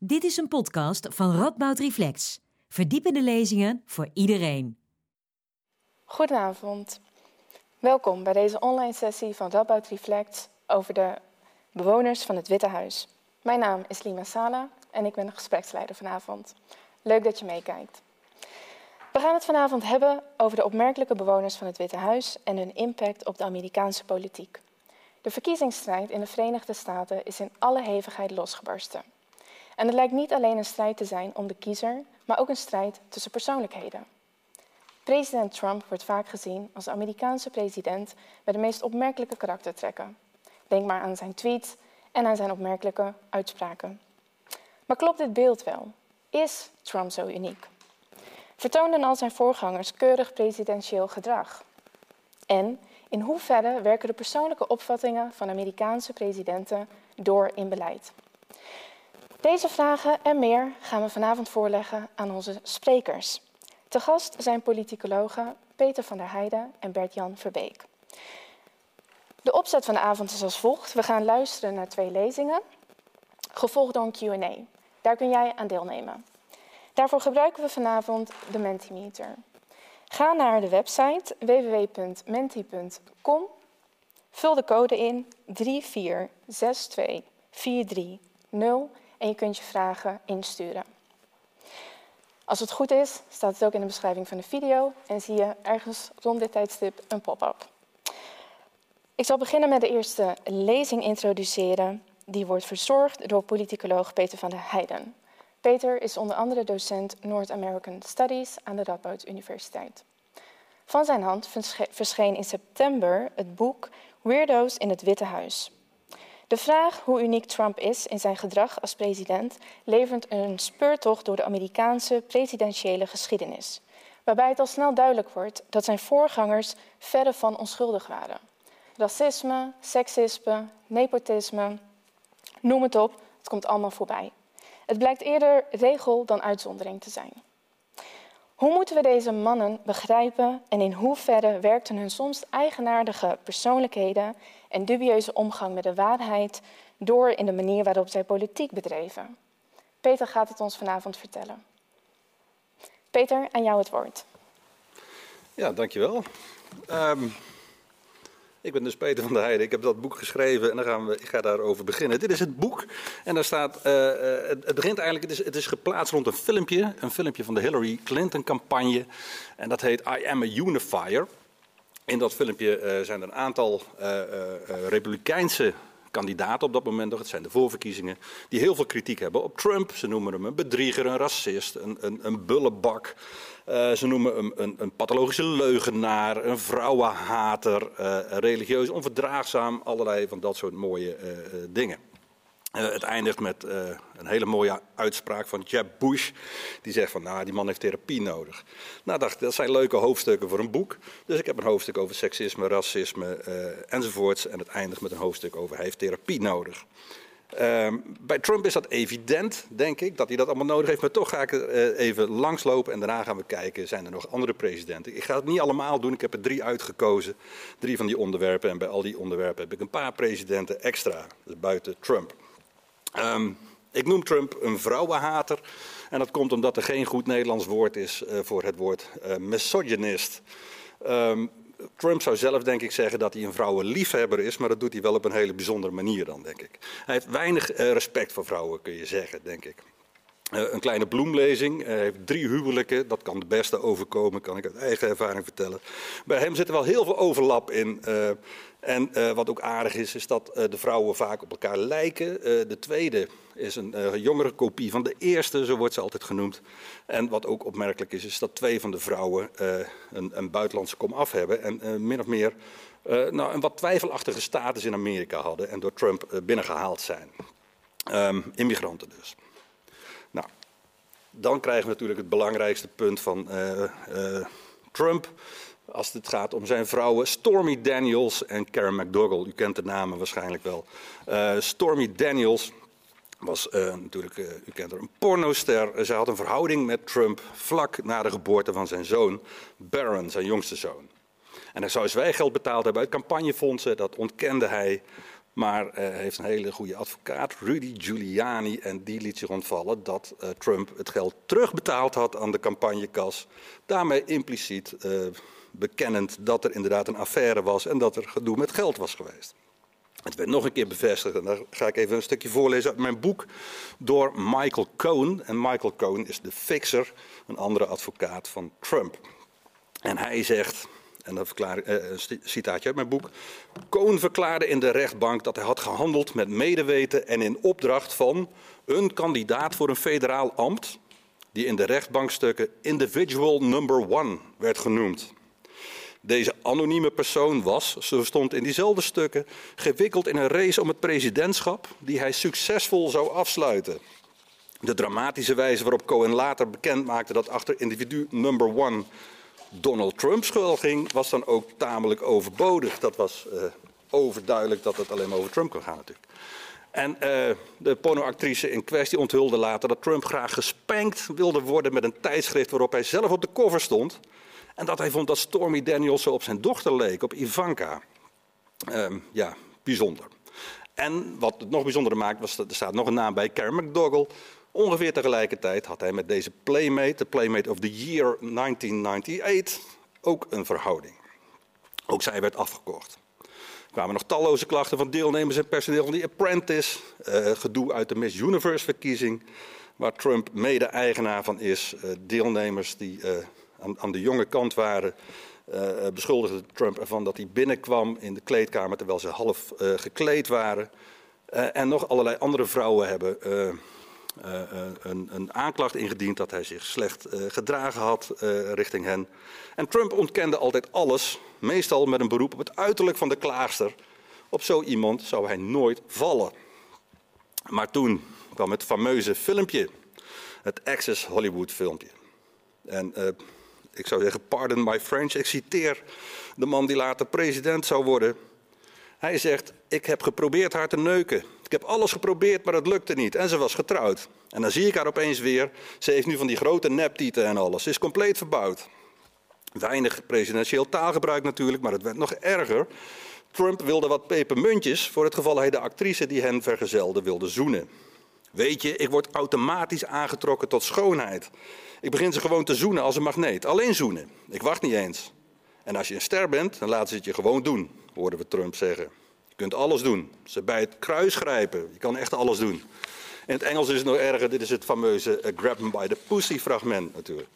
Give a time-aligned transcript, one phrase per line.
[0.00, 2.40] Dit is een podcast van Radboud Reflex.
[2.68, 4.78] Verdiepende lezingen voor iedereen.
[6.04, 7.00] Goedenavond.
[7.78, 11.14] Welkom bij deze online sessie van Radboud Reflex over de
[11.72, 13.08] bewoners van het Witte Huis.
[13.42, 16.54] Mijn naam is Lima Sala en ik ben de gespreksleider vanavond.
[17.02, 18.02] Leuk dat je meekijkt.
[19.12, 22.74] We gaan het vanavond hebben over de opmerkelijke bewoners van het Witte Huis en hun
[22.74, 24.60] impact op de Amerikaanse politiek.
[25.22, 29.16] De verkiezingsstrijd in de Verenigde Staten is in alle hevigheid losgebarsten.
[29.78, 32.56] En het lijkt niet alleen een strijd te zijn om de kiezer, maar ook een
[32.56, 34.04] strijd tussen persoonlijkheden.
[35.04, 38.14] President Trump wordt vaak gezien als de Amerikaanse president
[38.44, 40.18] met de meest opmerkelijke karaktertrekken.
[40.68, 41.76] Denk maar aan zijn tweets
[42.12, 44.00] en aan zijn opmerkelijke uitspraken.
[44.86, 45.92] Maar klopt dit beeld wel?
[46.30, 47.68] Is Trump zo uniek?
[48.56, 51.64] Vertoonden al zijn voorgangers keurig presidentieel gedrag?
[52.46, 58.12] En in hoeverre werken de persoonlijke opvattingen van Amerikaanse presidenten door in beleid?
[59.40, 63.40] Deze vragen en meer gaan we vanavond voorleggen aan onze sprekers.
[63.88, 67.84] Te gast zijn politicologen Peter van der Heijden en Bert-Jan Verbeek.
[69.42, 70.92] De opzet van de avond is als volgt.
[70.92, 72.60] We gaan luisteren naar twee lezingen,
[73.52, 74.52] gevolgd door een Q&A.
[75.00, 76.26] Daar kun jij aan deelnemen.
[76.94, 79.34] Daarvoor gebruiken we vanavond de Mentimeter.
[80.04, 83.42] Ga naar de website www.menti.com.
[84.30, 85.52] Vul de code in 3462430
[89.18, 90.84] en je kunt je vragen insturen.
[92.44, 95.34] Als het goed is, staat het ook in de beschrijving van de video en zie
[95.34, 97.68] je ergens rond dit tijdstip een pop-up.
[99.14, 102.02] Ik zal beginnen met de eerste lezing introduceren.
[102.24, 105.14] Die wordt verzorgd door politicoloog Peter van der Heijden.
[105.60, 110.04] Peter is onder andere docent North American Studies aan de Radboud Universiteit.
[110.84, 111.48] Van zijn hand
[111.90, 113.88] verscheen in september het boek
[114.22, 115.70] Weirdo's in het Witte Huis.
[116.48, 121.36] De vraag hoe uniek Trump is in zijn gedrag als president levert een speurtocht door
[121.36, 123.80] de Amerikaanse presidentiële geschiedenis,
[124.24, 128.38] waarbij het al snel duidelijk wordt dat zijn voorgangers verre van onschuldig waren.
[128.96, 131.78] Racisme, seksisme, nepotisme,
[132.60, 134.32] noem het op, het komt allemaal voorbij.
[134.86, 137.32] Het blijkt eerder regel dan uitzondering te zijn.
[138.54, 144.36] Hoe moeten we deze mannen begrijpen en in hoeverre werkten hun soms eigenaardige persoonlijkheden
[144.68, 146.60] en dubieuze omgang met de waarheid
[146.96, 149.36] door in de manier waarop zij politiek bedreven?
[150.00, 151.64] Peter gaat het ons vanavond vertellen.
[153.10, 154.24] Peter, aan jou het woord.
[155.54, 156.22] Ja, dankjewel.
[156.90, 157.32] Um,
[158.60, 159.64] ik ben dus Peter van der Heijden.
[159.64, 162.20] Ik heb dat boek geschreven en dan gaan we, ik ga daarover beginnen.
[162.20, 162.84] Dit is het boek
[163.24, 163.82] en daar staat, uh,
[164.48, 166.94] het, het, begint eigenlijk, het is, het is geplaatst rond een filmpje.
[167.00, 169.06] Een filmpje van de Hillary Clinton campagne.
[169.56, 171.26] En dat heet I am a unifier.
[172.08, 174.20] In dat filmpje uh, zijn er een aantal uh,
[174.88, 175.72] republikeinse
[176.10, 178.16] kandidaten op dat moment nog, het zijn de voorverkiezingen,
[178.48, 179.92] die heel veel kritiek hebben op Trump.
[179.92, 183.14] Ze noemen hem een bedrieger, een racist, een, een, een bullebak.
[183.94, 187.90] Ze noemen hem een, een, pathologische leugenaar, een vrouwenhater,
[188.30, 191.16] religieus onverdraagzaam, allerlei van dat soort mooie
[191.70, 191.98] dingen.
[192.70, 193.62] Het eindigt met
[194.16, 196.30] een hele mooie uitspraak van Jeb Bush.
[196.82, 198.64] Die zegt van, nou, die man heeft therapie nodig.
[199.04, 200.96] Nou, dacht dat zijn leuke hoofdstukken voor een boek.
[201.26, 203.34] Dus ik heb een hoofdstuk over seksisme, racisme
[203.88, 204.46] enzovoorts.
[204.46, 206.84] En het eindigt met een hoofdstuk over hij heeft therapie nodig.
[207.60, 211.00] Um, bij Trump is dat evident, denk ik, dat hij dat allemaal nodig heeft.
[211.00, 214.30] Maar toch ga ik uh, even langslopen en daarna gaan we kijken, zijn er nog
[214.30, 215.16] andere presidenten?
[215.16, 217.34] Ik ga het niet allemaal doen, ik heb er drie uitgekozen,
[217.78, 218.70] drie van die onderwerpen.
[218.70, 222.34] En bij al die onderwerpen heb ik een paar presidenten extra, dus buiten Trump.
[223.16, 223.58] Um,
[223.92, 225.60] ik noem Trump een vrouwenhater.
[226.10, 229.36] En dat komt omdat er geen goed Nederlands woord is uh, voor het woord uh,
[229.36, 230.42] misogynist.
[231.06, 231.50] Um,
[231.96, 235.02] Trump zou zelf denk ik zeggen dat hij een vrouwenliefhebber is, maar dat doet hij
[235.02, 236.78] wel op een hele bijzondere manier dan, denk ik.
[237.04, 239.82] Hij heeft weinig uh, respect voor vrouwen, kun je zeggen, denk ik.
[240.54, 241.84] Uh, een kleine bloemlezing.
[241.84, 243.08] Hij heeft drie huwelijken.
[243.08, 245.80] Dat kan de beste overkomen, kan ik uit eigen ervaring vertellen.
[246.26, 248.02] Bij hem zit er wel heel veel overlap in.
[248.08, 248.30] Uh,
[248.80, 252.40] en wat ook aardig is, is dat de vrouwen vaak op elkaar lijken.
[252.68, 256.60] De tweede is een jongere kopie van de eerste, zo wordt ze altijd genoemd.
[257.06, 259.50] En wat ook opmerkelijk is, is dat twee van de vrouwen
[260.12, 261.62] een, een, buitenlandse komaf hebben.
[261.62, 262.52] En min of meer
[263.30, 267.30] nou, een wat twijfelachtige status in Amerika hadden en door Trump binnengehaald zijn.
[268.12, 269.36] Um, immigranten dus.
[271.40, 273.48] Dan krijgen we natuurlijk het belangrijkste punt van
[274.92, 275.28] Trump
[275.84, 279.46] als het gaat om zijn vrouwen Stormy Daniels en Karen McDougall.
[279.46, 280.84] U kent de namen waarschijnlijk wel.
[281.28, 282.72] Uh, Stormy Daniels
[283.38, 286.04] was natuurlijk, u kent haar, een pornoster.
[286.06, 289.40] Zij had een verhouding met Trump vlak na de geboorte van zijn zoon
[289.76, 291.08] Barron, zijn jongste zoon.
[291.72, 295.02] En hij zou zwijgeld betaald hebben uit campagnefondsen, dat ontkende hij.
[295.52, 300.34] Maar uh, heeft een hele goede advocaat, Rudy Giuliani, en die liet zich ontvallen dat
[300.40, 303.46] uh, Trump het geld terugbetaald had aan de campagnekas.
[303.86, 305.26] Daarmee impliciet uh,
[305.70, 309.54] bekennend dat er inderdaad een affaire was en dat er gedoe met geld was geweest.
[310.22, 312.98] Het werd nog een keer bevestigd, en daar ga ik even een stukje voorlezen uit
[312.98, 313.46] mijn boek,
[313.98, 315.46] door Michael Cohen.
[315.46, 317.12] En Michael Cohen is de fixer,
[317.46, 319.18] een andere advocaat van Trump.
[320.00, 320.88] En hij zegt,
[321.28, 323.30] en dat eh, een citaatje uit mijn boek.
[323.88, 328.48] Cohen verklaarde in de rechtbank dat hij had gehandeld met medeweten en in opdracht van
[328.84, 330.98] een kandidaat voor een federaal ambt,
[331.52, 335.32] die in de rechtbankstukken individual number one werd genoemd.
[336.20, 341.00] Deze anonieme persoon was, zo stond in diezelfde stukken, gewikkeld in een race om het
[341.00, 343.98] presidentschap die hij succesvol zou afsluiten.
[344.80, 349.04] De dramatische wijze waarop Cohen later bekend maakte dat achter individu number one
[349.70, 352.98] Donald Trump schuil ging, was dan ook tamelijk overbodig.
[352.98, 353.62] Dat was uh,
[354.10, 356.26] overduidelijk dat het alleen maar over Trump kon gaan natuurlijk.
[356.90, 362.04] En uh, de pornoactrice in kwestie onthulde later dat Trump graag gespankt wilde worden met
[362.04, 364.20] een tijdschrift waarop hij zelf op de cover stond.
[364.74, 368.02] En dat hij vond dat Stormy Daniels zo op zijn dochter leek, op Ivanka.
[368.92, 370.24] Uh, ja, bijzonder.
[370.94, 373.74] En wat het nog bijzonderer maakt, was dat er staat nog een naam bij, Karen
[373.74, 374.26] McDougall.
[374.78, 379.80] Ongeveer tegelijkertijd had hij met deze Playmate, de Playmate of the Year 1998,
[380.20, 381.14] ook een verhouding.
[382.06, 383.18] Ook zij werd afgekocht.
[383.40, 386.98] Er kwamen nog talloze klachten van deelnemers en personeel van The Apprentice.
[387.28, 389.42] Uh, gedoe uit de Miss Universe verkiezing,
[389.96, 391.94] waar Trump mede-eigenaar van is.
[391.96, 393.36] Uh, deelnemers die uh,
[393.80, 395.14] aan, aan, de jonge kant waren,
[396.14, 400.90] beschuldigden Trump ervan dat hij binnenkwam in de kleedkamer terwijl ze half gekleed waren.
[401.72, 403.36] en nog allerlei andere vrouwen hebben
[405.02, 408.32] een, een, aanklacht ingediend dat hij zich slecht uh, gedragen had
[408.74, 409.28] richting hen.
[409.76, 413.94] En Trump ontkende altijd alles, meestal met een beroep op het uiterlijk van de klaagster.
[414.48, 416.52] Op zo iemand zou hij nooit vallen.
[417.68, 418.24] Maar toen
[418.54, 419.88] kwam het fameuze filmpje,
[420.62, 422.08] het Access Hollywood filmpje.
[422.86, 423.14] En
[423.98, 426.02] ik zou zeggen, pardon my French, ik citeer
[426.56, 428.36] de man die later president zou worden.
[429.18, 431.44] Hij zegt, ik heb geprobeerd haar te neuken.
[431.68, 433.34] Ik heb alles geprobeerd, maar het lukte niet.
[433.34, 434.28] En ze was getrouwd.
[434.48, 435.70] En dan zie ik haar opeens weer.
[435.98, 437.82] Ze heeft nu van die grote neptieten en alles.
[437.82, 438.88] Ze is compleet verbouwd.
[439.72, 442.86] Weinig presidentieel taalgebruik natuurlijk, maar het werd nog erger.
[443.50, 447.88] Trump wilde wat pepermuntjes voor het geval hij de actrice die hen vergezelde wilde zoenen.
[448.50, 451.50] Weet je, ik word automatisch aangetrokken tot schoonheid.
[452.00, 453.66] Ik begin ze gewoon te zoenen als een magneet.
[453.66, 454.30] Alleen zoenen.
[454.48, 455.32] Ik wacht niet eens.
[455.84, 458.48] En als je een ster bent, dan laten ze het je gewoon doen, hoorden we
[458.48, 459.08] Trump zeggen.
[459.58, 460.32] Kunt alles doen.
[460.44, 461.88] Ze bij het kruis grijpen.
[461.92, 462.82] Je kan echt alles doen.
[463.46, 464.50] In het Engels is het nog erger.
[464.50, 467.48] Dit is het fameuze uh, grab him by the pussy fragment natuurlijk.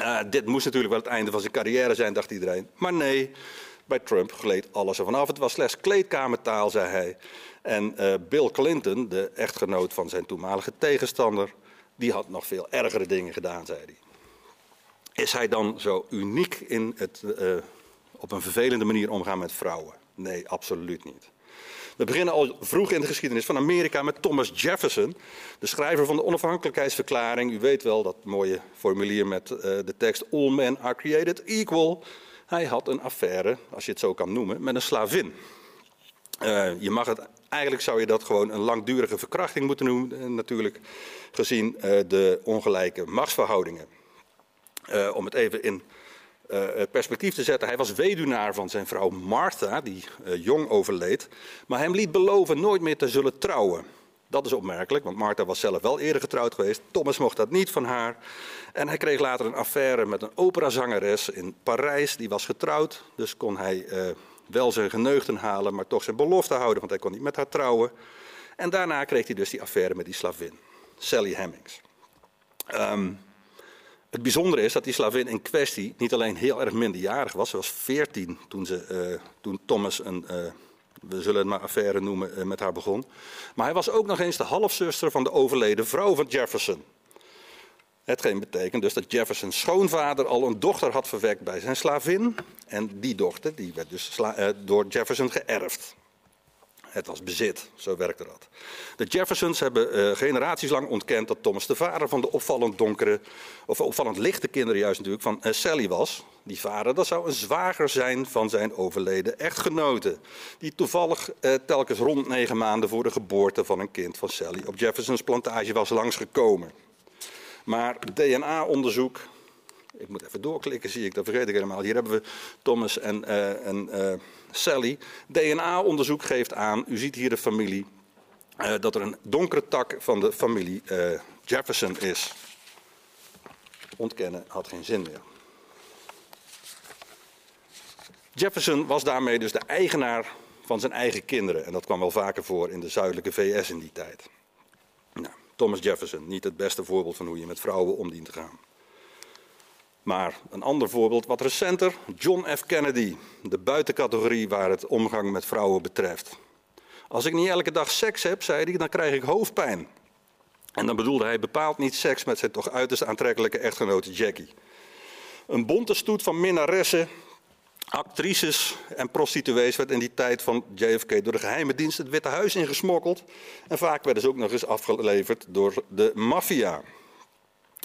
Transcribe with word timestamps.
Uh, 0.00 0.20
dit 0.30 0.46
moest 0.46 0.64
natuurlijk 0.64 0.92
wel 0.92 1.02
het 1.02 1.12
einde 1.12 1.30
van 1.30 1.40
zijn 1.40 1.52
carrière 1.52 1.94
zijn, 1.94 2.12
dacht 2.12 2.30
iedereen. 2.30 2.68
Maar 2.74 2.92
nee, 2.92 3.30
bij 3.84 3.98
Trump 3.98 4.32
gleed 4.32 4.68
alles 4.72 4.98
ervan 4.98 5.14
af. 5.14 5.26
Het 5.26 5.38
was 5.38 5.52
slechts 5.52 5.76
kleedkamertaal, 5.76 6.70
zei 6.70 6.88
hij. 6.88 7.16
En 7.62 7.94
uh, 7.98 8.14
Bill 8.28 8.50
Clinton, 8.50 9.08
de 9.08 9.30
echtgenoot 9.34 9.92
van 9.92 10.08
zijn 10.08 10.26
toenmalige 10.26 10.72
tegenstander, 10.78 11.54
die 11.96 12.12
had 12.12 12.28
nog 12.28 12.46
veel 12.46 12.66
ergere 12.70 13.06
dingen 13.06 13.32
gedaan, 13.32 13.66
zei 13.66 13.78
hij. 13.84 13.96
Is 15.12 15.32
hij 15.32 15.48
dan 15.48 15.80
zo 15.80 16.06
uniek 16.10 16.54
in 16.54 16.94
het 16.96 17.22
op 18.12 18.32
een 18.32 18.42
vervelende 18.42 18.84
manier 18.84 19.10
omgaan 19.10 19.38
met 19.38 19.52
vrouwen? 19.52 20.01
Nee, 20.14 20.48
absoluut 20.48 21.04
niet. 21.04 21.30
We 21.96 22.04
beginnen 22.04 22.34
al 22.34 22.56
vroeg 22.60 22.92
in 22.92 23.00
de 23.00 23.06
geschiedenis 23.06 23.44
van 23.44 23.56
Amerika 23.56 24.02
met 24.02 24.22
Thomas 24.22 24.52
Jefferson, 24.54 25.16
de 25.58 25.66
schrijver 25.66 26.06
van 26.06 26.16
de 26.16 26.24
onafhankelijkheidsverklaring. 26.24 27.52
U 27.52 27.58
weet 27.58 27.82
wel 27.82 28.02
dat 28.02 28.24
mooie 28.24 28.60
formulier 28.76 29.26
met 29.26 29.50
uh, 29.50 29.58
de 29.60 29.94
tekst 29.96 30.24
All 30.32 30.50
men 30.50 30.78
are 30.78 30.94
created 30.94 31.42
equal. 31.44 32.04
Hij 32.46 32.64
had 32.64 32.88
een 32.88 33.00
affaire, 33.00 33.56
als 33.70 33.84
je 33.84 33.90
het 33.90 34.00
zo 34.00 34.14
kan 34.14 34.32
noemen, 34.32 34.62
met 34.62 34.74
een 34.74 34.82
slavin. 34.82 35.34
Uh, 36.42 36.80
je 36.80 36.90
mag 36.90 37.06
het, 37.06 37.28
eigenlijk 37.48 37.82
zou 37.82 38.00
je 38.00 38.06
dat 38.06 38.24
gewoon 38.24 38.50
een 38.50 38.60
langdurige 38.60 39.18
verkrachting 39.18 39.66
moeten 39.66 39.86
noemen, 39.86 40.34
natuurlijk 40.34 40.80
gezien 41.32 41.76
de 42.08 42.40
ongelijke 42.44 43.04
machtsverhoudingen. 43.06 43.86
Om 45.14 45.24
het 45.24 45.34
even 45.34 45.62
in 45.62 45.82
perspectief 46.90 47.34
te 47.34 47.42
zetten. 47.42 47.68
Hij 47.68 47.76
was 47.76 47.92
weduwnaar 47.92 48.54
van 48.54 48.68
zijn 48.68 48.86
vrouw 48.86 49.08
Martha, 49.08 49.80
die 49.80 50.04
uh, 50.24 50.44
jong 50.44 50.68
overleed. 50.68 51.28
Maar 51.66 51.78
hem 51.78 51.94
liet 51.94 52.12
beloven 52.12 52.60
nooit 52.60 52.80
meer 52.80 52.96
te 52.96 53.08
zullen 53.08 53.38
trouwen. 53.38 53.84
Dat 54.28 54.46
is 54.46 54.52
opmerkelijk, 54.52 55.04
want 55.04 55.16
Martha 55.16 55.44
was 55.44 55.60
zelf 55.60 55.82
wel 55.82 56.00
eerder 56.00 56.20
getrouwd 56.20 56.54
geweest. 56.54 56.80
Thomas 56.90 57.18
mocht 57.18 57.36
dat 57.36 57.50
niet 57.50 57.70
van 57.70 57.84
haar. 57.84 58.16
En 58.72 58.88
hij 58.88 58.96
kreeg 58.96 59.20
later 59.20 59.46
een 59.46 59.54
affaire 59.54 60.06
met 60.06 60.22
een 60.22 60.32
operazangeres 60.34 61.28
in 61.28 61.54
Parijs. 61.62 62.16
Die 62.16 62.28
was 62.28 62.44
getrouwd, 62.44 63.02
dus 63.14 63.36
kon 63.36 63.56
hij 63.56 63.86
wel 64.46 64.72
zijn 64.72 64.90
geneugten 64.90 65.36
halen, 65.36 65.74
maar 65.74 65.86
toch 65.86 66.02
zijn 66.02 66.16
belofte 66.16 66.54
houden, 66.54 66.78
want 66.78 66.90
hij 66.90 67.00
kon 67.00 67.12
niet 67.12 67.20
met 67.20 67.36
haar 67.36 67.48
trouwen. 67.48 67.90
En 68.56 68.70
daarna 68.70 69.04
kreeg 69.04 69.26
hij 69.26 69.34
dus 69.34 69.50
die 69.50 69.62
affaire 69.62 69.94
met 69.94 70.04
die 70.04 70.14
slavin, 70.14 70.58
Sally 70.98 71.34
Hemings. 71.34 71.80
Um, 72.74 73.18
het 74.12 74.22
bijzondere 74.22 74.62
is 74.62 74.72
dat 74.72 74.84
die 74.84 74.92
slavin 74.92 75.28
in 75.28 75.42
kwestie 75.42 75.94
niet 75.96 76.12
alleen 76.12 76.36
heel 76.36 76.60
erg 76.60 76.72
minderjarig 76.72 77.32
was, 77.32 77.50
ze 77.50 77.56
was 77.56 77.68
14 77.68 78.38
toen, 78.48 78.66
ze, 78.66 78.86
uh, 78.90 79.20
toen 79.40 79.60
Thomas 79.66 80.04
een, 80.04 80.24
uh, 80.30 80.36
we 81.02 81.22
zullen 81.22 81.40
het 81.40 81.48
maar 81.48 81.60
affaire 81.60 82.00
noemen, 82.00 82.38
uh, 82.38 82.44
met 82.44 82.60
haar 82.60 82.72
begon. 82.72 83.04
Maar 83.54 83.64
hij 83.64 83.74
was 83.74 83.90
ook 83.90 84.06
nog 84.06 84.20
eens 84.20 84.36
de 84.36 84.42
halfzuster 84.42 85.10
van 85.10 85.24
de 85.24 85.32
overleden 85.32 85.86
vrouw 85.86 86.14
van 86.14 86.26
Jefferson. 86.26 86.82
Hetgeen 88.04 88.40
betekent 88.40 88.82
dus 88.82 88.94
dat 88.94 89.12
Jefferson's 89.12 89.60
schoonvader 89.60 90.26
al 90.26 90.46
een 90.46 90.60
dochter 90.60 90.92
had 90.92 91.08
verwekt 91.08 91.40
bij 91.40 91.60
zijn 91.60 91.76
slavin. 91.76 92.36
En 92.66 93.00
die 93.00 93.14
dochter 93.14 93.54
die 93.54 93.72
werd 93.74 93.90
dus 93.90 94.18
door 94.64 94.86
Jefferson 94.86 95.30
geërfd. 95.30 95.94
Het 96.92 97.06
was 97.06 97.22
bezit, 97.22 97.70
zo 97.74 97.96
werkte 97.96 98.24
dat. 98.24 98.48
De 98.96 99.04
Jeffersons 99.04 99.60
hebben 99.60 99.98
uh, 99.98 100.16
generaties 100.16 100.70
lang 100.70 100.88
ontkend 100.88 101.28
dat 101.28 101.38
Thomas 101.40 101.66
de 101.66 101.74
vader 101.74 102.08
van 102.08 102.20
de 102.20 102.32
opvallend 102.32 102.78
donkere, 102.78 103.20
of 103.66 103.80
opvallend 103.80 104.16
lichte 104.16 104.48
kinderen 104.48 104.80
juist 104.80 104.98
natuurlijk, 104.98 105.22
van 105.22 105.40
uh, 105.42 105.52
Sally 105.52 105.88
was. 105.88 106.24
Die 106.42 106.60
vader, 106.60 106.94
dat 106.94 107.06
zou 107.06 107.26
een 107.26 107.32
zwager 107.32 107.88
zijn 107.88 108.26
van 108.26 108.50
zijn 108.50 108.74
overleden 108.74 109.38
echtgenote. 109.38 110.18
Die 110.58 110.74
toevallig 110.74 111.30
uh, 111.40 111.54
telkens 111.66 111.98
rond 111.98 112.28
negen 112.28 112.56
maanden 112.56 112.88
voor 112.88 113.02
de 113.02 113.10
geboorte 113.10 113.64
van 113.64 113.80
een 113.80 113.90
kind 113.90 114.18
van 114.18 114.28
Sally 114.28 114.62
op 114.66 114.78
Jeffersons 114.78 115.22
plantage 115.22 115.72
was 115.72 115.88
langsgekomen. 115.88 116.72
Maar 117.64 117.98
DNA-onderzoek 118.14 119.20
Ik 119.98 120.08
moet 120.08 120.26
even 120.26 120.40
doorklikken, 120.40 120.90
zie 120.90 121.04
ik, 121.04 121.14
dat 121.14 121.24
vergeet 121.24 121.48
ik 121.48 121.54
helemaal. 121.54 121.82
Hier 121.82 121.94
hebben 121.94 122.12
we 122.12 122.22
Thomas 122.62 122.98
en, 122.98 123.24
en 123.64 123.88
Sally. 124.52 124.98
DNA-onderzoek 125.26 126.22
geeft 126.22 126.54
aan, 126.54 126.84
u 126.88 126.96
ziet 126.96 127.14
hier 127.14 127.28
de 127.28 127.36
familie, 127.36 127.86
uh, 128.58 128.74
dat 128.80 128.94
er 128.94 129.02
een 129.02 129.16
donkere 129.22 129.68
tak 129.68 129.96
van 129.98 130.20
de 130.20 130.32
familie 130.32 130.82
Jefferson 131.44 131.98
is. 132.00 132.32
Ontkennen 133.96 134.44
had 134.48 134.68
geen 134.68 134.84
zin 134.84 135.02
meer. 135.02 135.20
Jefferson 138.34 138.86
was 138.86 139.04
daarmee 139.04 139.38
dus 139.38 139.52
de 139.52 139.62
eigenaar 139.66 140.32
van 140.64 140.80
zijn 140.80 140.92
eigen 140.92 141.24
kinderen. 141.24 141.64
En 141.64 141.72
dat 141.72 141.84
kwam 141.84 142.00
wel 142.00 142.10
vaker 142.10 142.44
voor 142.44 142.70
in 142.70 142.80
de 142.80 142.88
zuidelijke 142.88 143.32
VS 143.32 143.70
in 143.70 143.78
die 143.78 143.92
tijd. 143.92 144.30
Nou, 145.12 145.34
Thomas 145.56 145.80
Jefferson, 145.80 146.28
niet 146.28 146.44
het 146.44 146.56
beste 146.56 146.84
voorbeeld 146.84 147.16
van 147.16 147.26
hoe 147.26 147.38
je 147.38 147.46
met 147.46 147.60
vrouwen 147.60 147.96
om 147.96 148.10
dient 148.10 148.24
te 148.24 148.32
gaan. 148.32 148.58
Maar 150.02 150.40
een 150.50 150.62
ander 150.62 150.88
voorbeeld, 150.88 151.26
wat 151.26 151.40
recenter, 151.40 151.94
John 152.16 152.46
F. 152.56 152.66
Kennedy, 152.66 153.16
de 153.42 153.58
buitencategorie 153.58 154.48
waar 154.48 154.70
het 154.70 154.86
omgang 154.86 155.30
met 155.30 155.44
vrouwen 155.44 155.82
betreft. 155.82 156.38
Als 157.08 157.24
ik 157.24 157.32
niet 157.32 157.48
elke 157.48 157.72
dag 157.72 157.90
seks 157.90 158.22
heb, 158.22 158.42
zei 158.42 158.64
hij, 158.64 158.76
dan 158.76 158.88
krijg 158.88 159.14
ik 159.14 159.22
hoofdpijn. 159.22 159.86
En 160.72 160.86
dan 160.86 160.96
bedoelde 160.96 161.24
hij 161.24 161.38
bepaald 161.38 161.78
niet 161.78 161.94
seks 161.94 162.24
met 162.24 162.38
zijn 162.38 162.50
toch 162.50 162.70
uiterst 162.70 163.04
aantrekkelijke 163.04 163.58
echtgenote 163.58 164.12
Jackie. 164.12 164.48
Een 165.46 165.66
bonte 165.66 165.94
stoet 165.94 166.22
van 166.22 166.40
minnaressen 166.40 167.08
actrices 167.92 168.76
en 168.96 169.10
prostituees 169.10 169.76
werd 169.76 169.90
in 169.90 169.98
die 169.98 170.14
tijd 170.14 170.42
van 170.42 170.64
JFK 170.74 171.24
door 171.24 171.32
de 171.32 171.38
geheime 171.38 171.74
dienst 171.74 171.98
het 171.98 172.08
Witte 172.08 172.28
Huis 172.28 172.56
ingesmokkeld. 172.56 173.22
En 173.68 173.78
vaak 173.78 174.04
werden 174.04 174.22
ze 174.22 174.28
ook 174.28 174.36
nog 174.36 174.52
eens 174.52 174.66
afgeleverd 174.66 175.46
door 175.48 175.74
de 175.88 176.12
maffia. 176.14 176.82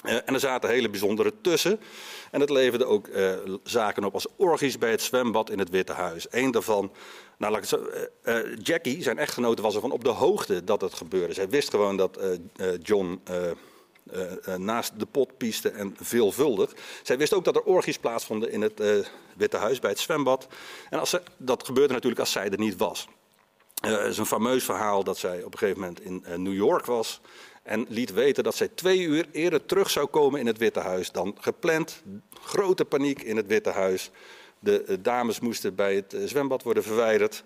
Uh, 0.04 0.12
en 0.12 0.34
er 0.34 0.40
zaten 0.40 0.70
hele 0.70 0.90
bijzondere 0.90 1.32
tussen. 1.40 1.80
En 2.30 2.40
het 2.40 2.50
leverde 2.50 2.84
ook 2.84 3.06
uh, 3.06 3.32
zaken 3.62 4.04
op 4.04 4.14
als 4.14 4.26
orgies 4.36 4.78
bij 4.78 4.90
het 4.90 5.02
zwembad 5.02 5.50
in 5.50 5.58
het 5.58 5.70
Witte 5.70 5.92
Huis. 5.92 6.26
Eén 6.30 6.50
daarvan, 6.50 6.92
nou, 7.38 7.52
laat 7.52 7.62
ik 7.62 7.68
zo, 7.68 7.88
uh, 8.24 8.56
Jackie, 8.62 9.02
zijn 9.02 9.18
echtgenote, 9.18 9.62
was 9.62 9.74
ervan 9.74 9.90
op 9.90 10.04
de 10.04 10.10
hoogte 10.10 10.64
dat 10.64 10.80
het 10.80 10.94
gebeurde. 10.94 11.34
Zij 11.34 11.48
wist 11.48 11.70
gewoon 11.70 11.96
dat 11.96 12.18
John 12.82 13.20
naast 14.56 14.98
de 14.98 15.06
pot 15.06 15.36
pieste 15.36 15.68
en 15.70 15.96
veelvuldig. 16.00 16.72
Zij 17.02 17.18
wist 17.18 17.34
ook 17.34 17.44
dat 17.44 17.56
er 17.56 17.62
orgies 17.62 17.98
plaatsvonden 17.98 18.50
in 18.50 18.62
het 18.62 18.82
Witte 19.36 19.56
Huis 19.56 19.78
bij 19.78 19.90
het 19.90 19.98
zwembad. 19.98 20.46
En 20.90 20.98
als 20.98 21.10
ze, 21.10 21.22
dat 21.36 21.64
gebeurde 21.64 21.92
natuurlijk 21.92 22.20
als 22.20 22.32
zij 22.32 22.50
er 22.50 22.58
niet 22.58 22.76
was. 22.76 23.08
Het 23.80 24.06
is 24.06 24.18
een 24.18 24.26
fameus 24.26 24.64
verhaal 24.64 25.04
dat 25.04 25.18
zij 25.18 25.42
op 25.42 25.52
een 25.52 25.58
gegeven 25.58 25.80
moment 25.80 26.00
in 26.00 26.42
New 26.42 26.54
York 26.54 26.84
was. 26.84 27.20
En 27.68 27.86
liet 27.88 28.12
weten 28.12 28.44
dat 28.44 28.54
zij 28.54 28.68
twee 28.68 29.00
uur 29.00 29.26
eerder 29.32 29.66
terug 29.66 29.90
zou 29.90 30.06
komen 30.06 30.40
in 30.40 30.46
het 30.46 30.58
Witte 30.58 30.80
Huis 30.80 31.12
dan 31.12 31.36
gepland. 31.40 32.02
Grote 32.40 32.84
paniek 32.84 33.22
in 33.22 33.36
het 33.36 33.46
Witte 33.46 33.70
Huis. 33.70 34.10
De 34.58 34.98
dames 35.02 35.40
moesten 35.40 35.74
bij 35.74 35.94
het 35.94 36.16
zwembad 36.24 36.62
worden 36.62 36.82
verwijderd. 36.82 37.44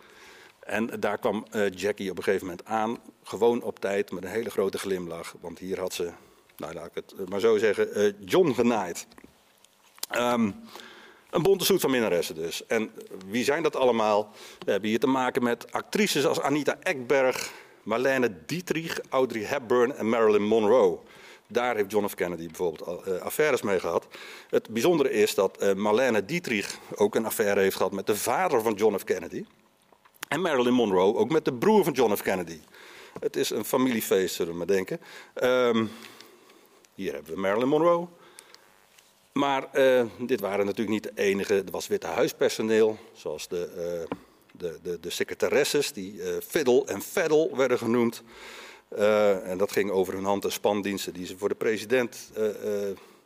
En 0.60 1.00
daar 1.00 1.18
kwam 1.18 1.46
Jackie 1.74 2.10
op 2.10 2.16
een 2.16 2.22
gegeven 2.22 2.46
moment 2.46 2.66
aan, 2.66 2.98
gewoon 3.22 3.62
op 3.62 3.80
tijd, 3.80 4.12
met 4.12 4.24
een 4.24 4.30
hele 4.30 4.50
grote 4.50 4.78
glimlach. 4.78 5.34
Want 5.40 5.58
hier 5.58 5.80
had 5.80 5.94
ze 5.94 6.12
nou 6.56 6.74
laat 6.74 6.86
ik 6.86 6.94
het 6.94 7.28
maar 7.28 7.40
zo 7.40 7.58
zeggen, 7.58 8.16
John 8.24 8.52
genaaid. 8.52 9.06
Um, 10.16 10.54
een 11.30 11.42
bonte 11.42 11.64
stoet 11.64 11.80
van 11.80 11.90
minnaressen 11.90 12.34
dus. 12.34 12.66
En 12.66 12.90
wie 13.26 13.44
zijn 13.44 13.62
dat 13.62 13.76
allemaal? 13.76 14.30
We 14.58 14.70
hebben 14.70 14.90
hier 14.90 14.98
te 14.98 15.06
maken 15.06 15.42
met 15.42 15.72
actrices 15.72 16.26
als 16.26 16.40
Anita 16.40 16.76
Ekberg, 16.82 17.52
Marlene 17.82 18.36
Dietrich, 18.46 19.00
Audrey 19.08 19.42
Hepburn 19.42 19.92
en 19.94 20.08
Marilyn 20.08 20.42
Monroe. 20.42 20.98
Daar 21.46 21.76
heeft 21.76 21.90
John 21.90 22.06
F. 22.06 22.14
Kennedy 22.14 22.46
bijvoorbeeld 22.46 22.86
al, 22.86 23.08
uh, 23.08 23.20
affaires 23.20 23.62
mee 23.62 23.80
gehad. 23.80 24.06
Het 24.50 24.68
bijzondere 24.68 25.10
is 25.10 25.34
dat 25.34 25.62
uh, 25.62 25.72
Marlene 25.74 26.24
Dietrich 26.24 26.78
ook 26.94 27.14
een 27.14 27.26
affaire 27.26 27.60
heeft 27.60 27.76
gehad 27.76 27.92
met 27.92 28.06
de 28.06 28.16
vader 28.16 28.62
van 28.62 28.74
John 28.74 28.96
F. 28.98 29.04
Kennedy. 29.04 29.44
En 30.28 30.40
Marilyn 30.40 30.74
Monroe 30.74 31.14
ook 31.14 31.30
met 31.30 31.44
de 31.44 31.54
broer 31.54 31.84
van 31.84 31.92
John 31.92 32.14
F. 32.14 32.22
Kennedy. 32.22 32.58
Het 33.20 33.36
is 33.36 33.50
een 33.50 33.64
familiefeest, 33.64 34.34
zullen 34.34 34.52
we 34.52 34.58
maar 34.58 34.66
denken. 34.66 35.00
Um, 35.42 35.90
hier 36.94 37.12
hebben 37.12 37.34
we 37.34 37.40
Marilyn 37.40 37.68
Monroe. 37.68 38.08
Maar 39.32 39.68
uh, 39.72 40.04
dit 40.18 40.40
waren 40.40 40.66
natuurlijk 40.66 40.90
niet 40.90 41.16
de 41.16 41.22
enige. 41.22 41.54
Er 41.54 41.70
was 41.70 41.86
Witte 41.86 42.06
Huispersoneel, 42.06 42.98
zoals 43.12 43.48
de, 43.48 44.06
de, 44.62 44.78
de, 44.82 45.00
de, 45.00 45.10
secretaresses, 45.10 45.92
die 45.92 46.14
uh, 46.14 46.36
Fiddle 46.46 46.84
en 46.86 47.02
Faddle 47.02 47.56
werden 47.56 47.78
genoemd. 47.78 48.22
en 49.44 49.58
dat 49.58 49.72
ging 49.72 49.90
over 49.90 50.14
hun 50.14 50.24
hand- 50.24 50.44
en 50.44 50.52
spandiensten 50.52 51.12
die 51.12 51.26
ze 51.26 51.38
voor 51.38 51.48
de 51.48 51.54
president 51.54 52.30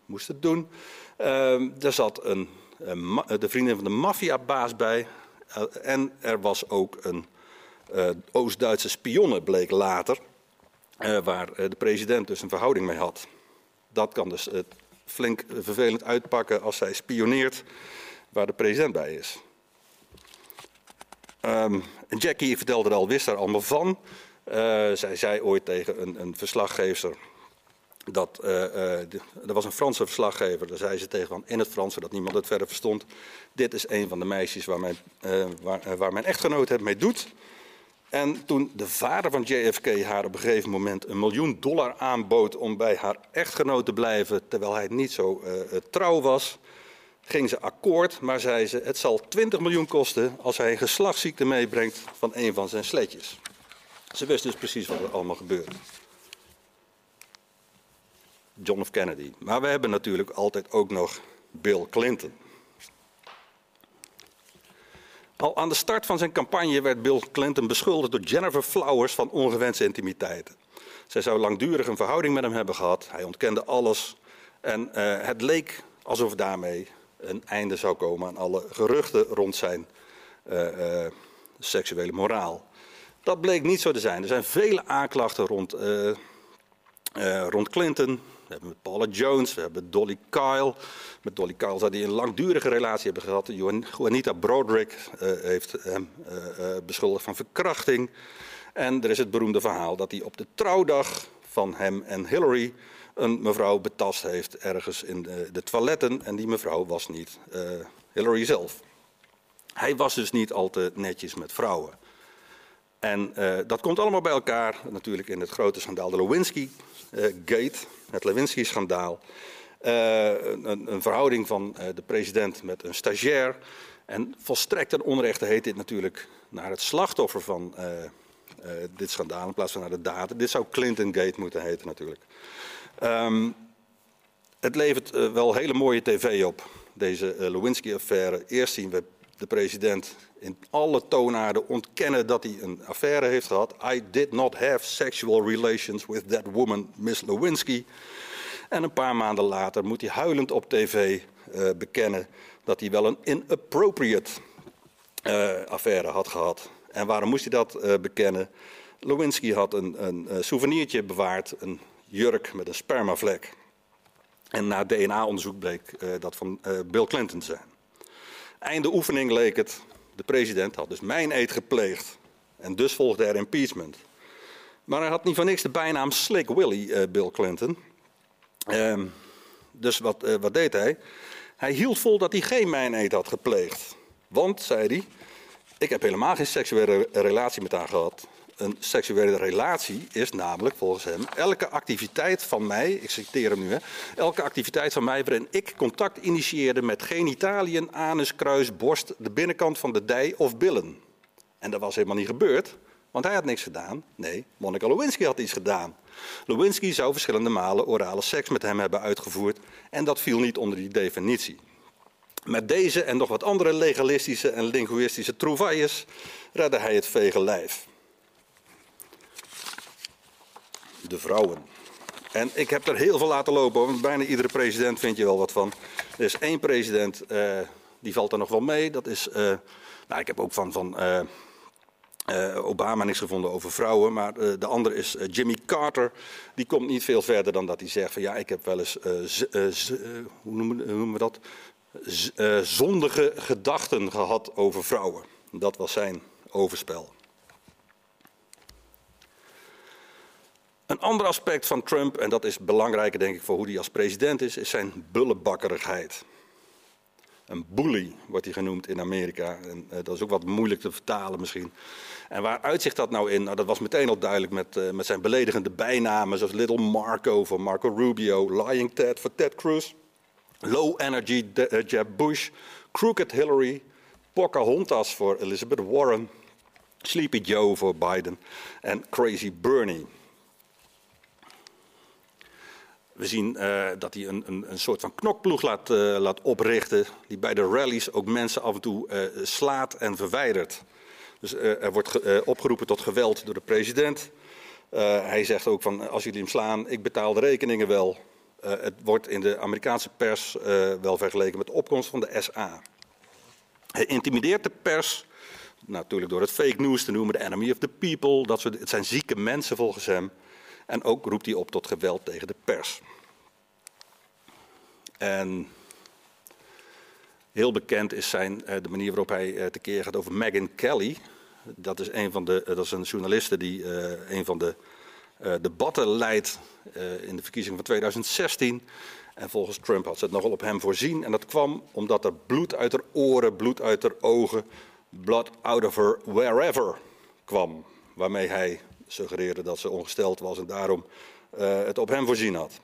moesten 0.06 0.40
doen. 0.40 0.68
er 1.80 1.92
zat 1.92 2.24
een, 2.24 2.48
de 3.38 3.48
vriendin 3.48 3.74
van 3.74 3.84
de 3.84 3.90
maffiabaas 3.90 4.76
bij. 4.76 5.06
en 5.82 6.12
er 6.20 6.40
was 6.40 6.68
ook 6.68 6.96
een 7.00 7.24
Oost-Duitse 8.32 8.88
spionne, 8.88 9.42
bleek 9.42 9.70
later. 9.70 10.18
waar 11.24 11.54
de 11.54 11.76
president 11.78 12.26
dus 12.26 12.42
een 12.42 12.48
verhouding 12.48 12.86
mee 12.86 12.96
had 12.96 13.26
dat 13.96 14.12
kan 14.12 14.28
dus 14.28 14.48
flink 15.04 15.44
vervelend 15.48 16.04
uitpakken 16.04 16.62
als 16.62 16.76
zij 16.76 16.92
spioneert 16.92 17.64
waar 18.28 18.46
de 18.46 18.52
president 18.52 18.92
bij 18.92 19.14
is. 19.14 19.38
Um, 21.46 21.82
Jackie 22.08 22.56
vertelde 22.56 22.88
er 22.88 22.94
al, 22.94 23.08
wist 23.08 23.26
daar 23.26 23.36
allemaal 23.36 23.60
van. 23.60 23.98
Uh, 24.48 24.54
zij 24.94 25.16
zei 25.16 25.40
ooit 25.40 25.64
tegen 25.64 26.02
een, 26.02 26.20
een 26.20 26.36
verslaggever 26.36 27.16
dat 28.10 28.40
uh, 28.44 28.50
uh, 28.50 28.98
er 29.46 29.52
was 29.52 29.64
een 29.64 29.72
Franse 29.72 30.04
verslaggever, 30.04 30.66
daar 30.66 30.78
zei 30.78 30.98
ze 30.98 31.08
tegen 31.08 31.28
van 31.28 31.42
in 31.46 31.58
het 31.58 31.68
Frans, 31.68 31.94
zodat 31.94 32.12
niemand 32.12 32.34
het 32.34 32.46
verder 32.46 32.66
verstond. 32.66 33.04
Dit 33.52 33.74
is 33.74 33.88
een 33.88 34.08
van 34.08 34.18
de 34.18 34.24
meisjes 34.24 34.64
waar 34.64 34.80
mijn, 34.80 34.96
waar, 35.62 35.96
waar 35.96 36.12
mijn 36.12 36.24
echtgenoot 36.24 36.68
het 36.68 36.80
mee 36.80 36.96
doet. 36.96 37.28
En 38.08 38.44
toen 38.44 38.70
de 38.74 38.86
vader 38.86 39.30
van 39.30 39.42
JFK 39.42 40.02
haar 40.02 40.24
op 40.24 40.34
een 40.34 40.40
gegeven 40.40 40.70
moment 40.70 41.08
een 41.08 41.18
miljoen 41.18 41.56
dollar 41.60 41.94
aanbood 41.98 42.56
om 42.56 42.76
bij 42.76 42.96
haar 42.96 43.16
echtgenoot 43.30 43.84
te 43.86 43.92
blijven, 43.92 44.48
terwijl 44.48 44.74
hij 44.74 44.86
niet 44.90 45.12
zo 45.12 45.42
trouw 45.90 46.20
was, 46.20 46.58
ging 47.28 47.48
ze 47.48 47.60
akkoord, 47.60 48.20
maar 48.20 48.40
zei 48.40 48.66
ze: 48.66 48.80
Het 48.84 48.98
zal 48.98 49.20
20 49.28 49.60
miljoen 49.60 49.86
kosten 49.86 50.36
als 50.40 50.56
hij 50.56 50.70
een 50.70 50.78
geslachtsziekte 50.78 51.44
meebrengt 51.44 52.00
van 52.18 52.30
een 52.34 52.54
van 52.54 52.68
zijn 52.68 52.84
sletjes. 52.84 53.40
Ze 54.14 54.26
wist 54.26 54.42
dus 54.42 54.54
precies 54.54 54.86
wat 54.86 55.00
er 55.00 55.10
allemaal 55.10 55.36
gebeurde. 55.36 55.76
John 58.54 58.84
F. 58.84 58.90
Kennedy. 58.90 59.32
Maar 59.38 59.60
we 59.60 59.66
hebben 59.66 59.90
natuurlijk 59.90 60.30
altijd 60.30 60.72
ook 60.72 60.90
nog 60.90 61.20
Bill 61.50 61.86
Clinton. 61.90 62.32
Al 65.36 65.56
aan 65.56 65.68
de 65.68 65.74
start 65.74 66.06
van 66.06 66.18
zijn 66.18 66.32
campagne 66.32 66.80
werd 66.80 67.02
Bill 67.02 67.22
Clinton 67.32 67.66
beschuldigd 67.66 68.12
door 68.12 68.20
Jennifer 68.20 68.62
Flowers 68.62 69.14
van 69.14 69.30
ongewenste 69.30 69.84
intimiteiten. 69.84 70.54
Zij 71.06 71.22
zou 71.22 71.38
langdurig 71.38 71.86
een 71.86 71.96
verhouding 71.96 72.34
met 72.34 72.42
hem 72.42 72.52
hebben 72.52 72.74
gehad. 72.74 73.08
Hij 73.10 73.24
ontkende 73.24 73.64
alles. 73.64 74.16
En 74.60 74.90
uh, 74.94 75.20
het 75.20 75.42
leek 75.42 75.82
alsof 76.02 76.34
daarmee 76.34 76.88
een 77.16 77.42
einde 77.44 77.76
zou 77.76 77.96
komen 77.96 78.28
aan 78.28 78.36
alle 78.36 78.64
geruchten 78.70 79.22
rond 79.22 79.56
zijn 79.56 79.86
uh, 80.50 80.78
uh, 80.78 81.06
seksuele 81.58 82.12
moraal. 82.12 82.66
Dat 83.22 83.40
bleek 83.40 83.62
niet 83.62 83.80
zo 83.80 83.92
te 83.92 84.00
zijn. 84.00 84.22
Er 84.22 84.28
zijn 84.28 84.44
vele 84.44 84.86
aanklachten 84.86 85.46
rond, 85.46 85.76
rond 87.48 87.68
Clinton. 87.68 88.20
We 88.46 88.52
hebben 88.52 88.76
Paula 88.82 89.06
Jones, 89.06 89.54
we 89.54 89.60
hebben 89.60 89.90
Dolly 89.90 90.18
Kyle. 90.28 90.74
Met 91.22 91.36
Dolly 91.36 91.54
Kyle 91.54 91.78
zou 91.78 91.90
hij 91.90 92.04
een 92.04 92.10
langdurige 92.10 92.68
relatie 92.68 93.04
hebben 93.04 93.22
gehad. 93.22 93.50
Juanita 93.96 94.32
Broderick 94.32 94.96
heeft 95.42 95.72
hem 95.72 96.08
beschuldigd 96.84 97.24
van 97.24 97.36
verkrachting. 97.36 98.10
En 98.72 99.02
er 99.02 99.10
is 99.10 99.18
het 99.18 99.30
beroemde 99.30 99.60
verhaal 99.60 99.96
dat 99.96 100.10
hij 100.10 100.22
op 100.22 100.36
de 100.36 100.46
trouwdag 100.54 101.26
van 101.48 101.74
hem 101.74 102.02
en 102.02 102.26
Hillary 102.26 102.74
een 103.16 103.42
mevrouw 103.42 103.78
betast 103.78 104.22
heeft 104.22 104.56
ergens 104.56 105.02
in 105.02 105.22
de, 105.22 105.48
de 105.52 105.62
toiletten. 105.62 106.24
En 106.24 106.36
die 106.36 106.46
mevrouw 106.46 106.86
was 106.86 107.08
niet 107.08 107.38
Hillary 108.12 108.44
zelf. 108.44 108.80
Hij 109.74 109.96
was 109.96 110.14
dus 110.14 110.30
niet 110.30 110.52
al 110.52 110.70
te 110.70 110.92
netjes 110.94 111.34
met 111.34 111.52
vrouwen. 111.52 111.92
En 112.98 113.32
dat 113.66 113.80
komt 113.80 113.98
allemaal 113.98 114.20
bij 114.20 114.32
elkaar, 114.32 114.80
natuurlijk 114.90 115.28
in 115.28 115.40
het 115.40 115.50
grote 115.50 115.80
schandaal 115.80 116.10
de 116.10 116.16
Lewinsky-gate 116.16 117.78
het 118.10 118.24
Lewinsky-schandaal. 118.24 119.20
Uh, 119.82 120.44
een, 120.44 120.92
een, 120.92 121.02
verhouding 121.02 121.46
van 121.46 121.76
uh, 121.78 121.86
de 121.94 122.02
president 122.02 122.62
met 122.62 122.84
een 122.84 122.94
stagiair. 122.94 123.56
En 124.04 124.34
volstrekt 124.38 124.92
een 124.92 125.02
onrechte 125.02 125.44
heet 125.44 125.64
dit 125.64 125.76
natuurlijk 125.76 126.28
naar 126.48 126.70
het 126.70 126.80
slachtoffer 126.80 127.40
van 127.40 127.74
uh, 127.78 127.84
dit 128.96 129.10
schandaal 129.10 129.46
in 129.46 129.54
plaats 129.54 129.72
van 129.72 129.80
naar 129.80 129.90
de 129.90 130.02
dader. 130.02 130.36
Dit 130.36 130.50
zou 130.50 130.64
Clinton 130.70 131.14
Gate 131.14 131.40
moeten 131.40 131.62
heten 131.62 131.86
natuurlijk. 131.86 132.20
Um, 133.02 133.54
het 134.60 134.74
levert 134.74 135.32
wel 135.32 135.54
hele 135.54 135.74
mooie 135.74 136.02
tv 136.02 136.44
op, 136.44 136.68
deze 136.92 137.34
Lewinsky-affaire. 137.38 138.44
Eerst 138.46 138.74
zien 138.74 138.90
we 138.90 139.04
de 139.38 139.46
president 139.46 140.16
in 140.38 140.58
alle 140.70 141.08
toonaarden 141.08 141.68
ontkennen 141.68 142.26
dat 142.26 142.42
hij 142.42 142.58
een 142.60 142.80
affaire 142.86 143.26
heeft 143.26 143.46
gehad. 143.46 143.74
I 143.92 144.02
did 144.10 144.32
not 144.32 144.54
have 144.54 144.84
sexual 144.84 145.48
relations 145.48 146.06
with 146.06 146.28
that 146.28 146.44
woman, 146.52 146.90
Miss 146.94 147.22
Lewinsky. 147.22 147.84
En 148.68 148.82
een 148.82 148.92
paar 148.92 149.16
maanden 149.16 149.44
later 149.44 149.84
moet 149.84 150.00
hij 150.00 150.10
huilend 150.10 150.50
op 150.50 150.68
tv 150.68 151.20
uh, 151.54 151.70
bekennen 151.78 152.26
dat 152.64 152.80
hij 152.80 152.90
wel 152.90 153.06
een 153.06 153.18
inappropriate 153.22 154.30
affaire 155.68 156.08
had 156.08 156.28
gehad. 156.28 156.70
En 156.90 157.06
waarom 157.06 157.28
moest 157.28 157.52
hij 157.52 157.64
dat 157.64 158.00
bekennen? 158.00 158.50
Lewinsky 159.00 159.52
had 159.52 159.74
een, 159.74 160.06
een, 160.06 160.26
een 160.28 160.44
souvenirtje 160.44 161.02
bewaard, 161.02 161.54
een 161.58 161.80
jurk 162.06 162.54
met 162.54 162.68
een 162.68 162.74
spermavlek. 162.74 163.52
En 164.50 164.66
na 164.66 164.84
DNA-onderzoek 164.84 165.58
bleek 165.58 165.92
uh, 165.98 166.10
dat 166.18 166.36
van 166.36 166.58
uh, 166.66 166.80
Bill 166.86 167.06
Clinton 167.06 167.38
te 167.38 167.46
zijn. 167.46 167.64
Einde 168.58 168.92
oefening 168.92 169.30
leek 169.30 169.56
het, 169.56 169.80
de 170.14 170.22
president 170.22 170.74
had 170.74 170.88
dus 170.88 171.00
mijn 171.00 171.32
eet 171.32 171.52
gepleegd. 171.52 172.18
En 172.56 172.76
dus 172.76 172.94
volgde 172.94 173.24
er 173.24 173.36
impeachment. 173.36 173.96
Maar 174.84 175.00
hij 175.00 175.10
had 175.10 175.24
niet 175.24 175.34
van 175.34 175.46
niks 175.46 175.62
de 175.62 175.68
bijnaam 175.68 176.10
Slick 176.10 176.48
Willy, 176.48 176.84
uh, 176.84 177.02
Bill 177.10 177.30
Clinton. 177.30 177.78
Ehm, 178.66 179.06
dus 179.70 179.98
wat, 179.98 180.36
wat 180.40 180.54
deed 180.54 180.72
hij? 180.72 180.98
Hij 181.56 181.72
hield 181.72 181.98
vol 181.98 182.18
dat 182.18 182.32
hij 182.32 182.40
geen 182.40 182.70
mijn 182.70 182.94
eet 182.94 183.12
had 183.12 183.28
gepleegd. 183.28 183.96
Want, 184.28 184.62
zei 184.62 184.86
hij, 184.86 185.04
ik 185.78 185.90
heb 185.90 186.02
helemaal 186.02 186.36
geen 186.36 186.46
seksuele 186.46 187.08
relatie 187.12 187.62
met 187.62 187.72
haar 187.72 187.88
gehad. 187.88 188.26
Een 188.56 188.76
seksuele 188.78 189.36
relatie 189.36 190.06
is 190.12 190.30
namelijk 190.30 190.76
volgens 190.76 191.04
hem 191.04 191.24
elke 191.34 191.68
activiteit 191.68 192.42
van 192.42 192.66
mij, 192.66 192.92
ik 192.92 193.10
citeer 193.10 193.50
hem 193.50 193.58
nu, 193.58 193.70
hè, 193.70 193.76
elke 194.14 194.42
activiteit 194.42 194.92
van 194.92 195.04
mij 195.04 195.24
waarin 195.24 195.46
ik 195.50 195.74
contact 195.76 196.18
initieerde 196.18 196.82
met 196.82 197.02
genitaliën, 197.02 197.94
anus, 197.94 198.34
kruis, 198.34 198.76
borst, 198.76 199.14
de 199.18 199.30
binnenkant 199.30 199.78
van 199.78 199.92
de 199.92 200.04
dij 200.04 200.34
of 200.36 200.56
billen. 200.56 200.98
En 201.58 201.70
dat 201.70 201.80
was 201.80 201.94
helemaal 201.94 202.16
niet 202.16 202.26
gebeurd, 202.26 202.76
want 203.10 203.24
hij 203.24 203.34
had 203.34 203.44
niks 203.44 203.62
gedaan. 203.62 204.04
Nee, 204.14 204.44
Monica 204.56 204.88
Lewinsky 204.88 205.24
had 205.24 205.38
iets 205.38 205.52
gedaan. 205.52 205.96
Lewinsky 206.46 206.92
zou 206.92 207.12
verschillende 207.12 207.50
malen 207.50 207.86
orale 207.86 208.22
seks 208.22 208.48
met 208.48 208.62
hem 208.62 208.80
hebben 208.80 209.00
uitgevoerd 209.00 209.58
en 209.90 210.04
dat 210.04 210.20
viel 210.20 210.38
niet 210.38 210.56
onder 210.56 210.78
die 210.78 210.88
definitie. 210.88 211.56
Met 212.44 212.68
deze 212.68 213.02
en 213.02 213.16
nog 213.16 213.28
wat 213.28 213.44
andere 213.44 213.72
legalistische 213.72 214.50
en 214.50 214.64
linguïstische 214.64 215.36
trouvailles 215.36 216.04
redde 216.52 216.78
hij 216.78 216.94
het 216.94 217.06
vege 217.06 217.40
lijf. 217.40 217.85
De 221.08 221.18
vrouwen. 221.18 221.58
En 222.32 222.50
ik 222.54 222.70
heb 222.70 222.86
er 222.86 222.96
heel 222.96 223.18
veel 223.18 223.26
laten 223.26 223.52
lopen, 223.52 223.86
want 223.86 224.00
bijna 224.00 224.24
iedere 224.24 224.48
president 224.48 224.98
vind 224.98 225.16
je 225.16 225.24
wel 225.24 225.38
wat 225.38 225.52
van. 225.52 225.72
Er 226.18 226.24
is 226.24 226.38
één 226.38 226.60
president, 226.60 227.22
uh, 227.28 227.58
die 228.00 228.12
valt 228.12 228.32
er 228.32 228.38
nog 228.38 228.48
wel 228.48 228.60
mee. 228.60 228.90
Dat 228.90 229.06
is, 229.06 229.28
uh, 229.28 229.34
nou 230.08 230.20
ik 230.20 230.26
heb 230.26 230.40
ook 230.40 230.52
van, 230.52 230.72
van 230.72 230.96
uh, 231.00 232.66
Obama 232.66 233.04
niks 233.04 233.18
gevonden 233.18 233.50
over 233.50 233.72
vrouwen. 233.72 234.12
Maar 234.12 234.34
de 234.58 234.66
andere 234.66 234.94
is 234.94 235.16
Jimmy 235.30 235.56
Carter. 235.66 236.12
Die 236.54 236.66
komt 236.66 236.88
niet 236.88 237.04
veel 237.04 237.22
verder 237.22 237.52
dan 237.52 237.66
dat 237.66 237.80
hij 237.80 237.88
zegt 237.88 238.12
van 238.12 238.22
ja, 238.22 238.36
ik 238.36 238.48
heb 238.48 238.64
wel 238.64 238.78
eens, 238.78 238.98
hoe 240.42 240.52
noemen, 240.52 240.78
hoe 240.78 240.96
noemen 240.96 241.12
we 241.12 241.18
dat? 241.18 241.38
zondige 242.66 243.32
gedachten 243.36 244.10
gehad 244.10 244.56
over 244.56 244.84
vrouwen. 244.84 245.24
Dat 245.50 245.76
was 245.76 245.92
zijn 245.92 246.22
overspel. 246.50 247.14
Een 250.86 251.00
ander 251.00 251.26
aspect 251.26 251.66
van 251.66 251.82
Trump, 251.82 252.16
en 252.16 252.30
dat 252.30 252.44
is 252.44 252.58
belangrijker 252.58 253.18
denk 253.18 253.34
ik 253.34 253.42
voor 253.42 253.56
hoe 253.56 253.66
hij 253.66 253.78
als 253.78 253.88
president 253.88 254.42
is, 254.42 254.56
is 254.56 254.70
zijn 254.70 255.06
bullebakkerigheid. 255.12 256.24
Een 257.46 257.64
bully 257.68 258.14
wordt 258.26 258.44
hij 258.44 258.54
genoemd 258.54 258.88
in 258.88 259.00
Amerika. 259.00 259.58
En, 259.62 259.88
uh, 259.92 259.98
dat 260.02 260.14
is 260.14 260.22
ook 260.22 260.30
wat 260.30 260.44
moeilijk 260.44 260.80
te 260.80 260.92
vertalen 260.92 261.40
misschien. 261.40 261.72
En 262.28 262.42
waar 262.42 262.60
uitzicht 262.60 262.96
dat 262.96 263.10
nou 263.10 263.30
in? 263.30 263.42
Nou, 263.42 263.56
dat 263.56 263.66
was 263.66 263.78
meteen 263.78 264.08
al 264.08 264.18
duidelijk 264.18 264.52
met, 264.52 264.76
uh, 264.76 264.90
met 264.90 265.06
zijn 265.06 265.20
beledigende 265.20 265.70
bijnamen, 265.70 266.38
zoals 266.38 266.52
Little 266.52 266.78
Marco 266.78 267.44
voor 267.44 267.60
Marco 267.60 267.88
Rubio, 267.88 268.64
Lying 268.66 268.94
Ted 268.94 269.20
voor 269.20 269.34
Ted 269.34 269.54
Cruz. 269.54 269.92
Low 270.58 270.94
Energy 270.96 271.44
uh, 271.54 271.82
Jeb 271.86 272.06
Bush, 272.16 272.48
Crooked 272.92 273.32
Hillary, 273.32 273.82
Pocahontas 274.32 275.14
voor 275.14 275.36
Elizabeth 275.36 275.80
Warren, 275.80 276.30
Sleepy 276.98 277.38
Joe 277.38 277.76
voor 277.76 277.94
Biden 277.94 278.38
en 278.80 279.04
Crazy 279.10 279.52
Bernie. 279.60 280.06
We 283.16 283.26
zien 283.26 283.56
uh, 283.58 283.88
dat 283.98 284.14
hij 284.14 284.26
een, 284.26 284.44
een, 284.46 284.64
een, 284.70 284.78
soort 284.78 285.00
van 285.00 285.14
knokploeg 285.14 285.62
laat, 285.62 285.90
uh, 285.90 286.16
laat, 286.18 286.40
oprichten, 286.42 287.06
die 287.26 287.38
bij 287.38 287.54
de 287.54 287.68
rallies 287.68 288.12
ook 288.12 288.26
mensen 288.26 288.62
af 288.62 288.74
en 288.74 288.80
toe 288.80 289.08
uh, 289.08 289.44
slaat 289.44 289.94
en 289.94 290.16
verwijdert. 290.16 290.82
Dus 291.40 291.54
er 291.54 291.92
wordt 291.92 292.44
opgeroepen 292.44 292.86
tot 292.86 293.00
geweld 293.00 293.44
door 293.44 293.54
de 293.54 293.60
president. 293.60 294.30
hij 294.90 295.44
zegt 295.44 295.66
ook 295.66 295.82
van 295.82 296.10
als 296.10 296.24
jullie 296.24 296.38
hem 296.38 296.48
slaan, 296.48 296.88
ik 296.88 297.02
betaal 297.02 297.34
de 297.34 297.40
rekeningen 297.40 297.88
wel. 297.88 298.16
Het 298.60 298.94
wordt 299.02 299.28
in 299.28 299.40
de 299.40 299.58
Amerikaanse 299.58 300.08
pers 300.16 300.56
wel 301.00 301.18
vergeleken 301.18 301.58
met 301.58 301.66
de 301.66 301.72
opkomst 301.72 302.08
van 302.08 302.20
de 302.20 302.36
SA. 302.38 302.82
Hij 303.90 304.04
intimideert 304.04 304.62
de 304.62 304.72
pers, 304.82 305.26
natuurlijk 305.86 306.30
door 306.30 306.40
het 306.40 306.50
fake 306.50 306.80
news 306.82 307.04
te 307.04 307.12
noemen, 307.12 307.38
de 307.38 307.44
enemy 307.44 307.70
of 307.70 307.78
the 307.78 307.88
people. 307.88 308.46
Dat 308.46 308.62
het 308.62 308.88
zijn 308.88 309.04
zieke 309.04 309.36
mensen 309.36 309.76
volgens 309.76 310.06
hem. 310.06 310.30
En 310.86 311.04
ook 311.04 311.24
roept 311.24 311.46
hij 311.46 311.54
op 311.54 311.70
tot 311.70 311.86
geweld 311.86 312.24
tegen 312.24 312.46
de 312.46 312.54
pers. 312.64 313.00
En 315.18 315.68
heel 317.52 317.72
bekend 317.72 318.12
is 318.12 318.30
zijn, 318.30 318.62
uh, 318.66 318.76
de 318.82 318.88
manier 318.88 319.08
waarop 319.08 319.28
hij 319.28 319.70
tekeer 319.70 320.04
gaat 320.04 320.16
over 320.16 320.32
Megyn 320.32 320.74
Kelly. 320.74 321.16
Dat 321.62 322.00
is 322.00 322.12
een 322.12 322.32
van 322.32 322.44
de, 322.44 322.62
dat 322.64 322.84
is 322.84 322.90
een 322.90 323.02
journaliste 323.02 323.56
die 323.56 323.84
een 324.30 324.44
van 324.44 324.58
de 324.58 324.74
debatten 325.60 326.08
leidt 326.08 326.58
in 327.20 327.36
de 327.36 327.42
verkiezingen 327.42 327.76
van 327.76 327.84
2016. 327.84 328.82
En 329.36 329.50
volgens 329.50 329.78
Trump 329.78 330.04
had 330.04 330.18
ze 330.18 330.24
het 330.24 330.34
nogal 330.34 330.50
op 330.50 330.60
hem 330.60 330.80
voorzien. 330.80 331.24
En 331.24 331.30
dat 331.30 331.44
kwam 331.44 331.82
omdat 331.92 332.24
er 332.24 332.32
bloed 332.32 332.74
uit 332.74 332.92
haar 332.92 333.00
oren, 333.12 333.56
bloed 333.56 333.80
uit 333.80 334.02
haar 334.02 334.14
ogen, 334.20 334.64
blood 335.08 335.50
out 335.62 335.84
of 335.84 335.96
her 335.96 336.18
wherever 336.24 336.98
kwam. 337.44 337.84
Waarmee 338.14 338.46
hij 338.46 338.80
suggereerde 339.06 339.62
dat 339.62 339.78
ze 339.78 339.90
ongesteld 339.90 340.40
was 340.40 340.58
en 340.58 340.66
daarom 340.66 341.04
uh, 341.58 341.82
het 341.84 341.98
op 341.98 342.08
hem 342.08 342.26
voorzien 342.26 342.54
had. 342.54 342.80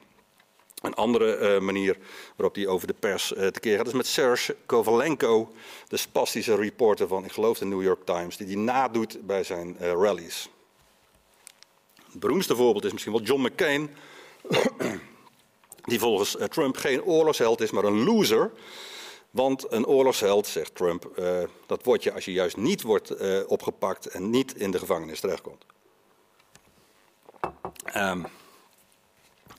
Een 0.81 0.95
andere 0.95 1.39
uh, 1.39 1.61
manier 1.61 1.99
waarop 2.37 2.55
hij 2.55 2.67
over 2.67 2.87
de 2.87 2.95
pers 2.95 3.33
uh, 3.33 3.47
tekeer 3.47 3.77
gaat 3.77 3.87
is 3.87 3.93
met 3.93 4.07
Serge 4.07 4.57
Kovalenko, 4.67 5.53
de 5.89 5.97
spastische 5.97 6.55
reporter 6.55 7.09
van, 7.09 7.25
ik 7.25 7.33
geloof, 7.33 7.59
de 7.59 7.65
New 7.65 7.83
York 7.83 8.05
Times, 8.05 8.37
die 8.37 8.47
die 8.47 8.59
nadoet 8.59 9.27
bij 9.27 9.45
zijn 9.45 9.79
rallies. 9.79 10.49
Het 12.11 12.21
beroemdste 12.21 12.57
voorbeeld 12.57 12.85
is 12.85 12.93
misschien 12.93 13.13
wel 13.13 13.23
John 13.23 13.43
McCain, 13.43 13.91
die 15.83 15.99
volgens 15.99 16.37
Trump 16.49 16.77
geen 16.77 17.03
oorlogsheld 17.03 17.61
is, 17.61 17.71
maar 17.71 17.85
een 17.85 18.05
loser. 18.05 18.53
Want 19.31 19.73
een 19.73 19.87
oorlogsheld, 19.87 20.47
zegt 20.47 20.75
Trump, 20.75 21.23
dat 21.67 21.85
word 21.85 22.03
je 22.03 22.13
als 22.13 22.25
je 22.25 22.33
juist 22.33 22.57
niet 22.57 22.83
wordt 22.83 23.17
opgepakt 23.47 24.07
en 24.07 24.31
niet 24.31 24.55
in 24.55 24.71
de 24.71 24.79
gevangenis 24.79 25.21
terechtkomt. 25.21 25.65
Um, 27.97 28.27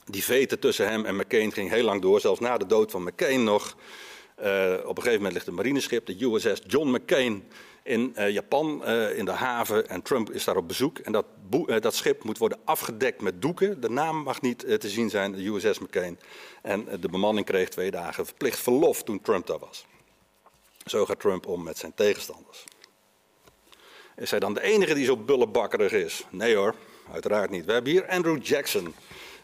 die 0.04 0.24
vete 0.24 0.58
tussen 0.58 0.88
hem 0.88 1.04
en 1.04 1.16
McCain 1.16 1.52
ging 1.52 1.70
heel 1.70 1.84
lang 1.84 2.02
door, 2.02 2.20
zelfs 2.20 2.40
na 2.40 2.56
de 2.56 2.66
dood 2.66 2.90
van 2.90 3.02
McCain 3.02 3.44
nog. 3.44 3.76
Uh, 4.42 4.74
op 4.84 4.96
een 4.96 5.02
gegeven 5.02 5.12
moment 5.12 5.32
ligt 5.32 5.46
een 5.46 5.54
marineschip, 5.54 6.06
de 6.06 6.24
USS 6.24 6.60
John 6.66 6.90
McCain, 6.90 7.44
in 7.82 8.14
uh, 8.18 8.30
Japan 8.30 8.82
uh, 8.84 9.18
in 9.18 9.24
de 9.24 9.30
haven. 9.30 9.88
En 9.88 10.02
Trump 10.02 10.30
is 10.30 10.44
daar 10.44 10.56
op 10.56 10.68
bezoek. 10.68 10.98
En 10.98 11.12
dat, 11.12 11.26
dat, 11.80 11.94
schip 11.94 12.24
moet 12.24 12.38
worden 12.38 12.58
afgedekt 12.64 13.20
met 13.20 13.42
doeken. 13.42 13.80
De 13.80 13.90
naam 13.90 14.22
mag 14.22 14.40
niet 14.40 14.58
te 14.58 14.88
zien 14.88 15.10
zijn, 15.10 15.32
de 15.32 15.46
USS 15.46 15.78
McCain. 15.78 16.18
En 16.62 16.88
de 17.00 17.08
bemanning 17.08 17.46
kreeg 17.46 17.68
twee 17.68 17.90
dagen 17.90 18.26
verplicht 18.26 18.58
verlof 18.58 19.02
toen 19.02 19.20
Trump 19.20 19.46
daar 19.46 19.58
was. 19.58 19.86
Zo 20.84 21.04
gaat 21.04 21.20
Trump 21.20 21.46
om 21.46 21.62
met 21.62 21.78
zijn 21.78 21.94
tegenstanders. 21.94 22.64
Is 24.16 24.30
hij 24.30 24.40
dan 24.40 24.54
de 24.54 24.62
enige 24.62 24.94
die 24.94 25.04
zo 25.04 25.16
bullebakkerig 25.16 25.92
is? 25.92 26.24
Nee 26.30 26.56
hoor, 26.56 26.74
uiteraard 27.12 27.50
niet. 27.50 27.64
We 27.64 27.72
hebben 27.72 27.92
hier 27.92 28.08
Andrew 28.08 28.44
Jackson. 28.44 28.94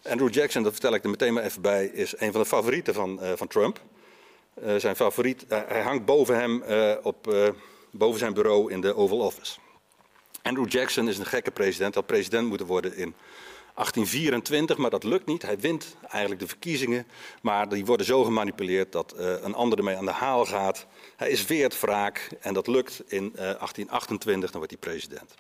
Andrew 0.09 0.35
Jackson, 0.35 0.63
dat 0.63 0.73
vertel 0.73 0.95
ik 0.95 1.05
er 1.05 1.11
meteen 1.11 1.35
maar 1.35 1.43
even 1.43 1.63
bij, 1.63 1.87
is 1.87 2.15
een 2.19 2.33
van 2.33 2.41
de 2.41 2.47
favorieten 2.47 2.95
van, 2.95 3.19
uh, 3.23 3.33
van 3.35 3.47
Trump. 3.47 3.81
Uh, 4.65 4.77
zijn 4.77 4.97
favoriet, 4.97 5.45
uh, 5.49 5.59
hij 5.67 5.83
hangt 5.83 6.05
boven 6.05 6.37
hem 6.37 6.63
op, 7.03 7.35
boven 7.91 8.19
zijn 8.19 8.35
bureau 8.35 8.73
in 8.73 8.81
de 8.81 8.97
Oval 8.97 9.19
Office. 9.19 9.59
Andrew 10.43 10.71
Jackson 10.71 11.09
is 11.09 11.19
een 11.19 11.27
gekke 11.27 11.51
president, 11.51 11.95
had 11.95 12.07
president 12.07 12.49
moeten 12.49 12.67
worden 12.67 12.97
in 12.97 13.15
1824, 13.75 14.77
maar 14.77 14.91
dat 14.91 15.05
lukt 15.05 15.27
niet. 15.27 15.43
Hij 15.43 15.59
wint 15.59 15.97
eigenlijk 16.09 16.41
de 16.41 16.49
verkiezingen, 16.49 17.07
maar 17.43 17.69
die 17.69 17.85
worden 17.85 18.07
zo 18.07 18.25
gemanipuleerd 18.25 18.93
dat 18.93 19.15
een 19.17 19.55
ander 19.55 19.79
ermee 19.79 19.97
aan 19.97 20.05
de 20.05 20.11
haal 20.11 20.47
gaat. 20.47 20.87
Hij 21.17 21.31
is 21.31 21.47
weer 21.47 21.63
het 21.63 21.81
wraak 21.81 22.29
en 22.41 22.55
dat 22.55 22.67
lukt 22.67 23.03
in 23.07 23.31
1828, 23.35 24.51
dan 24.51 24.61
wordt 24.61 24.73
hij 24.81 24.91
president. 24.91 25.35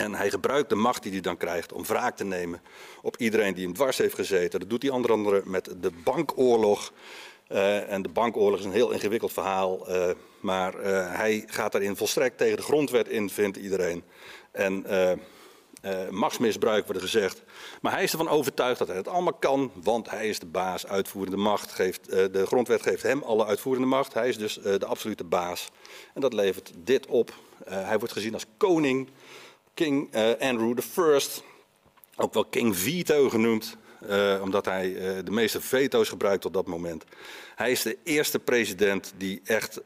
En 0.00 0.14
hij 0.14 0.30
gebruikt 0.30 0.68
de 0.68 0.74
macht 0.74 1.02
die 1.02 1.12
hij 1.12 1.20
dan 1.20 1.36
krijgt 1.36 1.72
om 1.72 1.84
wraak 1.84 2.16
te 2.16 2.24
nemen 2.24 2.62
op 3.02 3.16
iedereen 3.16 3.54
die 3.54 3.64
hem 3.64 3.74
dwars 3.74 3.98
heeft 3.98 4.14
gezeten. 4.14 4.60
Dat 4.60 4.70
doet 4.70 4.82
hij 4.82 4.90
onder 4.90 5.12
andere 5.12 5.42
met 5.44 5.74
de 5.80 5.90
bankoorlog. 6.04 6.92
Uh, 7.48 7.92
en 7.92 8.02
de 8.02 8.08
bankoorlog 8.08 8.58
is 8.58 8.64
een 8.64 8.72
heel 8.72 8.90
ingewikkeld 8.90 9.32
verhaal. 9.32 9.90
Uh, 9.90 10.10
maar 10.40 10.74
uh, 10.74 11.14
hij 11.16 11.44
gaat 11.46 11.72
daarin 11.72 11.96
volstrekt 11.96 12.38
tegen 12.38 12.56
de 12.56 12.62
grondwet 12.62 13.08
in, 13.08 13.30
vindt 13.30 13.56
iedereen. 13.56 14.04
En 14.52 14.86
machtsmisbruik 16.10 16.86
wordt 16.86 17.00
gezegd. 17.00 17.42
Maar 17.80 17.92
hij 17.92 18.02
is 18.02 18.12
ervan 18.12 18.28
overtuigd 18.28 18.78
dat 18.78 18.88
hij 18.88 18.96
het 18.96 19.08
allemaal 19.08 19.32
kan, 19.32 19.72
want 19.74 20.10
hij 20.10 20.28
is 20.28 20.38
de 20.38 20.46
baas, 20.46 20.86
uitvoerende 20.86 21.36
macht. 21.36 21.72
Geeft, 21.72 22.10
de 22.10 22.46
grondwet 22.46 22.82
geeft 22.82 23.02
hem 23.02 23.22
alle 23.22 23.46
uitvoerende 23.46 23.88
macht. 23.88 24.14
Hij 24.14 24.28
is 24.28 24.38
dus 24.38 24.54
de 24.54 24.86
absolute 24.86 25.24
baas. 25.24 25.70
En 26.14 26.20
dat 26.20 26.32
levert 26.32 26.72
dit 26.76 27.06
op. 27.06 27.34
hij 27.64 27.98
wordt 27.98 28.12
gezien 28.12 28.34
als 28.34 28.44
koning, 28.56 29.10
King 29.74 30.16
Andrew 30.40 30.78
I. 30.78 31.20
Ook 32.16 32.34
wel 32.34 32.44
King 32.44 32.76
Veto 32.76 33.28
genoemd, 33.28 33.76
omdat 34.42 34.64
hij 34.64 34.92
de 35.24 35.30
meeste 35.30 35.60
veto's 35.60 36.08
gebruikt 36.08 36.44
op 36.44 36.52
dat 36.52 36.66
moment. 36.66 37.04
Hij 37.54 37.70
is 37.70 37.82
de 37.82 37.98
eerste 38.02 38.38
president 38.38 39.12
die 39.16 39.40
echt 39.44 39.80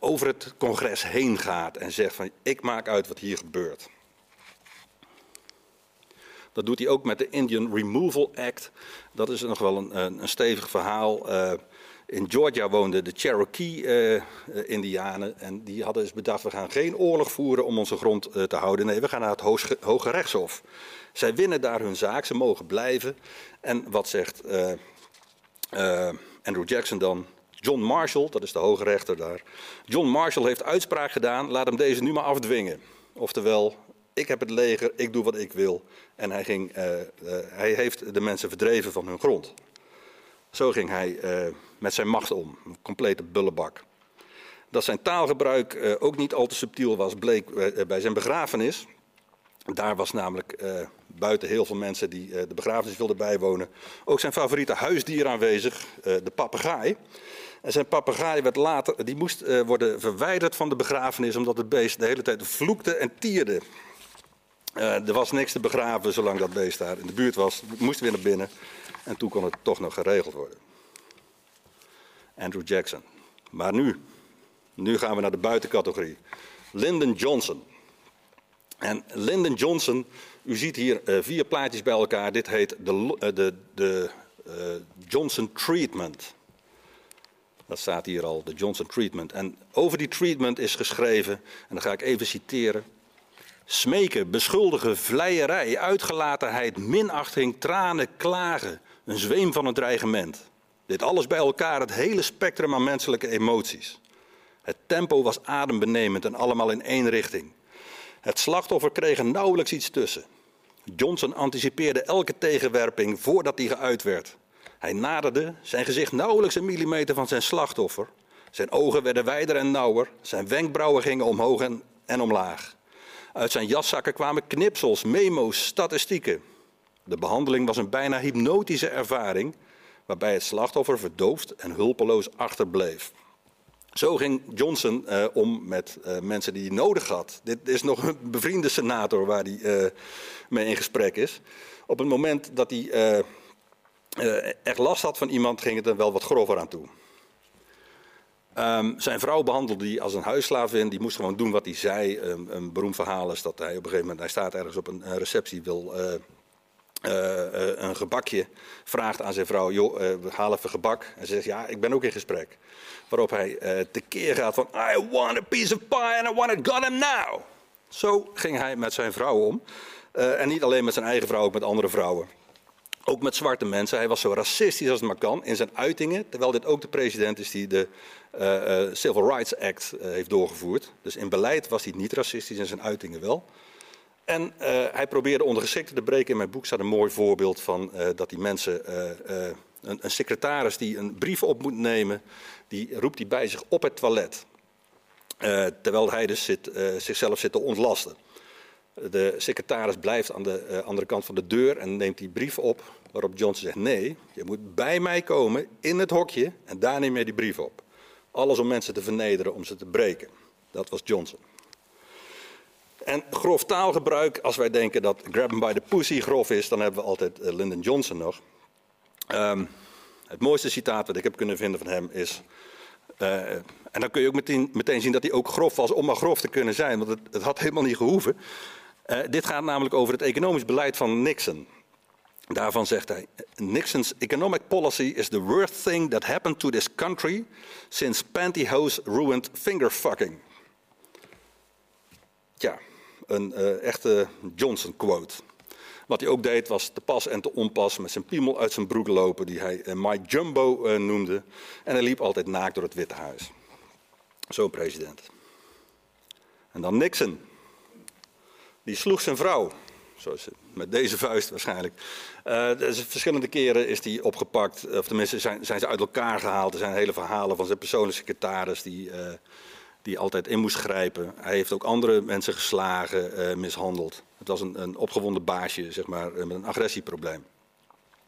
over 0.00 0.26
het 0.26 0.54
congres 0.58 1.02
heen 1.02 1.38
gaat 1.38 1.76
en 1.76 1.92
zegt 1.92 2.14
van 2.14 2.30
ik 2.42 2.62
maak 2.62 2.88
uit 2.88 3.08
wat 3.08 3.18
hier 3.18 3.36
gebeurt. 3.36 3.88
Dat 6.52 6.66
doet 6.66 6.78
hij 6.78 6.88
ook 6.88 7.04
met 7.04 7.18
de 7.18 7.28
Indian 7.28 7.74
Removal 7.74 8.32
Act. 8.34 8.70
Dat 9.12 9.28
is 9.28 9.40
nog 9.40 9.58
wel 9.58 9.76
een, 9.76 9.96
een 9.96 10.28
stevig 10.28 10.70
verhaal. 10.70 11.28
In 12.10 12.30
Georgia 12.30 12.68
woonden 12.68 13.04
de 13.04 13.12
Cherokee-Indianen. 13.14 15.38
en 15.38 15.64
die 15.64 15.84
hadden 15.84 16.02
dus 16.02 16.12
bedacht: 16.12 16.42
we 16.42 16.50
gaan 16.50 16.70
geen 16.70 16.96
oorlog 16.96 17.32
voeren 17.32 17.66
om 17.66 17.78
onze 17.78 17.96
grond 17.96 18.32
te 18.32 18.56
houden. 18.56 18.86
Nee, 18.86 19.00
we 19.00 19.08
gaan 19.08 19.20
naar 19.20 19.30
het 19.30 19.40
Hoge 19.80 20.10
Rechtshof. 20.10 20.62
Zij 21.12 21.34
winnen 21.34 21.60
daar 21.60 21.80
hun 21.80 21.96
zaak, 21.96 22.24
ze 22.24 22.34
mogen 22.34 22.66
blijven. 22.66 23.16
En 23.60 23.90
wat 23.90 24.08
zegt 24.08 24.42
Andrew 26.42 26.68
Jackson 26.68 26.98
dan? 26.98 27.26
John 27.50 27.80
Marshall, 27.80 28.28
dat 28.30 28.42
is 28.42 28.52
de 28.52 28.58
hoge 28.58 28.84
rechter 28.84 29.16
daar. 29.16 29.42
John 29.84 30.08
Marshall 30.08 30.46
heeft 30.46 30.62
uitspraak 30.62 31.10
gedaan, 31.10 31.50
laat 31.50 31.66
hem 31.66 31.76
deze 31.76 32.02
nu 32.02 32.12
maar 32.12 32.24
afdwingen. 32.24 32.80
Oftewel, 33.12 33.76
ik 34.12 34.28
heb 34.28 34.40
het 34.40 34.50
leger, 34.50 34.92
ik 34.96 35.12
doe 35.12 35.24
wat 35.24 35.36
ik 35.36 35.52
wil. 35.52 35.84
En 36.14 36.30
hij, 36.30 36.44
ging, 36.44 36.72
hij 37.48 37.72
heeft 37.72 38.14
de 38.14 38.20
mensen 38.20 38.48
verdreven 38.48 38.92
van 38.92 39.06
hun 39.06 39.18
grond. 39.18 39.54
Zo 40.50 40.72
ging 40.72 40.88
hij 40.88 41.18
met 41.80 41.94
zijn 41.94 42.08
macht 42.08 42.30
om, 42.30 42.58
een 42.66 42.76
complete 42.82 43.22
bullebak. 43.22 43.84
Dat 44.70 44.84
zijn 44.84 45.02
taalgebruik 45.02 45.96
ook 45.98 46.16
niet 46.16 46.34
al 46.34 46.46
te 46.46 46.54
subtiel 46.54 46.96
was, 46.96 47.14
bleek 47.14 47.74
bij 47.86 48.00
zijn 48.00 48.14
begrafenis. 48.14 48.86
Daar 49.64 49.96
was 49.96 50.12
namelijk 50.12 50.64
buiten 51.06 51.48
heel 51.48 51.64
veel 51.64 51.76
mensen 51.76 52.10
die 52.10 52.28
de 52.28 52.54
begrafenis 52.54 52.96
wilden 52.96 53.16
bijwonen, 53.16 53.68
ook 54.04 54.20
zijn 54.20 54.32
favoriete 54.32 54.72
huisdier 54.72 55.26
aanwezig, 55.26 55.86
de 56.02 56.32
papegaai. 56.34 56.96
En 57.62 57.72
zijn 57.72 57.86
papegaai 57.86 58.42
werd 58.42 58.56
later, 58.56 59.04
die 59.04 59.16
moest 59.16 59.64
worden 59.66 60.00
verwijderd 60.00 60.56
van 60.56 60.68
de 60.68 60.76
begrafenis 60.76 61.36
omdat 61.36 61.56
het 61.56 61.68
beest 61.68 62.00
de 62.00 62.06
hele 62.06 62.22
tijd 62.22 62.46
vloekte 62.46 62.94
en 62.94 63.12
tierde. 63.18 63.60
Er 64.74 65.12
was 65.12 65.30
niks 65.30 65.52
te 65.52 65.60
begraven 65.60 66.12
zolang 66.12 66.38
dat 66.38 66.52
beest 66.52 66.78
daar 66.78 66.98
in 66.98 67.06
de 67.06 67.12
buurt 67.12 67.34
was. 67.34 67.62
Het 67.70 67.80
moest 67.80 68.00
weer 68.00 68.12
naar 68.12 68.20
binnen. 68.20 68.48
En 69.04 69.16
toen 69.16 69.28
kon 69.28 69.44
het 69.44 69.56
toch 69.62 69.80
nog 69.80 69.94
geregeld 69.94 70.34
worden. 70.34 70.58
Andrew 72.40 72.68
Jackson. 72.68 73.02
Maar 73.50 73.72
nu, 73.72 74.00
nu 74.74 74.98
gaan 74.98 75.14
we 75.14 75.20
naar 75.20 75.30
de 75.30 75.36
buitencategorie. 75.36 76.16
Lyndon 76.72 77.12
Johnson. 77.12 77.62
En 78.78 79.04
Lyndon 79.12 79.54
Johnson, 79.54 80.06
u 80.42 80.56
ziet 80.56 80.76
hier 80.76 81.00
uh, 81.04 81.22
vier 81.22 81.44
plaatjes 81.44 81.82
bij 81.82 81.92
elkaar. 81.92 82.32
Dit 82.32 82.48
heet 82.48 82.76
de, 82.78 83.16
de, 83.34 83.54
de 83.74 84.10
Johnson 85.08 85.52
Treatment. 85.52 86.34
Dat 87.66 87.78
staat 87.78 88.06
hier 88.06 88.24
al, 88.24 88.42
de 88.44 88.52
Johnson 88.52 88.86
Treatment. 88.86 89.32
En 89.32 89.56
over 89.72 89.98
die 89.98 90.08
treatment 90.08 90.58
is 90.58 90.74
geschreven, 90.74 91.32
en 91.32 91.74
dan 91.74 91.82
ga 91.82 91.92
ik 91.92 92.02
even 92.02 92.26
citeren. 92.26 92.84
Smeken, 93.64 94.30
beschuldigen, 94.30 94.96
vleierij, 94.96 95.78
uitgelatenheid, 95.78 96.76
minachting, 96.76 97.56
tranen, 97.58 98.16
klagen. 98.16 98.80
Een 99.04 99.18
zweem 99.18 99.52
van 99.52 99.66
een 99.66 99.74
dreigement. 99.74 100.49
Dit 100.90 101.02
alles 101.02 101.26
bij 101.26 101.38
elkaar, 101.38 101.80
het 101.80 101.92
hele 101.92 102.22
spectrum 102.22 102.74
aan 102.74 102.84
menselijke 102.84 103.28
emoties. 103.28 104.00
Het 104.62 104.76
tempo 104.86 105.22
was 105.22 105.42
adembenemend 105.42 106.24
en 106.24 106.34
allemaal 106.34 106.70
in 106.70 106.82
één 106.82 107.08
richting. 107.08 107.52
Het 108.20 108.38
slachtoffer 108.38 108.90
kreeg 108.90 109.18
er 109.18 109.24
nauwelijks 109.24 109.72
iets 109.72 109.90
tussen. 109.90 110.24
Johnson 110.96 111.34
anticipeerde 111.34 112.02
elke 112.02 112.34
tegenwerping 112.38 113.20
voordat 113.20 113.56
die 113.56 113.68
geuit 113.68 114.02
werd. 114.02 114.36
Hij 114.78 114.92
naderde, 114.92 115.54
zijn 115.62 115.84
gezicht 115.84 116.12
nauwelijks 116.12 116.54
een 116.54 116.64
millimeter 116.64 117.14
van 117.14 117.28
zijn 117.28 117.42
slachtoffer. 117.42 118.08
Zijn 118.50 118.72
ogen 118.72 119.02
werden 119.02 119.24
wijder 119.24 119.56
en 119.56 119.70
nauwer, 119.70 120.10
zijn 120.20 120.48
wenkbrauwen 120.48 121.02
gingen 121.02 121.26
omhoog 121.26 121.60
en, 121.60 121.82
en 122.06 122.20
omlaag. 122.20 122.76
Uit 123.32 123.52
zijn 123.52 123.66
jaszakken 123.66 124.14
kwamen 124.14 124.46
knipsels, 124.46 125.04
memo's, 125.04 125.66
statistieken. 125.66 126.42
De 127.04 127.16
behandeling 127.16 127.66
was 127.66 127.76
een 127.76 127.90
bijna 127.90 128.20
hypnotische 128.20 128.88
ervaring, 128.88 129.54
waarbij 130.10 130.32
het 130.32 130.42
slachtoffer 130.42 130.98
verdoofd 130.98 131.54
en 131.54 131.70
hulpeloos 131.70 132.36
achterbleef. 132.36 133.12
Zo 133.92 134.16
ging 134.16 134.42
Johnson 134.54 135.04
uh, 135.08 135.26
om 135.32 135.68
met 135.68 135.98
uh, 136.06 136.18
mensen 136.18 136.54
die 136.54 136.66
hij 136.66 136.76
nodig 136.76 137.08
had. 137.08 137.40
Dit 137.44 137.68
is 137.68 137.82
nog 137.82 138.02
een 138.02 138.30
bevriende 138.30 138.68
senator 138.68 139.26
waar 139.26 139.42
hij 139.42 139.58
uh, 139.62 139.86
mee 140.48 140.66
in 140.66 140.76
gesprek 140.76 141.16
is. 141.16 141.40
Op 141.86 141.98
het 141.98 142.08
moment 142.08 142.50
dat 142.56 142.70
hij 142.70 143.24
echt 144.62 144.78
last 144.78 145.02
had 145.02 145.18
van 145.18 145.28
iemand, 145.28 145.60
ging 145.60 145.76
het 145.76 145.86
er 145.86 145.96
wel 145.96 146.12
wat 146.12 146.22
grover 146.22 146.58
aan 146.58 146.68
toe. 146.68 146.86
Um, 148.58 149.00
zijn 149.00 149.20
vrouw 149.20 149.42
behandelde 149.42 149.88
hij 149.88 150.00
als 150.00 150.14
een 150.14 150.22
huisslaaf 150.22 150.70
Die 150.70 151.00
moest 151.00 151.16
gewoon 151.16 151.36
doen 151.36 151.50
wat 151.50 151.64
hij 151.64 151.74
zei. 151.74 152.18
Een 152.48 152.72
beroemd 152.72 152.94
verhaal 152.94 153.32
is 153.32 153.42
dat 153.42 153.58
hij 153.58 153.70
op 153.70 153.76
een 153.76 153.90
gegeven 153.90 154.00
moment, 154.00 154.18
hij 154.18 154.28
staat 154.28 154.54
ergens 154.54 154.76
op 154.76 154.86
een 154.86 155.18
receptie, 155.18 155.62
wil 155.62 155.94
uh, 157.02 157.12
uh, 157.12 157.72
een 157.76 157.96
gebakje, 157.96 158.46
vraagt 158.84 159.22
aan 159.22 159.32
zijn 159.32 159.46
vrouw, 159.46 159.70
joh, 159.70 159.96
we 159.96 160.28
halen 160.30 160.58
even 160.58 160.70
gebak. 160.70 161.04
En 161.16 161.26
ze 161.26 161.32
zegt, 161.32 161.44
ja, 161.44 161.66
ik 161.66 161.80
ben 161.80 161.92
ook 161.92 162.04
in 162.04 162.12
gesprek. 162.12 162.58
Waarop 163.08 163.30
hij 163.30 163.58
tekeer 163.90 164.34
gaat 164.34 164.54
van, 164.54 164.68
I 164.74 165.08
want 165.10 165.38
a 165.38 165.40
piece 165.48 165.74
of 165.74 165.88
pie 165.88 166.18
and 166.18 166.28
I 166.28 166.34
want 166.34 166.52
it 166.52 166.84
him 166.84 166.98
now. 166.98 167.40
Zo 167.88 168.30
ging 168.34 168.58
hij 168.58 168.76
met 168.76 168.92
zijn 168.92 169.12
vrouw 169.12 169.36
om. 169.36 169.62
en 170.12 170.48
niet 170.48 170.62
alleen 170.62 170.84
met 170.84 170.94
zijn 170.94 171.06
eigen 171.06 171.28
vrouw, 171.28 171.42
ook 171.42 171.52
met 171.52 171.64
andere 171.64 171.88
vrouwen. 171.88 172.28
Ook 173.04 173.22
met 173.22 173.34
zwarte 173.34 173.64
mensen. 173.64 173.98
Hij 173.98 174.08
was 174.08 174.20
zo 174.20 174.32
racistisch 174.32 174.90
als 174.90 175.00
het 175.00 175.08
maar 175.08 175.18
kan 175.18 175.44
in 175.44 175.56
zijn 175.56 175.70
uitingen. 175.74 176.28
Terwijl 176.28 176.52
dit 176.52 176.66
ook 176.66 176.80
de 176.80 176.88
president 176.88 177.38
is 177.38 177.50
die 177.50 177.66
de 177.66 177.88
uh, 178.40 178.86
uh, 178.86 178.94
Civil 178.94 179.28
Rights 179.28 179.56
Act 179.56 179.92
uh, 179.94 180.02
heeft 180.02 180.30
doorgevoerd. 180.30 180.92
Dus 181.02 181.16
in 181.16 181.28
beleid 181.28 181.68
was 181.68 181.84
hij 181.84 181.92
niet 181.96 182.12
racistisch, 182.12 182.58
in 182.58 182.66
zijn 182.66 182.82
uitingen 182.82 183.20
wel. 183.20 183.44
En 184.30 184.52
hij 184.92 185.06
probeerde 185.08 185.44
ondergeschikten 185.44 185.94
te 185.94 186.02
breken. 186.02 186.30
In 186.30 186.36
mijn 186.36 186.50
boek 186.50 186.66
staat 186.66 186.80
een 186.80 186.86
mooi 186.86 187.10
voorbeeld 187.10 187.60
van 187.60 187.90
dat 188.14 188.28
die 188.28 188.38
mensen. 188.38 188.92
Een, 189.82 189.98
een, 190.00 190.10
secretaris 190.10 190.76
die 190.76 190.98
een 190.98 191.14
brief 191.14 191.42
op 191.42 191.62
moet 191.62 191.74
nemen, 191.74 192.22
die 192.68 192.98
roept 192.98 193.18
hij 193.18 193.26
bij 193.26 193.46
zich 193.46 193.62
op 193.68 193.82
het 193.82 193.96
toilet. 193.96 194.46
terwijl 195.82 196.10
hij 196.10 196.26
dus 196.26 196.44
zit, 196.44 196.70
zichzelf 196.98 197.38
zit 197.38 197.52
te 197.52 197.60
ontlasten. 197.60 198.16
De 199.10 199.34
secretaris 199.36 199.96
blijft 199.96 200.32
aan 200.32 200.42
de 200.42 200.82
andere 200.84 201.06
kant 201.06 201.24
van 201.24 201.34
de 201.34 201.46
deur 201.46 201.76
en 201.76 201.96
neemt 201.96 202.18
die 202.18 202.28
brief 202.28 202.58
op. 202.58 202.82
Waarop 203.12 203.38
Johnson 203.38 203.64
zegt: 203.64 203.76
Nee, 203.76 204.16
je 204.32 204.44
moet 204.44 204.74
bij 204.74 205.00
mij 205.00 205.22
komen 205.22 205.66
in 205.80 205.98
het 205.98 206.10
hokje 206.10 206.52
en 206.64 206.78
daar 206.78 207.00
neem 207.00 207.16
je 207.16 207.24
die 207.24 207.34
brief 207.34 207.58
op. 207.58 207.82
Alles 208.30 208.58
om 208.58 208.66
mensen 208.66 208.94
te 208.94 209.02
vernederen, 209.02 209.54
om 209.54 209.64
ze 209.64 209.76
te 209.76 209.86
breken. 209.86 210.28
Dat 210.70 210.88
was 210.88 211.00
Johnson. 211.04 211.38
En 213.04 213.24
grof 213.30 213.64
taalgebruik, 213.64 214.38
als 214.38 214.56
wij 214.56 214.70
denken 214.70 215.02
dat 215.02 215.22
grab 215.30 215.50
him 215.50 215.60
by 215.60 215.72
the 215.72 215.82
pussy 215.88 216.20
grof 216.20 216.50
is, 216.50 216.68
dan 216.68 216.80
hebben 216.80 217.00
we 217.00 217.06
altijd 217.06 217.40
uh, 217.40 217.52
Lyndon 217.52 217.80
Johnson 217.80 218.16
nog. 218.16 218.40
Um, 219.28 219.68
het 220.26 220.40
mooiste 220.40 220.70
citaat 220.70 221.06
wat 221.06 221.16
ik 221.16 221.24
heb 221.24 221.36
kunnen 221.36 221.56
vinden 221.56 221.80
van 221.80 221.88
hem 221.88 222.08
is. 222.12 222.42
Uh, 223.18 223.52
en 223.90 224.00
dan 224.00 224.10
kun 224.10 224.22
je 224.22 224.28
ook 224.28 224.34
meteen, 224.34 224.70
meteen, 224.72 225.00
zien 225.00 225.12
dat 225.12 225.22
hij 225.22 225.32
ook 225.32 225.48
grof 225.48 225.76
was 225.76 225.92
om 225.92 226.04
maar 226.04 226.16
grof 226.16 226.40
te 226.40 226.48
kunnen 226.48 226.74
zijn, 226.74 226.98
want 226.98 227.10
het, 227.10 227.20
het 227.30 227.42
had 227.42 227.58
helemaal 227.58 227.82
niet 227.82 227.96
gehoeven. 227.96 228.36
Uh, 229.06 229.18
dit 229.30 229.46
gaat 229.46 229.64
namelijk 229.64 229.94
over 229.94 230.12
het 230.12 230.22
economisch 230.22 230.64
beleid 230.64 230.96
van 230.96 231.22
Nixon. 231.22 231.66
Daarvan 232.46 232.86
zegt 232.86 233.08
hij: 233.08 233.26
Nixon's 233.54 234.12
economic 234.18 234.60
policy 234.68 235.12
is 235.16 235.28
the 235.28 235.40
worst 235.40 235.82
thing 235.82 236.10
that 236.10 236.24
happened 236.24 236.58
to 236.58 236.70
this 236.70 236.94
country 236.94 237.44
since 237.88 238.24
pantyhose 238.24 239.00
ruined 239.04 239.50
fingerfucking. 239.52 240.38
Ja, 242.54 242.78
een 243.30 243.52
uh, 243.56 243.82
echte 243.82 244.28
Johnson 244.54 244.96
quote. 244.96 245.34
Wat 246.06 246.20
hij 246.20 246.28
ook 246.28 246.42
deed 246.42 246.68
was 246.68 246.88
te 246.88 247.00
pas 247.00 247.26
en 247.26 247.40
te 247.40 247.52
onpas 247.52 247.98
met 247.98 248.10
zijn 248.10 248.24
piemel 248.24 248.60
uit 248.60 248.72
zijn 248.72 248.86
broek 248.86 249.08
lopen, 249.08 249.46
die 249.46 249.60
hij 249.60 249.86
uh, 249.86 249.94
My 249.94 250.20
Jumbo 250.26 250.86
uh, 250.86 250.96
noemde. 250.96 251.42
En 251.84 251.92
hij 251.94 252.02
liep 252.02 252.20
altijd 252.20 252.46
naakt 252.46 252.74
door 252.74 252.84
het 252.84 252.94
Witte 252.94 253.14
Huis. 253.14 253.50
Zo'n 254.48 254.70
president. 254.70 255.20
En 256.72 256.80
dan 256.80 256.96
Nixon. 256.96 257.40
Die 258.82 258.96
sloeg 258.96 259.20
zijn 259.20 259.36
vrouw. 259.36 259.70
Zoals 260.16 260.48
met 260.74 260.92
deze 260.92 261.18
vuist 261.18 261.50
waarschijnlijk. 261.50 261.94
Verschillende 263.08 263.48
keren 263.48 263.88
is 263.88 264.04
hij 264.04 264.20
opgepakt. 264.20 264.86
Of 264.98 265.06
tenminste 265.06 265.38
zijn, 265.38 265.64
zijn, 265.64 265.80
ze 265.80 265.86
uit 265.86 266.00
elkaar 266.00 266.40
gehaald. 266.40 266.72
Er 266.72 266.78
zijn 266.78 266.94
hele 266.94 267.12
verhalen 267.12 267.56
van 267.56 267.66
zijn 267.66 267.78
persoonlijke 267.78 268.16
secretaris. 268.16 268.82
Die, 268.82 269.10
die 270.02 270.18
altijd 270.18 270.48
in 270.48 270.58
moest 270.58 270.76
grijpen. 270.76 271.34
Hij 271.36 271.54
heeft 271.54 271.72
ook 271.72 271.84
andere 271.84 272.20
mensen 272.20 272.54
geslagen, 272.54 273.60
mishandeld. 273.60 274.22
Het 274.38 274.48
was 274.48 274.60
een, 274.60 274.82
een 274.82 274.96
opgewonden 274.96 275.44
baasje, 275.44 275.92
zeg 275.92 276.06
maar, 276.06 276.32
met 276.32 276.50
een 276.50 276.64
agressieprobleem. 276.64 277.44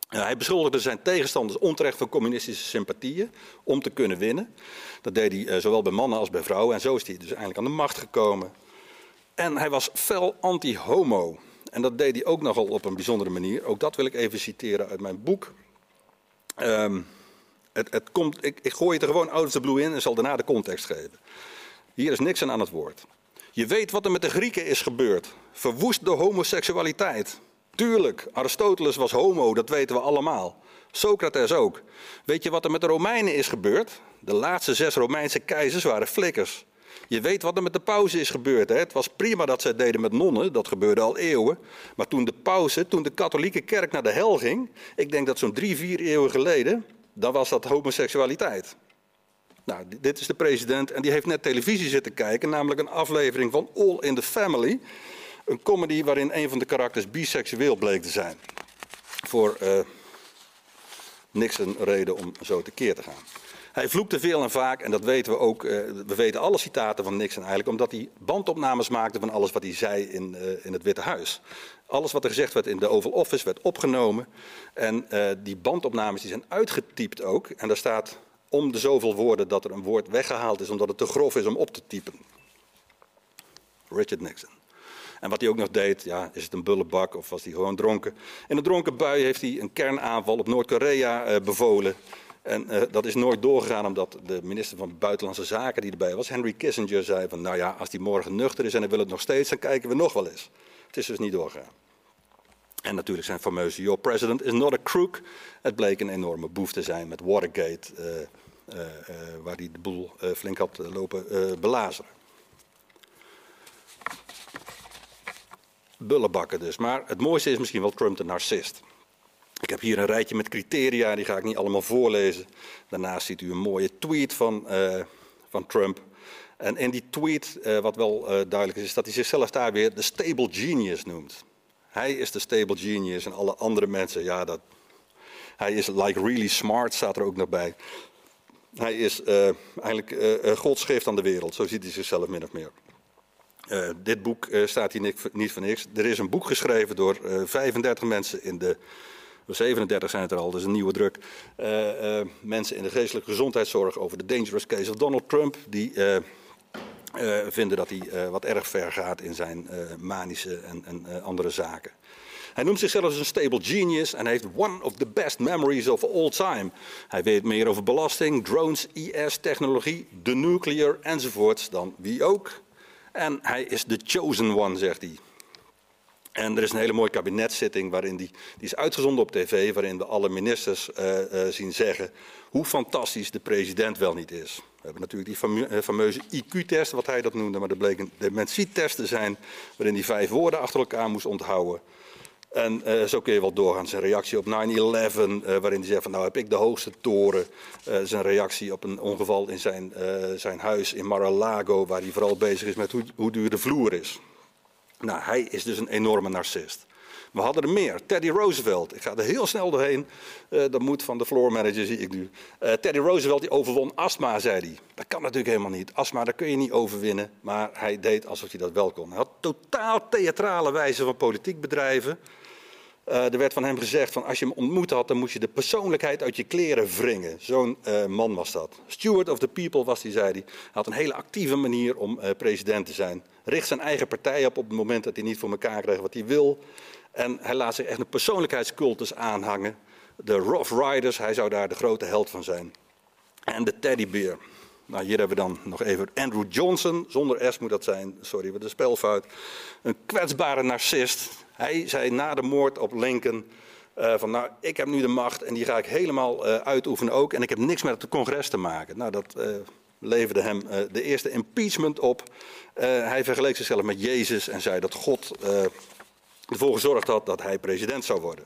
hij 0.08 0.36
beschuldigde 0.36 0.78
zijn 0.78 1.02
tegenstanders 1.02 1.58
onterecht 1.58 1.98
van 1.98 2.08
communistische 2.08 2.64
sympathieën 2.64 3.30
om 3.64 3.82
te 3.82 3.90
kunnen 3.90 4.18
winnen. 4.18 4.54
Dat 5.00 5.14
deed 5.14 5.32
hij 5.32 5.60
zowel 5.60 5.82
bij 5.82 5.92
mannen 5.92 6.18
als 6.18 6.30
bij 6.30 6.42
vrouwen. 6.42 6.74
En 6.74 6.80
zo 6.80 6.96
is 6.96 7.06
hij 7.06 7.16
dus 7.16 7.30
eindelijk 7.30 7.58
aan 7.58 7.64
de 7.64 7.70
macht 7.70 7.98
gekomen. 7.98 8.52
En 9.34 9.56
hij 9.56 9.70
was 9.70 9.90
fel 9.94 10.34
anti-homo. 10.40 11.38
En 11.70 11.82
dat 11.82 11.98
deed 11.98 12.14
hij 12.14 12.24
ook 12.24 12.42
nogal 12.42 12.66
op 12.66 12.84
een 12.84 12.94
bijzondere 12.94 13.30
manier. 13.30 13.64
Ook 13.64 13.80
dat 13.80 13.96
wil 13.96 14.04
ik 14.04 14.14
even 14.14 14.38
citeren 14.38 14.88
uit 14.88 15.00
mijn 15.00 15.22
boek. 15.22 15.52
Um, 16.56 17.06
het, 17.72 17.92
het 17.92 18.12
komt, 18.12 18.44
ik, 18.44 18.58
ik, 18.62 18.72
gooi 18.72 18.92
het 18.92 19.02
er 19.02 19.08
gewoon 19.08 19.30
out 19.30 19.44
of 19.44 19.62
the 19.62 19.80
in 19.80 19.92
en 19.92 20.02
zal 20.02 20.14
daarna 20.14 20.36
de 20.36 20.44
context 20.44 20.84
geven. 20.84 21.18
Hier 21.94 22.12
is 22.12 22.18
niks 22.18 22.42
aan 22.42 22.60
het 22.60 22.70
woord. 22.70 23.04
Je 23.50 23.66
weet 23.66 23.90
wat 23.90 24.04
er 24.04 24.10
met 24.10 24.22
de 24.22 24.30
Grieken 24.30 24.66
is 24.66 24.82
gebeurd. 24.82 25.34
Verwoest 25.52 26.04
de 26.04 26.10
homoseksualiteit. 26.10 27.40
Tuurlijk, 27.74 28.26
Aristoteles 28.32 28.96
was 28.96 29.10
homo, 29.10 29.54
dat 29.54 29.68
weten 29.68 29.96
we 29.96 30.02
allemaal. 30.02 30.62
Socrates 30.90 31.52
ook. 31.52 31.82
Weet 32.24 32.42
je 32.42 32.50
wat 32.50 32.64
er 32.64 32.70
met 32.70 32.80
de 32.80 32.86
Romeinen 32.86 33.34
is 33.34 33.48
gebeurd? 33.48 34.00
De 34.20 34.34
laatste 34.34 34.74
zes 34.74 34.94
Romeinse 34.94 35.38
keizers 35.38 35.84
waren 35.84 36.06
flikkers. 36.06 36.64
Je 37.08 37.20
weet 37.20 37.42
wat 37.42 37.56
er 37.56 37.62
met 37.62 37.72
de 37.72 37.80
pauze 37.80 38.20
is 38.20 38.30
gebeurd. 38.30 38.68
Hè? 38.68 38.76
Het 38.76 38.92
was 38.92 39.08
prima 39.08 39.46
dat 39.46 39.62
ze 39.62 39.68
het 39.68 39.78
deden 39.78 40.00
met 40.00 40.12
nonnen, 40.12 40.52
dat 40.52 40.68
gebeurde 40.68 41.00
al 41.00 41.16
eeuwen. 41.16 41.58
Maar 41.96 42.08
toen 42.08 42.24
de 42.24 42.34
pauze, 42.42 42.88
toen 42.88 43.02
de 43.02 43.10
katholieke 43.10 43.60
kerk 43.60 43.92
naar 43.92 44.02
de 44.02 44.12
hel 44.12 44.38
ging, 44.38 44.70
ik 44.96 45.10
denk 45.10 45.26
dat 45.26 45.38
zo'n 45.38 45.52
drie, 45.52 45.76
vier 45.76 46.00
eeuwen 46.00 46.30
geleden, 46.30 46.84
dan 47.12 47.32
was 47.32 47.48
dat 47.48 47.64
homoseksualiteit. 47.64 48.76
Nou, 49.64 49.84
dit 50.00 50.20
is 50.20 50.26
de 50.26 50.34
president 50.34 50.90
en 50.90 51.02
die 51.02 51.10
heeft 51.10 51.26
net 51.26 51.42
televisie 51.42 51.88
zitten 51.88 52.14
kijken, 52.14 52.48
namelijk 52.48 52.80
een 52.80 52.88
aflevering 52.88 53.52
van 53.52 53.68
All 53.74 53.96
in 54.00 54.14
the 54.14 54.22
Family. 54.22 54.80
Een 55.44 55.62
comedy 55.62 56.04
waarin 56.04 56.30
een 56.32 56.48
van 56.48 56.58
de 56.58 56.64
karakters 56.64 57.10
biseksueel 57.10 57.76
bleek 57.76 58.02
te 58.02 58.08
zijn. 58.08 58.36
Voor 59.26 59.56
uh, 59.62 59.78
niks 61.30 61.58
een 61.58 61.76
reden 61.78 62.16
om 62.16 62.32
zo 62.40 62.62
tekeer 62.62 62.94
te 62.94 63.02
gaan. 63.02 63.24
Hij 63.72 63.88
vloekte 63.88 64.20
veel 64.20 64.42
en 64.42 64.50
vaak, 64.50 64.82
en 64.82 64.90
dat 64.90 65.04
weten 65.04 65.32
we 65.32 65.38
ook. 65.38 65.64
Uh, 65.64 65.70
we 66.06 66.14
weten 66.14 66.40
alle 66.40 66.58
citaten 66.58 67.04
van 67.04 67.16
Nixon 67.16 67.42
eigenlijk, 67.42 67.70
omdat 67.70 67.90
hij 67.90 68.08
bandopnames 68.18 68.88
maakte 68.88 69.20
van 69.20 69.30
alles 69.30 69.52
wat 69.52 69.62
hij 69.62 69.74
zei 69.74 70.02
in, 70.02 70.34
uh, 70.34 70.64
in 70.64 70.72
het 70.72 70.82
Witte 70.82 71.00
Huis. 71.00 71.40
Alles 71.86 72.12
wat 72.12 72.24
er 72.24 72.30
gezegd 72.30 72.52
werd 72.52 72.66
in 72.66 72.78
de 72.78 72.88
Oval 72.88 73.10
Office 73.10 73.44
werd 73.44 73.60
opgenomen. 73.60 74.26
En 74.74 75.06
die 75.42 75.56
bandopnames 75.56 76.20
die 76.20 76.30
zijn 76.30 76.44
uitgetypt 76.48 77.22
ook. 77.22 77.50
En 77.50 77.68
daar 77.68 77.76
staat 77.76 78.18
om 78.52 78.72
de 78.72 78.78
zoveel 78.78 79.14
woorden 79.14 79.48
dat 79.48 79.64
er 79.64 79.70
een 79.70 79.82
woord 79.82 80.08
weggehaald 80.08 80.60
is 80.60 80.70
omdat 80.70 80.88
het 80.88 80.98
te 80.98 81.06
grof 81.06 81.36
is 81.36 81.46
om 81.46 81.56
op 81.56 81.70
te 81.70 81.82
typen. 81.86 82.12
Richard 83.88 84.20
Nixon. 84.20 84.50
En 85.20 85.30
wat 85.30 85.40
hij 85.40 85.50
ook 85.50 85.56
nog 85.56 85.70
deed, 85.70 86.02
ja, 86.02 86.30
is 86.32 86.44
het 86.44 86.52
een 86.52 86.62
bullebak 86.62 87.16
of 87.16 87.30
was 87.30 87.44
hij 87.44 87.52
gewoon 87.52 87.76
dronken? 87.76 88.14
In 88.48 88.56
een 88.56 88.62
dronken 88.62 88.96
bui 88.96 89.22
heeft 89.22 89.40
hij 89.40 89.60
een 89.60 89.72
kernaanval 89.72 90.38
op 90.38 90.48
Noord-Korea 90.48 91.40
bevolen. 91.40 91.94
En 92.42 92.66
uh, 92.70 92.82
dat 92.90 93.06
is 93.06 93.14
nooit 93.14 93.42
doorgegaan 93.42 93.86
omdat 93.86 94.16
de 94.26 94.40
minister 94.42 94.78
van 94.78 94.98
Buitenlandse 94.98 95.44
Zaken 95.44 95.82
die 95.82 95.90
erbij 95.90 96.14
was, 96.14 96.28
Henry 96.28 96.52
Kissinger, 96.52 97.04
zei 97.04 97.28
van 97.28 97.40
nou 97.40 97.56
ja, 97.56 97.76
als 97.78 97.90
die 97.90 98.00
morgen 98.00 98.34
nuchter 98.34 98.64
is 98.64 98.74
en 98.74 98.80
hij 98.80 98.88
wil 98.88 98.98
het 98.98 99.08
nog 99.08 99.20
steeds, 99.20 99.48
dan 99.48 99.58
kijken 99.58 99.88
we 99.88 99.94
nog 99.94 100.12
wel 100.12 100.28
eens. 100.28 100.50
Het 100.86 100.96
is 100.96 101.06
dus 101.06 101.18
niet 101.18 101.32
doorgegaan. 101.32 101.70
En 102.82 102.94
natuurlijk 102.94 103.26
zijn 103.26 103.38
fameuze 103.38 103.82
Your 103.82 103.98
President 103.98 104.42
is 104.42 104.52
not 104.52 104.72
a 104.72 104.78
crook. 104.82 105.20
Het 105.62 105.76
bleek 105.76 106.00
een 106.00 106.08
enorme 106.08 106.48
boef 106.48 106.72
te 106.72 106.82
zijn 106.82 107.08
met 107.08 107.20
Watergate, 107.20 107.92
uh, 107.98 108.04
waar 109.42 109.56
hij 109.56 109.68
de 109.72 109.78
boel 109.78 110.10
flink 110.36 110.58
had 110.58 110.78
lopen 110.78 111.26
belazeren. 111.60 112.10
Bullenbakken 115.98 116.60
dus. 116.60 116.76
Maar 116.76 117.02
het 117.06 117.20
mooiste 117.20 117.50
is 117.50 117.58
misschien 117.58 117.80
wel 117.80 117.90
Trump 117.90 118.16
de 118.16 118.24
narcist. 118.24 118.80
Ik 119.60 119.70
heb 119.70 119.80
hier 119.80 119.98
een 119.98 120.06
rijtje 120.06 120.34
met 120.34 120.48
criteria, 120.48 121.14
die 121.14 121.24
ga 121.24 121.36
ik 121.36 121.44
niet 121.44 121.56
allemaal 121.56 121.82
voorlezen. 121.82 122.46
Daarnaast 122.88 123.26
ziet 123.26 123.40
u 123.40 123.50
een 123.50 123.58
mooie 123.58 123.98
tweet 123.98 124.32
van, 124.32 124.66
van 125.48 125.66
Trump. 125.66 126.00
En 126.56 126.76
in 126.76 126.90
die 126.90 127.04
tweet, 127.10 127.58
wat 127.80 127.96
wel 127.96 128.20
duidelijk 128.24 128.76
is, 128.76 128.84
is 128.84 128.94
dat 128.94 129.04
hij 129.04 129.14
zichzelf 129.14 129.50
daar 129.50 129.72
weer 129.72 129.94
de 129.94 130.02
stable 130.02 130.48
genius 130.50 131.04
noemt. 131.04 131.44
Hij 131.88 132.12
is 132.12 132.30
de 132.30 132.38
stable 132.38 132.76
genius 132.76 133.24
en 133.26 133.32
alle 133.32 133.54
andere 133.54 133.86
mensen, 133.86 134.24
ja, 134.24 134.44
dat, 134.44 134.60
hij 135.56 135.72
is 135.72 135.86
like 135.86 136.20
really 136.20 136.48
smart, 136.48 136.94
staat 136.94 137.16
er 137.16 137.22
ook 137.22 137.36
nog 137.36 137.48
bij. 137.48 137.74
Hij 138.74 138.94
is 138.94 139.22
eigenlijk 139.82 140.16
Gods 140.58 140.84
geeft 140.84 141.06
aan 141.06 141.16
de 141.16 141.22
wereld, 141.22 141.54
zo 141.54 141.66
ziet 141.66 141.82
hij 141.82 141.92
zichzelf 141.92 142.28
min 142.28 142.42
of 142.42 142.52
meer. 142.52 142.70
dit 144.02 144.22
boek 144.22 144.48
staat 144.64 144.92
hier 144.92 145.14
niet, 145.32 145.52
voor 145.52 145.62
niks. 145.62 145.86
Er 145.94 146.06
is 146.06 146.18
een 146.18 146.30
boek 146.30 146.46
geschreven 146.46 146.96
door 146.96 147.18
35 147.44 148.08
mensen 148.08 148.44
in 148.44 148.58
de 148.58 148.76
37 149.46 150.10
zijn 150.10 150.22
het 150.22 150.32
er 150.32 150.38
al, 150.38 150.50
dus 150.50 150.64
een 150.64 150.72
nieuwe 150.72 150.92
druk. 150.92 151.18
Uh, 151.56 152.18
uh, 152.18 152.26
mensen 152.40 152.76
in 152.76 152.82
de 152.82 152.90
geestelijke 152.90 153.30
gezondheidszorg 153.30 153.98
over 153.98 154.18
de 154.18 154.24
dangerous 154.24 154.66
case 154.66 154.90
of 154.90 154.96
Donald 154.96 155.28
Trump. 155.28 155.56
Die 155.68 155.92
uh, 155.94 156.16
vinden 157.48 157.76
dat 157.76 157.88
hij 157.88 158.30
wat 158.30 158.44
erg 158.44 158.68
ver 158.68 158.92
gaat 158.92 159.20
in 159.20 159.34
zijn 159.34 159.68
manische 159.98 160.56
en, 160.56 160.84
en 160.84 161.22
andere 161.22 161.50
zaken. 161.50 161.90
Hij 162.52 162.64
noemt 162.64 162.78
zichzelf 162.78 163.18
een 163.18 163.24
stable 163.24 163.62
genius 163.62 164.14
en 164.14 164.26
heeft 164.26 164.44
one 164.56 164.82
of 164.82 164.92
the 164.92 165.06
best 165.06 165.38
memories 165.38 165.88
of 165.88 166.04
all 166.04 166.30
time. 166.30 166.70
Hij 167.08 167.22
weet 167.22 167.42
meer 167.42 167.66
over 167.66 167.82
belasting, 167.82 168.44
drones, 168.44 168.86
IS-technologie, 168.92 170.06
de 170.22 170.34
nuclear 170.34 170.98
enzovoorts 171.00 171.70
dan 171.70 171.94
wie 171.98 172.24
ook. 172.24 172.60
En 173.12 173.38
hij 173.42 173.62
is 173.62 173.84
the 173.84 174.00
chosen 174.04 174.58
one, 174.58 174.78
zegt 174.78 175.00
hij. 175.00 175.16
En 176.32 176.56
er 176.56 176.62
is 176.62 176.72
een 176.72 176.78
hele 176.78 176.92
mooie 176.92 177.10
kabinetszitting 177.10 177.90
waarin 177.90 178.16
die, 178.16 178.30
die 178.30 178.66
is 178.66 178.76
uitgezonden 178.76 179.24
op 179.24 179.30
tv, 179.30 179.72
waarin 179.72 179.98
we 179.98 180.04
alle 180.04 180.28
ministers 180.28 180.90
uh, 180.98 181.18
uh, 181.18 181.48
zien 181.48 181.72
zeggen 181.72 182.10
hoe 182.50 182.64
fantastisch 182.64 183.30
de 183.30 183.40
president 183.40 183.98
wel 183.98 184.14
niet 184.14 184.30
is. 184.30 184.56
We 184.56 184.80
hebben 184.82 185.00
natuurlijk 185.00 185.40
die 185.40 185.68
uh, 185.68 185.82
fameuze 185.82 186.20
IQ-test, 186.30 186.92
wat 186.92 187.06
hij 187.06 187.22
dat 187.22 187.34
noemde, 187.34 187.58
maar 187.58 187.70
er 187.70 187.76
bleken 187.76 188.10
dementietesten 188.18 189.04
te 189.04 189.08
zijn 189.08 189.36
waarin 189.76 189.94
hij 189.94 190.04
vijf 190.04 190.28
woorden 190.28 190.60
achter 190.60 190.80
elkaar 190.80 191.10
moest 191.10 191.26
onthouden. 191.26 191.80
En 192.52 192.82
uh, 192.86 193.04
zo 193.04 193.20
kun 193.20 193.32
je 193.32 193.40
wel 193.40 193.52
doorgaan. 193.52 193.86
Zijn 193.86 194.02
reactie 194.02 194.38
op 194.38 194.44
9-11, 194.44 194.48
uh, 194.48 194.56
waarin 195.44 195.80
hij 195.80 195.88
zegt 195.88 196.02
van 196.02 196.10
nou 196.10 196.24
heb 196.24 196.36
ik 196.36 196.50
de 196.50 196.56
hoogste 196.56 196.90
toren. 197.00 197.46
Uh, 197.88 197.96
zijn 198.04 198.22
reactie 198.22 198.72
op 198.72 198.84
een 198.84 199.00
ongeval 199.00 199.48
in 199.48 199.58
zijn, 199.58 199.92
zijn 200.36 200.58
huis 200.58 200.92
in 200.92 201.06
Mar-a-Lago, 201.06 201.86
waar 201.86 202.00
hij 202.00 202.10
vooral 202.10 202.36
bezig 202.36 202.68
is 202.68 202.74
met 202.74 202.92
hoe, 202.92 203.04
hoe 203.16 203.30
duur 203.30 203.50
de 203.50 203.58
vloer 203.58 203.92
is. 203.92 204.20
Nou, 205.00 205.20
hij 205.22 205.40
is 205.40 205.62
dus 205.62 205.78
een 205.78 205.88
enorme 205.88 206.28
narcist. 206.28 206.86
We 207.32 207.40
hadden 207.40 207.62
er 207.62 207.68
meer. 207.68 208.06
Teddy 208.06 208.28
Roosevelt. 208.28 208.94
Ik 208.94 209.02
ga 209.02 209.16
er 209.16 209.24
heel 209.24 209.46
snel 209.46 209.70
doorheen. 209.70 210.06
Uh, 210.50 210.64
dat 210.70 210.80
moet 210.80 211.02
van 211.02 211.18
de 211.18 211.26
floor 211.26 211.52
manager, 211.52 211.86
zie 211.86 211.98
ik 211.98 212.10
nu. 212.10 212.30
Teddy 212.58 212.98
Roosevelt 212.98 213.40
die 213.40 213.50
overwon 213.50 213.92
astma, 213.94 214.38
zei 214.38 214.60
hij. 214.60 214.78
Dat 214.94 215.06
kan 215.08 215.22
natuurlijk 215.22 215.48
helemaal 215.48 215.78
niet. 215.78 215.94
Astma, 215.94 216.24
daar 216.24 216.34
kun 216.34 216.50
je 216.50 216.56
niet 216.56 216.72
overwinnen. 216.72 217.30
Maar 217.40 217.70
hij 217.72 218.00
deed 218.00 218.26
alsof 218.26 218.50
hij 218.50 218.60
dat 218.60 218.72
wel 218.72 218.90
kon. 218.90 219.08
Hij 219.08 219.16
had 219.16 219.30
totaal 219.40 220.08
theatrale 220.08 220.72
wijze 220.72 221.04
van 221.04 221.16
politiek 221.16 221.60
bedrijven. 221.60 222.18
Uh, 223.12 223.32
er 223.32 223.38
werd 223.38 223.52
van 223.52 223.64
hem 223.64 223.78
gezegd: 223.78 224.12
van 224.12 224.24
als 224.24 224.38
je 224.38 224.44
hem 224.44 224.54
ontmoet 224.56 224.90
had, 224.90 225.08
dan 225.08 225.16
moest 225.16 225.32
je 225.32 225.38
de 225.38 225.48
persoonlijkheid 225.48 226.22
uit 226.22 226.36
je 226.36 226.44
kleren 226.44 226.86
wringen. 226.86 227.36
Zo'n 227.40 227.76
uh, 227.88 228.06
man 228.06 228.34
was 228.34 228.52
dat. 228.52 228.80
Steward 228.86 229.28
of 229.28 229.38
the 229.38 229.48
people 229.48 229.84
was 229.84 230.02
hij, 230.02 230.12
zei 230.12 230.24
hij. 230.24 230.42
Hij 230.44 230.54
had 230.72 230.86
een 230.86 230.92
hele 230.92 231.14
actieve 231.14 231.56
manier 231.56 231.96
om 231.96 232.18
uh, 232.18 232.30
president 232.36 232.86
te 232.86 232.92
zijn. 232.92 233.24
Richt 233.44 233.66
zijn 233.66 233.80
eigen 233.80 234.08
partij 234.08 234.46
op 234.46 234.56
op 234.56 234.68
het 234.68 234.76
moment 234.76 235.04
dat 235.04 235.16
hij 235.16 235.24
niet 235.24 235.38
voor 235.38 235.50
elkaar 235.50 235.82
kreeg 235.82 236.00
wat 236.00 236.14
hij 236.14 236.24
wil. 236.24 236.58
En 237.10 237.38
hij 237.40 237.54
laat 237.54 237.74
zich 237.74 237.86
echt 237.86 237.98
een 237.98 238.08
persoonlijkheidscultus 238.08 239.14
aanhangen. 239.14 239.76
De 240.16 240.36
Rough 240.36 240.72
Riders, 240.80 241.18
hij 241.18 241.34
zou 241.34 241.48
daar 241.48 241.68
de 241.68 241.74
grote 241.74 242.04
held 242.04 242.30
van 242.30 242.44
zijn. 242.44 242.72
En 243.44 243.64
de 243.64 243.78
teddybeer. 243.78 244.38
Nou, 244.86 245.04
hier 245.04 245.18
hebben 245.18 245.36
we 245.36 245.42
dan 245.42 245.58
nog 245.64 245.82
even 245.82 246.08
Andrew 246.14 246.44
Johnson. 246.48 247.06
Zonder 247.08 247.52
S 247.52 247.58
moet 247.58 247.70
dat 247.70 247.84
zijn, 247.84 248.18
sorry, 248.20 248.52
wat 248.52 248.62
een 248.62 248.68
spelfout. 248.68 249.26
Een 249.82 249.96
kwetsbare 250.06 250.62
narcist. 250.62 251.30
Hij 251.62 251.88
zei 251.88 252.10
na 252.10 252.34
de 252.34 252.42
moord 252.42 252.78
op 252.78 252.92
Lincoln. 252.92 253.46
Uh, 253.98 254.18
van 254.18 254.30
nou, 254.30 254.48
ik 254.60 254.76
heb 254.76 254.86
nu 254.86 255.00
de 255.00 255.08
macht 255.08 255.42
en 255.42 255.54
die 255.54 255.64
ga 255.64 255.78
ik 255.78 255.86
helemaal 255.86 256.46
uh, 256.46 256.56
uitoefenen 256.56 257.12
ook. 257.12 257.32
En 257.32 257.42
ik 257.42 257.48
heb 257.48 257.58
niks 257.58 257.82
met 257.82 258.02
het 258.02 258.10
congres 258.10 258.48
te 258.48 258.56
maken. 258.56 258.98
Nou, 258.98 259.10
dat 259.10 259.34
uh, 259.38 259.56
leverde 259.98 260.40
hem 260.40 260.60
de 260.92 261.02
eerste 261.02 261.30
impeachment 261.30 262.00
op. 262.00 262.22
hij 262.74 263.24
vergeleek 263.24 263.56
zichzelf 263.56 263.82
met 263.82 264.02
Jezus 264.02 264.48
en 264.48 264.60
zei 264.60 264.80
dat 264.80 264.94
God 264.94 265.30
ervoor 266.48 266.74
gezorgd 266.74 267.06
had 267.06 267.26
dat 267.26 267.42
hij 267.42 267.58
president 267.58 268.04
zou 268.04 268.20
worden. 268.20 268.44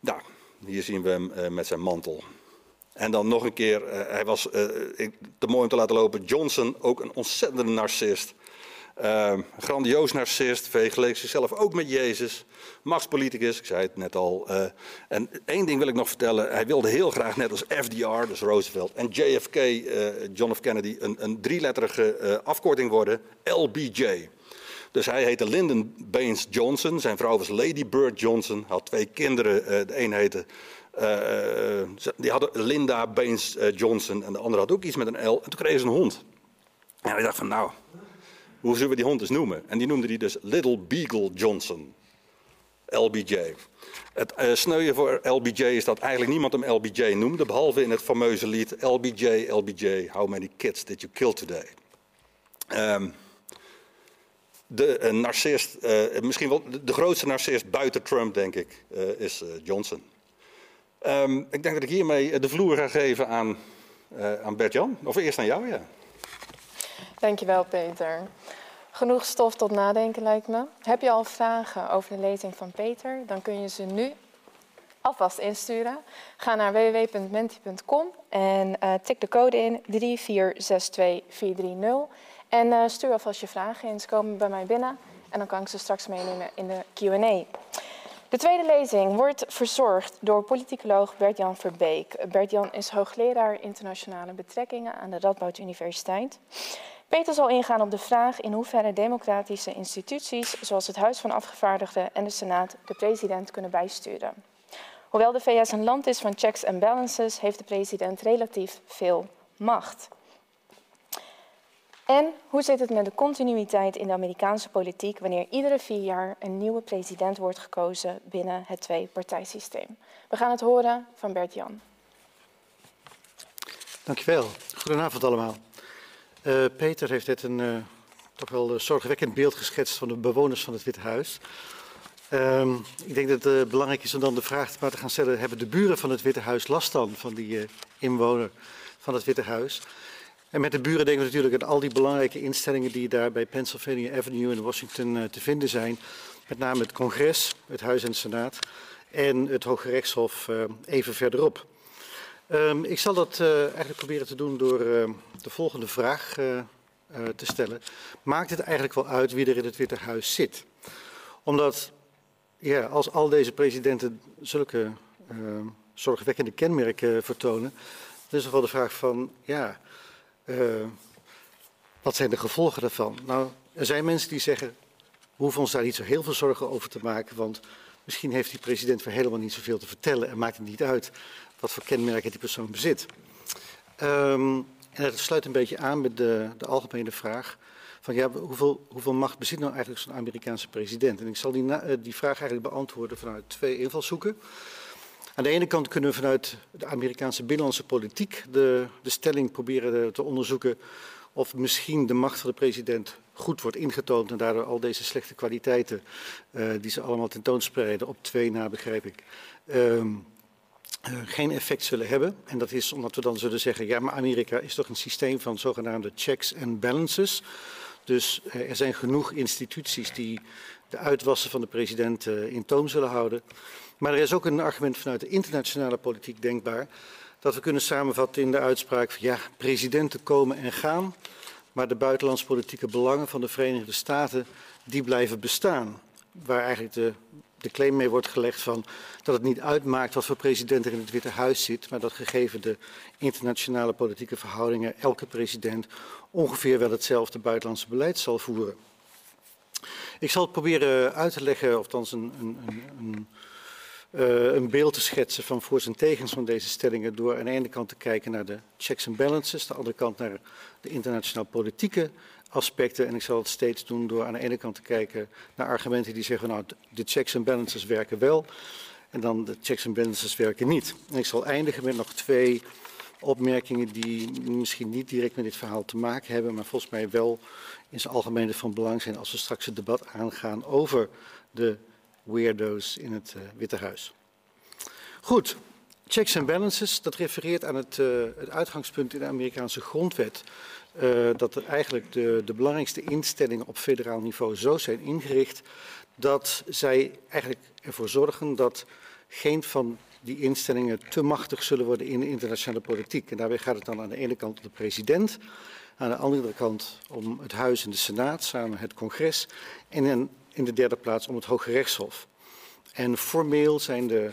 Nou, 0.00 0.20
hier 0.66 0.82
zien 0.82 1.02
we 1.02 1.08
hem 1.08 1.54
met 1.54 1.66
zijn 1.66 1.80
mantel. 1.80 2.24
En 2.92 3.10
dan 3.10 3.28
nog 3.28 3.44
een 3.44 3.52
keer, 3.52 3.88
hij 3.88 4.24
was 4.24 4.42
te 4.42 5.46
mooi 5.46 5.62
om 5.62 5.68
te 5.68 5.76
laten 5.76 5.96
lopen, 5.96 6.24
Johnson, 6.24 6.76
ook 6.80 7.00
een 7.00 7.14
ontzettende 7.14 7.72
narcist. 7.72 8.34
Uh, 9.02 9.38
grandioos 9.58 10.12
narcist, 10.12 10.68
vergeleek 10.68 11.16
zichzelf 11.16 11.52
ook 11.52 11.74
met 11.74 11.90
Jezus. 11.90 12.44
Machtspoliticus, 12.82 13.58
ik 13.58 13.64
zei 13.64 13.82
het 13.82 13.96
net 13.96 14.16
al. 14.16 14.46
Uh, 14.50 14.64
en 15.08 15.30
één 15.44 15.66
ding 15.66 15.78
wil 15.78 15.88
ik 15.88 15.94
nog 15.94 16.08
vertellen. 16.08 16.50
Hij 16.50 16.66
wilde 16.66 16.88
heel 16.88 17.10
graag, 17.10 17.36
net 17.36 17.50
als 17.50 17.64
FDR, 17.68 18.26
dus 18.28 18.40
Roosevelt, 18.40 18.92
en 18.92 19.08
JFK, 19.08 19.56
uh, 19.56 20.08
John 20.32 20.52
F. 20.52 20.60
Kennedy, 20.60 20.96
een, 20.98 21.16
een 21.18 21.40
drieletterige 21.40 22.18
uh, 22.20 22.36
afkorting 22.44 22.90
worden: 22.90 23.20
LBJ. 23.44 24.28
Dus 24.90 25.06
hij 25.06 25.24
heette 25.24 25.48
Lyndon 25.48 25.94
Baines 25.98 26.46
Johnson. 26.50 27.00
Zijn 27.00 27.16
vrouw 27.16 27.38
was 27.38 27.48
Lady 27.48 27.86
Bird 27.86 28.20
Johnson. 28.20 28.64
Had 28.68 28.86
twee 28.86 29.06
kinderen. 29.06 29.86
de 29.86 30.00
een 30.02 30.12
heette 30.12 30.46
die 32.16 32.30
hadden 32.30 32.50
Linda 32.52 33.06
Baines 33.06 33.56
Johnson 33.74 34.24
en 34.24 34.32
de 34.32 34.38
andere 34.38 34.60
had 34.60 34.72
ook 34.72 34.84
iets 34.84 34.96
met 34.96 35.06
een 35.06 35.28
L. 35.28 35.40
En 35.42 35.50
toen 35.50 35.60
kregen 35.60 35.80
ze 35.80 35.86
een 35.86 35.92
hond. 35.92 36.24
En 37.00 37.10
hij 37.10 37.22
dacht 37.22 37.36
van, 37.36 37.48
nou, 37.48 37.70
hoe 38.66 38.74
zullen 38.74 38.90
we 38.90 38.96
die 38.96 39.04
hond 39.04 39.20
eens 39.20 39.30
noemen? 39.30 39.62
En 39.66 39.78
die 39.78 39.86
noemde 39.86 40.06
hij 40.06 40.16
dus 40.16 40.36
Little 40.40 40.78
Beagle 40.78 41.30
Johnson. 41.34 41.94
LBJ. 42.86 43.54
Het 44.14 44.32
uh, 44.38 44.54
sneuien 44.54 44.94
voor 44.94 45.20
LBJ 45.22 45.62
is 45.62 45.84
dat 45.84 45.98
eigenlijk 45.98 46.30
niemand 46.30 46.52
hem 46.52 46.64
LBJ 46.64 47.12
noemde, 47.12 47.44
behalve 47.44 47.82
in 47.82 47.90
het 47.90 48.02
fameuze 48.02 48.46
lied 48.46 48.74
LBJ, 48.78 49.46
LBJ, 49.48 50.08
How 50.12 50.28
Many 50.28 50.50
Kids 50.56 50.84
Did 50.84 51.00
You 51.00 51.12
Kill 51.12 51.32
Today? 51.32 51.68
Um, 52.94 53.14
de 54.66 55.00
uh, 55.02 55.10
narcist, 55.10 55.76
uh, 55.80 56.20
misschien 56.20 56.48
wel 56.48 56.62
de, 56.82 56.92
grootste 56.92 57.26
narcist 57.26 57.70
buiten 57.70 58.02
Trump, 58.02 58.34
denk 58.34 58.54
ik, 58.54 58.84
is 59.18 59.44
Johnson. 59.62 60.02
Um, 61.06 61.46
ik 61.50 61.62
denk 61.62 61.74
dat 61.74 61.82
ik 61.82 61.88
hiermee 61.88 62.40
de 62.40 62.48
vloer 62.48 62.76
ga 62.76 62.88
geven 62.88 63.28
aan, 63.28 63.56
aan 64.42 64.56
Bert-Jan. 64.56 64.98
Of 65.02 65.16
eerst 65.16 65.38
aan 65.38 65.46
jou, 65.46 65.68
ja. 65.68 65.86
Dankjewel, 67.18 67.64
Peter. 67.64 68.22
Genoeg 68.90 69.24
stof 69.24 69.54
tot 69.54 69.70
nadenken 69.70 70.22
lijkt 70.22 70.48
me. 70.48 70.64
Heb 70.82 71.00
je 71.00 71.10
al 71.10 71.24
vragen 71.24 71.90
over 71.90 72.16
de 72.16 72.20
lezing 72.20 72.56
van 72.56 72.70
Peter? 72.70 73.22
Dan 73.26 73.42
kun 73.42 73.60
je 73.60 73.68
ze 73.68 73.82
nu 73.82 74.12
alvast 75.00 75.38
insturen. 75.38 75.98
Ga 76.36 76.54
naar 76.54 76.72
www.menti.com 76.72 78.06
en 78.28 78.76
uh, 78.82 78.94
tik 79.02 79.20
de 79.20 79.28
code 79.28 79.56
in 79.56 79.80
3462430. 79.80 79.84
En 82.48 82.66
uh, 82.66 82.82
stuur 82.86 83.12
alvast 83.12 83.40
je 83.40 83.48
vragen 83.48 83.88
in. 83.88 84.00
Ze 84.00 84.06
komen 84.06 84.38
bij 84.38 84.48
mij 84.48 84.64
binnen 84.64 84.98
en 85.30 85.38
dan 85.38 85.46
kan 85.46 85.60
ik 85.60 85.68
ze 85.68 85.78
straks 85.78 86.06
meenemen 86.06 86.48
in 86.54 86.66
de 86.66 86.84
Q&A. 86.94 87.44
De 88.28 88.36
tweede 88.36 88.66
lezing 88.66 89.14
wordt 89.14 89.44
verzorgd 89.48 90.18
door 90.20 90.42
politicoloog 90.42 91.16
Bert-Jan 91.16 91.56
Verbeek. 91.56 92.16
Bert-Jan 92.28 92.72
is 92.72 92.88
hoogleraar 92.88 93.60
internationale 93.60 94.32
betrekkingen 94.32 94.94
aan 94.94 95.10
de 95.10 95.18
Radboud 95.18 95.58
Universiteit. 95.58 96.38
Peter 97.08 97.34
zal 97.34 97.48
ingaan 97.48 97.80
op 97.80 97.90
de 97.90 97.98
vraag 97.98 98.40
in 98.40 98.52
hoeverre 98.52 98.92
democratische 98.92 99.72
instituties, 99.72 100.60
zoals 100.60 100.86
het 100.86 100.96
Huis 100.96 101.18
van 101.18 101.30
Afgevaardigden 101.30 102.14
en 102.14 102.24
de 102.24 102.30
Senaat, 102.30 102.76
de 102.86 102.94
president 102.94 103.50
kunnen 103.50 103.70
bijsturen. 103.70 104.34
Hoewel 105.08 105.32
de 105.32 105.40
VS 105.40 105.72
een 105.72 105.84
land 105.84 106.06
is 106.06 106.18
van 106.18 106.32
checks 106.36 106.64
en 106.64 106.78
balances, 106.78 107.40
heeft 107.40 107.58
de 107.58 107.64
president 107.64 108.20
relatief 108.20 108.80
veel 108.86 109.26
macht. 109.56 110.08
En 112.06 112.32
hoe 112.48 112.62
zit 112.62 112.80
het 112.80 112.90
met 112.90 113.04
de 113.04 113.14
continuïteit 113.14 113.96
in 113.96 114.06
de 114.06 114.12
Amerikaanse 114.12 114.68
politiek 114.68 115.18
wanneer 115.18 115.46
iedere 115.50 115.78
vier 115.78 116.02
jaar 116.02 116.36
een 116.38 116.58
nieuwe 116.58 116.80
president 116.80 117.38
wordt 117.38 117.58
gekozen 117.58 118.20
binnen 118.22 118.64
het 118.66 118.80
twee-partijsysteem? 118.80 119.96
We 120.28 120.36
gaan 120.36 120.50
het 120.50 120.60
horen 120.60 121.06
van 121.14 121.32
Bert 121.32 121.54
Jan. 121.54 121.80
Dankjewel. 124.04 124.46
Goedenavond 124.76 125.24
allemaal. 125.24 125.54
Uh, 126.46 126.64
Peter 126.76 127.10
heeft 127.10 127.26
net 127.26 127.42
een 127.42 127.58
uh, 127.58 127.76
toch 128.34 128.50
wel 128.50 128.80
zorgwekkend 128.80 129.34
beeld 129.34 129.54
geschetst 129.54 129.96
van 129.96 130.08
de 130.08 130.16
bewoners 130.16 130.64
van 130.64 130.72
het 130.72 130.82
Witte 130.82 131.00
Huis. 131.00 131.38
Uh, 132.30 132.74
ik 133.04 133.14
denk 133.14 133.28
dat 133.28 133.42
het 133.42 133.68
belangrijk 133.68 134.02
is 134.02 134.14
om 134.14 134.20
dan 134.20 134.34
de 134.34 134.42
vraag 134.42 134.80
maar 134.80 134.90
te 134.90 134.96
gaan 134.96 135.10
stellen: 135.10 135.38
hebben 135.38 135.58
de 135.58 135.66
buren 135.66 135.98
van 135.98 136.10
het 136.10 136.22
Witte 136.22 136.40
Huis 136.40 136.68
last 136.68 136.92
dan 136.92 137.12
van 137.14 137.34
die 137.34 137.66
inwoner 137.98 138.50
van 138.98 139.14
het 139.14 139.24
Witte 139.24 139.42
Huis? 139.42 139.80
En 140.50 140.60
met 140.60 140.72
de 140.72 140.80
buren 140.80 141.04
denken 141.04 141.24
we 141.24 141.30
natuurlijk 141.32 141.62
aan 141.62 141.68
al 141.68 141.80
die 141.80 141.92
belangrijke 141.92 142.42
instellingen 142.42 142.92
die 142.92 143.08
daar 143.08 143.32
bij 143.32 143.46
Pennsylvania 143.46 144.16
Avenue 144.16 144.52
in 144.52 144.62
Washington 144.62 145.28
te 145.30 145.40
vinden 145.40 145.68
zijn. 145.68 145.98
Met 146.48 146.58
name 146.58 146.80
het 146.80 146.92
congres, 146.92 147.54
het 147.66 147.80
Huis 147.80 148.02
en 148.02 148.10
de 148.10 148.16
Senaat 148.16 148.58
en 149.10 149.46
het 149.46 149.64
Hoge 149.64 149.90
Rechtshof 149.90 150.48
even 150.84 151.14
verderop. 151.14 151.66
Um, 152.48 152.84
ik 152.84 152.98
zal 152.98 153.14
dat 153.14 153.38
uh, 153.38 153.60
eigenlijk 153.60 153.96
proberen 153.96 154.26
te 154.26 154.34
doen 154.34 154.58
door 154.58 154.80
uh, 154.80 155.10
de 155.40 155.50
volgende 155.50 155.86
vraag 155.86 156.38
uh, 156.38 156.58
te 157.36 157.46
stellen. 157.46 157.82
Maakt 158.22 158.50
het 158.50 158.60
eigenlijk 158.60 158.94
wel 158.94 159.06
uit 159.06 159.32
wie 159.32 159.46
er 159.46 159.56
in 159.56 159.64
het 159.64 159.76
Witte 159.76 159.96
Huis 159.96 160.34
zit? 160.34 160.64
Omdat, 161.42 161.92
ja, 162.58 162.84
als 162.84 163.10
al 163.10 163.28
deze 163.28 163.52
presidenten 163.52 164.20
zulke 164.40 164.90
ehm, 165.28 165.66
zorgwekkende 165.94 166.50
kenmerken 166.50 167.22
vertonen, 167.22 167.72
dan 168.28 168.38
is 168.40 168.46
er 168.46 168.52
wel 168.52 168.60
de 168.60 168.68
vraag 168.68 168.92
van, 168.92 169.32
ja, 169.42 169.80
wat 172.02 172.16
zijn 172.16 172.30
de 172.30 172.36
gevolgen 172.36 172.80
daarvan? 172.80 173.18
Nou, 173.24 173.48
er 173.72 173.86
zijn 173.86 174.04
mensen 174.04 174.28
die 174.28 174.38
zeggen, 174.38 174.76
we 175.08 175.42
hoeven 175.42 175.60
ons 175.60 175.70
daar 175.70 175.82
niet 175.82 175.94
zo 175.94 176.02
heel 176.02 176.22
veel 176.22 176.32
zorgen 176.32 176.70
over 176.70 176.88
te 176.88 176.98
maken, 177.02 177.36
want 177.36 177.60
misschien 178.06 178.32
heeft 178.32 178.50
die 178.50 178.60
president 178.60 179.02
voor 179.02 179.12
helemaal 179.12 179.38
niet 179.38 179.52
zoveel 179.52 179.78
te 179.78 179.86
vertellen 179.86 180.28
en 180.28 180.38
maakt 180.38 180.56
het 180.56 180.66
niet 180.66 180.82
uit 180.82 181.10
wat 181.60 181.70
voor 181.70 181.84
kenmerken 181.84 182.30
die 182.30 182.40
persoon 182.40 182.70
bezit. 182.70 183.06
Um, 184.02 184.66
en 184.92 185.02
dat 185.02 185.18
sluit 185.18 185.44
een 185.44 185.52
beetje 185.52 185.78
aan 185.78 186.00
met 186.00 186.16
de, 186.16 186.50
de 186.58 186.66
algemene 186.66 187.10
vraag 187.10 187.58
van 188.00 188.14
ja, 188.14 188.30
hoeveel, 188.30 188.86
hoeveel, 188.88 189.12
macht 189.12 189.38
bezit 189.38 189.58
nou 189.58 189.72
eigenlijk 189.72 190.00
zo'n 190.00 190.14
Amerikaanse 190.14 190.68
president? 190.68 191.20
En 191.20 191.26
ik 191.26 191.36
zal 191.36 191.52
die, 191.52 191.72
eh, 191.72 191.96
die 192.02 192.14
vraag 192.14 192.40
eigenlijk 192.40 192.68
beantwoorden 192.68 193.18
vanuit 193.18 193.44
twee 193.46 193.78
invalshoeken. 193.78 194.38
Aan 195.34 195.44
de 195.44 195.50
ene 195.50 195.66
kant 195.66 195.88
kunnen 195.88 196.10
we 196.10 196.16
vanuit 196.16 196.56
de 196.70 196.86
Amerikaanse 196.86 197.42
binnenlandse 197.42 197.84
politiek 197.84 198.44
de, 198.50 198.86
de 199.02 199.10
stelling 199.10 199.50
proberen 199.50 200.12
te 200.12 200.22
onderzoeken 200.22 200.78
of 201.32 201.54
misschien 201.54 202.06
de 202.06 202.14
macht 202.14 202.40
van 202.40 202.50
de 202.50 202.56
president 202.56 203.16
goed 203.36 203.60
wordt 203.60 203.76
ingetoond 203.76 204.30
en 204.30 204.36
daardoor 204.36 204.64
al 204.64 204.80
deze 204.80 205.04
slechte 205.04 205.34
kwaliteiten 205.34 206.02
uh, 206.50 206.70
die 206.80 206.90
ze 206.90 207.00
allemaal 207.00 207.28
tentoonspreiden 207.28 208.06
op 208.06 208.16
twee 208.20 208.50
na, 208.50 208.68
begrijp 208.68 209.06
ik, 209.06 209.24
um, 209.74 210.26
uh, 211.10 211.18
geen 211.24 211.50
effect 211.50 211.84
zullen 211.84 212.08
hebben. 212.08 212.36
En 212.44 212.58
dat 212.58 212.72
is 212.72 212.92
omdat 212.92 213.14
we 213.14 213.20
dan 213.20 213.38
zullen 213.38 213.60
zeggen, 213.60 213.86
ja, 213.86 213.98
maar 213.98 214.14
Amerika 214.14 214.58
is 214.58 214.74
toch 214.74 214.88
een 214.88 214.96
systeem 214.96 215.40
van 215.40 215.58
zogenaamde 215.58 216.12
checks 216.14 216.54
and 216.54 216.80
balances. 216.80 217.42
Dus 218.04 218.40
uh, 218.46 218.70
er 218.70 218.76
zijn 218.76 218.94
genoeg 218.94 219.32
instituties 219.32 220.12
die 220.12 220.40
de 220.88 220.96
uitwassen 220.96 221.50
van 221.50 221.60
de 221.60 221.66
president 221.66 222.26
in 222.26 222.64
toom 222.64 222.88
zullen 222.88 223.08
houden. 223.08 223.42
Maar 223.98 224.12
er 224.12 224.18
is 224.18 224.32
ook 224.32 224.46
een 224.46 224.60
argument 224.60 224.98
vanuit 224.98 225.20
de 225.20 225.28
internationale 225.28 225.96
politiek 225.96 226.42
denkbaar. 226.42 226.88
Dat 227.38 227.54
we 227.54 227.60
kunnen 227.60 227.82
samenvatten 227.82 228.42
in 228.42 228.50
de 228.50 228.58
uitspraak 228.58 229.10
van 229.10 229.22
ja, 229.22 229.38
presidenten 229.56 230.22
komen 230.22 230.58
en 230.58 230.72
gaan. 230.72 231.14
Maar 231.76 231.88
de 231.88 231.94
buitenlandspolitieke 231.94 232.86
belangen 232.86 233.28
van 233.28 233.40
de 233.40 233.48
Verenigde 233.48 233.92
Staten, 233.92 234.46
die 234.84 235.02
blijven 235.02 235.40
bestaan. 235.40 236.00
Waar 236.32 236.62
eigenlijk 236.62 236.94
de 236.94 237.12
de 237.66 237.72
claim 237.72 237.96
mee 237.96 238.10
wordt 238.10 238.28
gelegd 238.28 238.60
van 238.60 238.84
dat 239.22 239.34
het 239.34 239.42
niet 239.42 239.60
uitmaakt 239.60 240.14
wat 240.14 240.24
voor 240.24 240.36
president 240.36 240.86
er 240.86 240.92
in 240.92 240.98
het 240.98 241.10
Witte 241.10 241.28
Huis 241.28 241.64
zit, 241.64 241.90
maar 241.90 242.00
dat 242.00 242.12
gegeven 242.12 242.60
de 242.60 242.76
internationale 243.18 243.92
politieke 243.92 244.36
verhoudingen 244.36 245.00
elke 245.00 245.26
president 245.26 245.86
ongeveer 246.30 246.78
wel 246.78 246.90
hetzelfde 246.90 247.38
buitenlandse 247.38 247.88
beleid 247.88 248.18
zal 248.18 248.38
voeren. 248.38 248.74
Ik 250.18 250.30
zal 250.30 250.42
het 250.42 250.52
proberen 250.52 251.14
uit 251.14 251.32
te 251.32 251.42
leggen, 251.42 251.78
of 251.78 251.86
dan 251.86 252.06
een, 252.10 252.32
een, 252.40 252.58
een, 252.98 253.28
uh, 254.10 254.54
een 254.54 254.70
beeld 254.70 254.92
te 254.92 255.00
schetsen 255.00 255.44
van 255.44 255.62
voor's 255.62 255.86
en 255.86 255.96
tegens 255.96 256.32
van 256.32 256.44
deze 256.44 256.68
stellingen 256.68 257.14
door 257.14 257.38
aan 257.38 257.44
de 257.44 257.50
ene 257.50 257.68
kant 257.68 257.88
te 257.88 257.96
kijken 257.96 258.30
naar 258.30 258.44
de 258.44 258.58
checks 258.76 259.08
and 259.08 259.16
balances, 259.16 259.66
de 259.66 259.74
andere 259.74 259.96
kant 259.96 260.18
naar 260.18 260.40
de 260.80 260.88
internationaal 260.88 261.44
politieke 261.44 262.10
aspecten. 262.48 263.06
En 263.06 263.14
ik 263.14 263.22
zal 263.22 263.38
het 263.38 263.48
steeds 263.48 263.84
doen 263.84 264.06
door 264.06 264.24
aan 264.24 264.32
de 264.32 264.38
ene 264.38 264.56
kant 264.56 264.74
te 264.74 264.82
kijken 264.82 265.28
naar 265.54 265.66
argumenten 265.66 266.14
die 266.14 266.22
zeggen, 266.22 266.48
nou, 266.48 266.64
de 266.88 267.02
checks 267.04 267.34
en 267.34 267.44
balances 267.44 267.84
werken 267.84 268.18
wel. 268.18 268.44
En 269.10 269.20
dan 269.20 269.44
de 269.44 269.56
checks 269.62 269.84
en 269.84 269.94
balances 269.94 270.36
werken 270.36 270.68
niet. 270.68 270.94
En 271.12 271.18
ik 271.18 271.26
zal 271.26 271.46
eindigen 271.46 271.84
met 271.84 271.96
nog 271.96 272.12
twee 272.12 272.62
opmerkingen 273.20 273.88
die 273.92 274.40
misschien 274.40 274.90
niet 274.90 275.08
direct 275.08 275.36
met 275.36 275.44
dit 275.44 275.56
verhaal 275.56 275.84
te 275.84 275.96
maken 275.96 276.32
hebben, 276.34 276.54
maar 276.54 276.64
volgens 276.64 276.90
mij 276.90 277.10
wel 277.10 277.38
in 277.88 278.00
zijn 278.00 278.14
algemeen 278.14 278.54
van 278.54 278.74
belang 278.74 279.02
zijn 279.02 279.16
als 279.16 279.32
we 279.32 279.38
straks 279.38 279.66
het 279.66 279.76
debat 279.76 280.06
aangaan 280.06 280.64
over 280.64 281.08
de 281.50 281.76
weirdo's 282.26 282.96
in 282.96 283.12
het 283.12 283.34
uh, 283.36 283.42
Witte 283.56 283.76
Huis. 283.76 284.14
Goed, 285.20 285.56
checks 286.06 286.36
and 286.36 286.46
balances, 286.46 287.02
dat 287.02 287.14
refereert 287.14 287.64
aan 287.64 287.74
het, 287.74 287.98
uh, 287.98 288.24
het 288.36 288.50
uitgangspunt 288.50 289.14
in 289.14 289.20
de 289.20 289.26
Amerikaanse 289.26 289.80
grondwet 289.80 290.42
uh, 291.02 291.30
dat 291.36 291.62
eigenlijk 291.62 292.12
de, 292.12 292.42
de, 292.44 292.52
belangrijkste 292.52 293.02
instellingen 293.02 293.66
op 293.66 293.76
federaal 293.76 294.20
niveau 294.20 294.56
zo 294.56 294.78
zijn 294.78 295.00
ingericht 295.00 295.62
dat 296.14 296.62
zij 296.68 297.18
eigenlijk 297.28 297.62
ervoor 297.82 298.08
zorgen 298.08 298.54
dat 298.54 298.86
geen 299.28 299.62
van 299.62 299.98
die 300.20 300.40
instellingen 300.40 301.00
te 301.08 301.22
machtig 301.22 301.62
zullen 301.62 301.84
worden 301.84 302.06
in 302.06 302.20
de 302.20 302.28
internationale 302.28 302.80
politiek. 302.80 303.30
En 303.30 303.36
daarbij 303.36 303.58
gaat 303.58 303.74
het 303.74 303.84
dan 303.84 304.00
aan 304.00 304.08
de 304.08 304.16
ene 304.16 304.34
kant 304.34 304.56
om 304.56 304.62
de 304.62 304.68
president, 304.68 305.38
Aan 305.96 306.08
de 306.08 306.16
andere 306.16 306.52
kant 306.52 306.98
om 307.08 307.38
het 307.42 307.52
Huis 307.52 307.84
en 307.84 307.90
de 307.90 307.96
Senaat, 307.96 308.44
samen 308.44 308.78
het 308.78 308.94
congres. 308.94 309.48
En 309.88 310.04
in, 310.56 310.64
de 310.64 310.72
derde 310.72 310.96
plaats 310.96 311.28
om 311.28 311.34
het 311.34 311.44
Hoge 311.44 311.70
Rechtshof. 311.70 312.26
En 312.92 313.16
formeel 313.16 313.80
zijn 313.80 314.06
de 314.06 314.28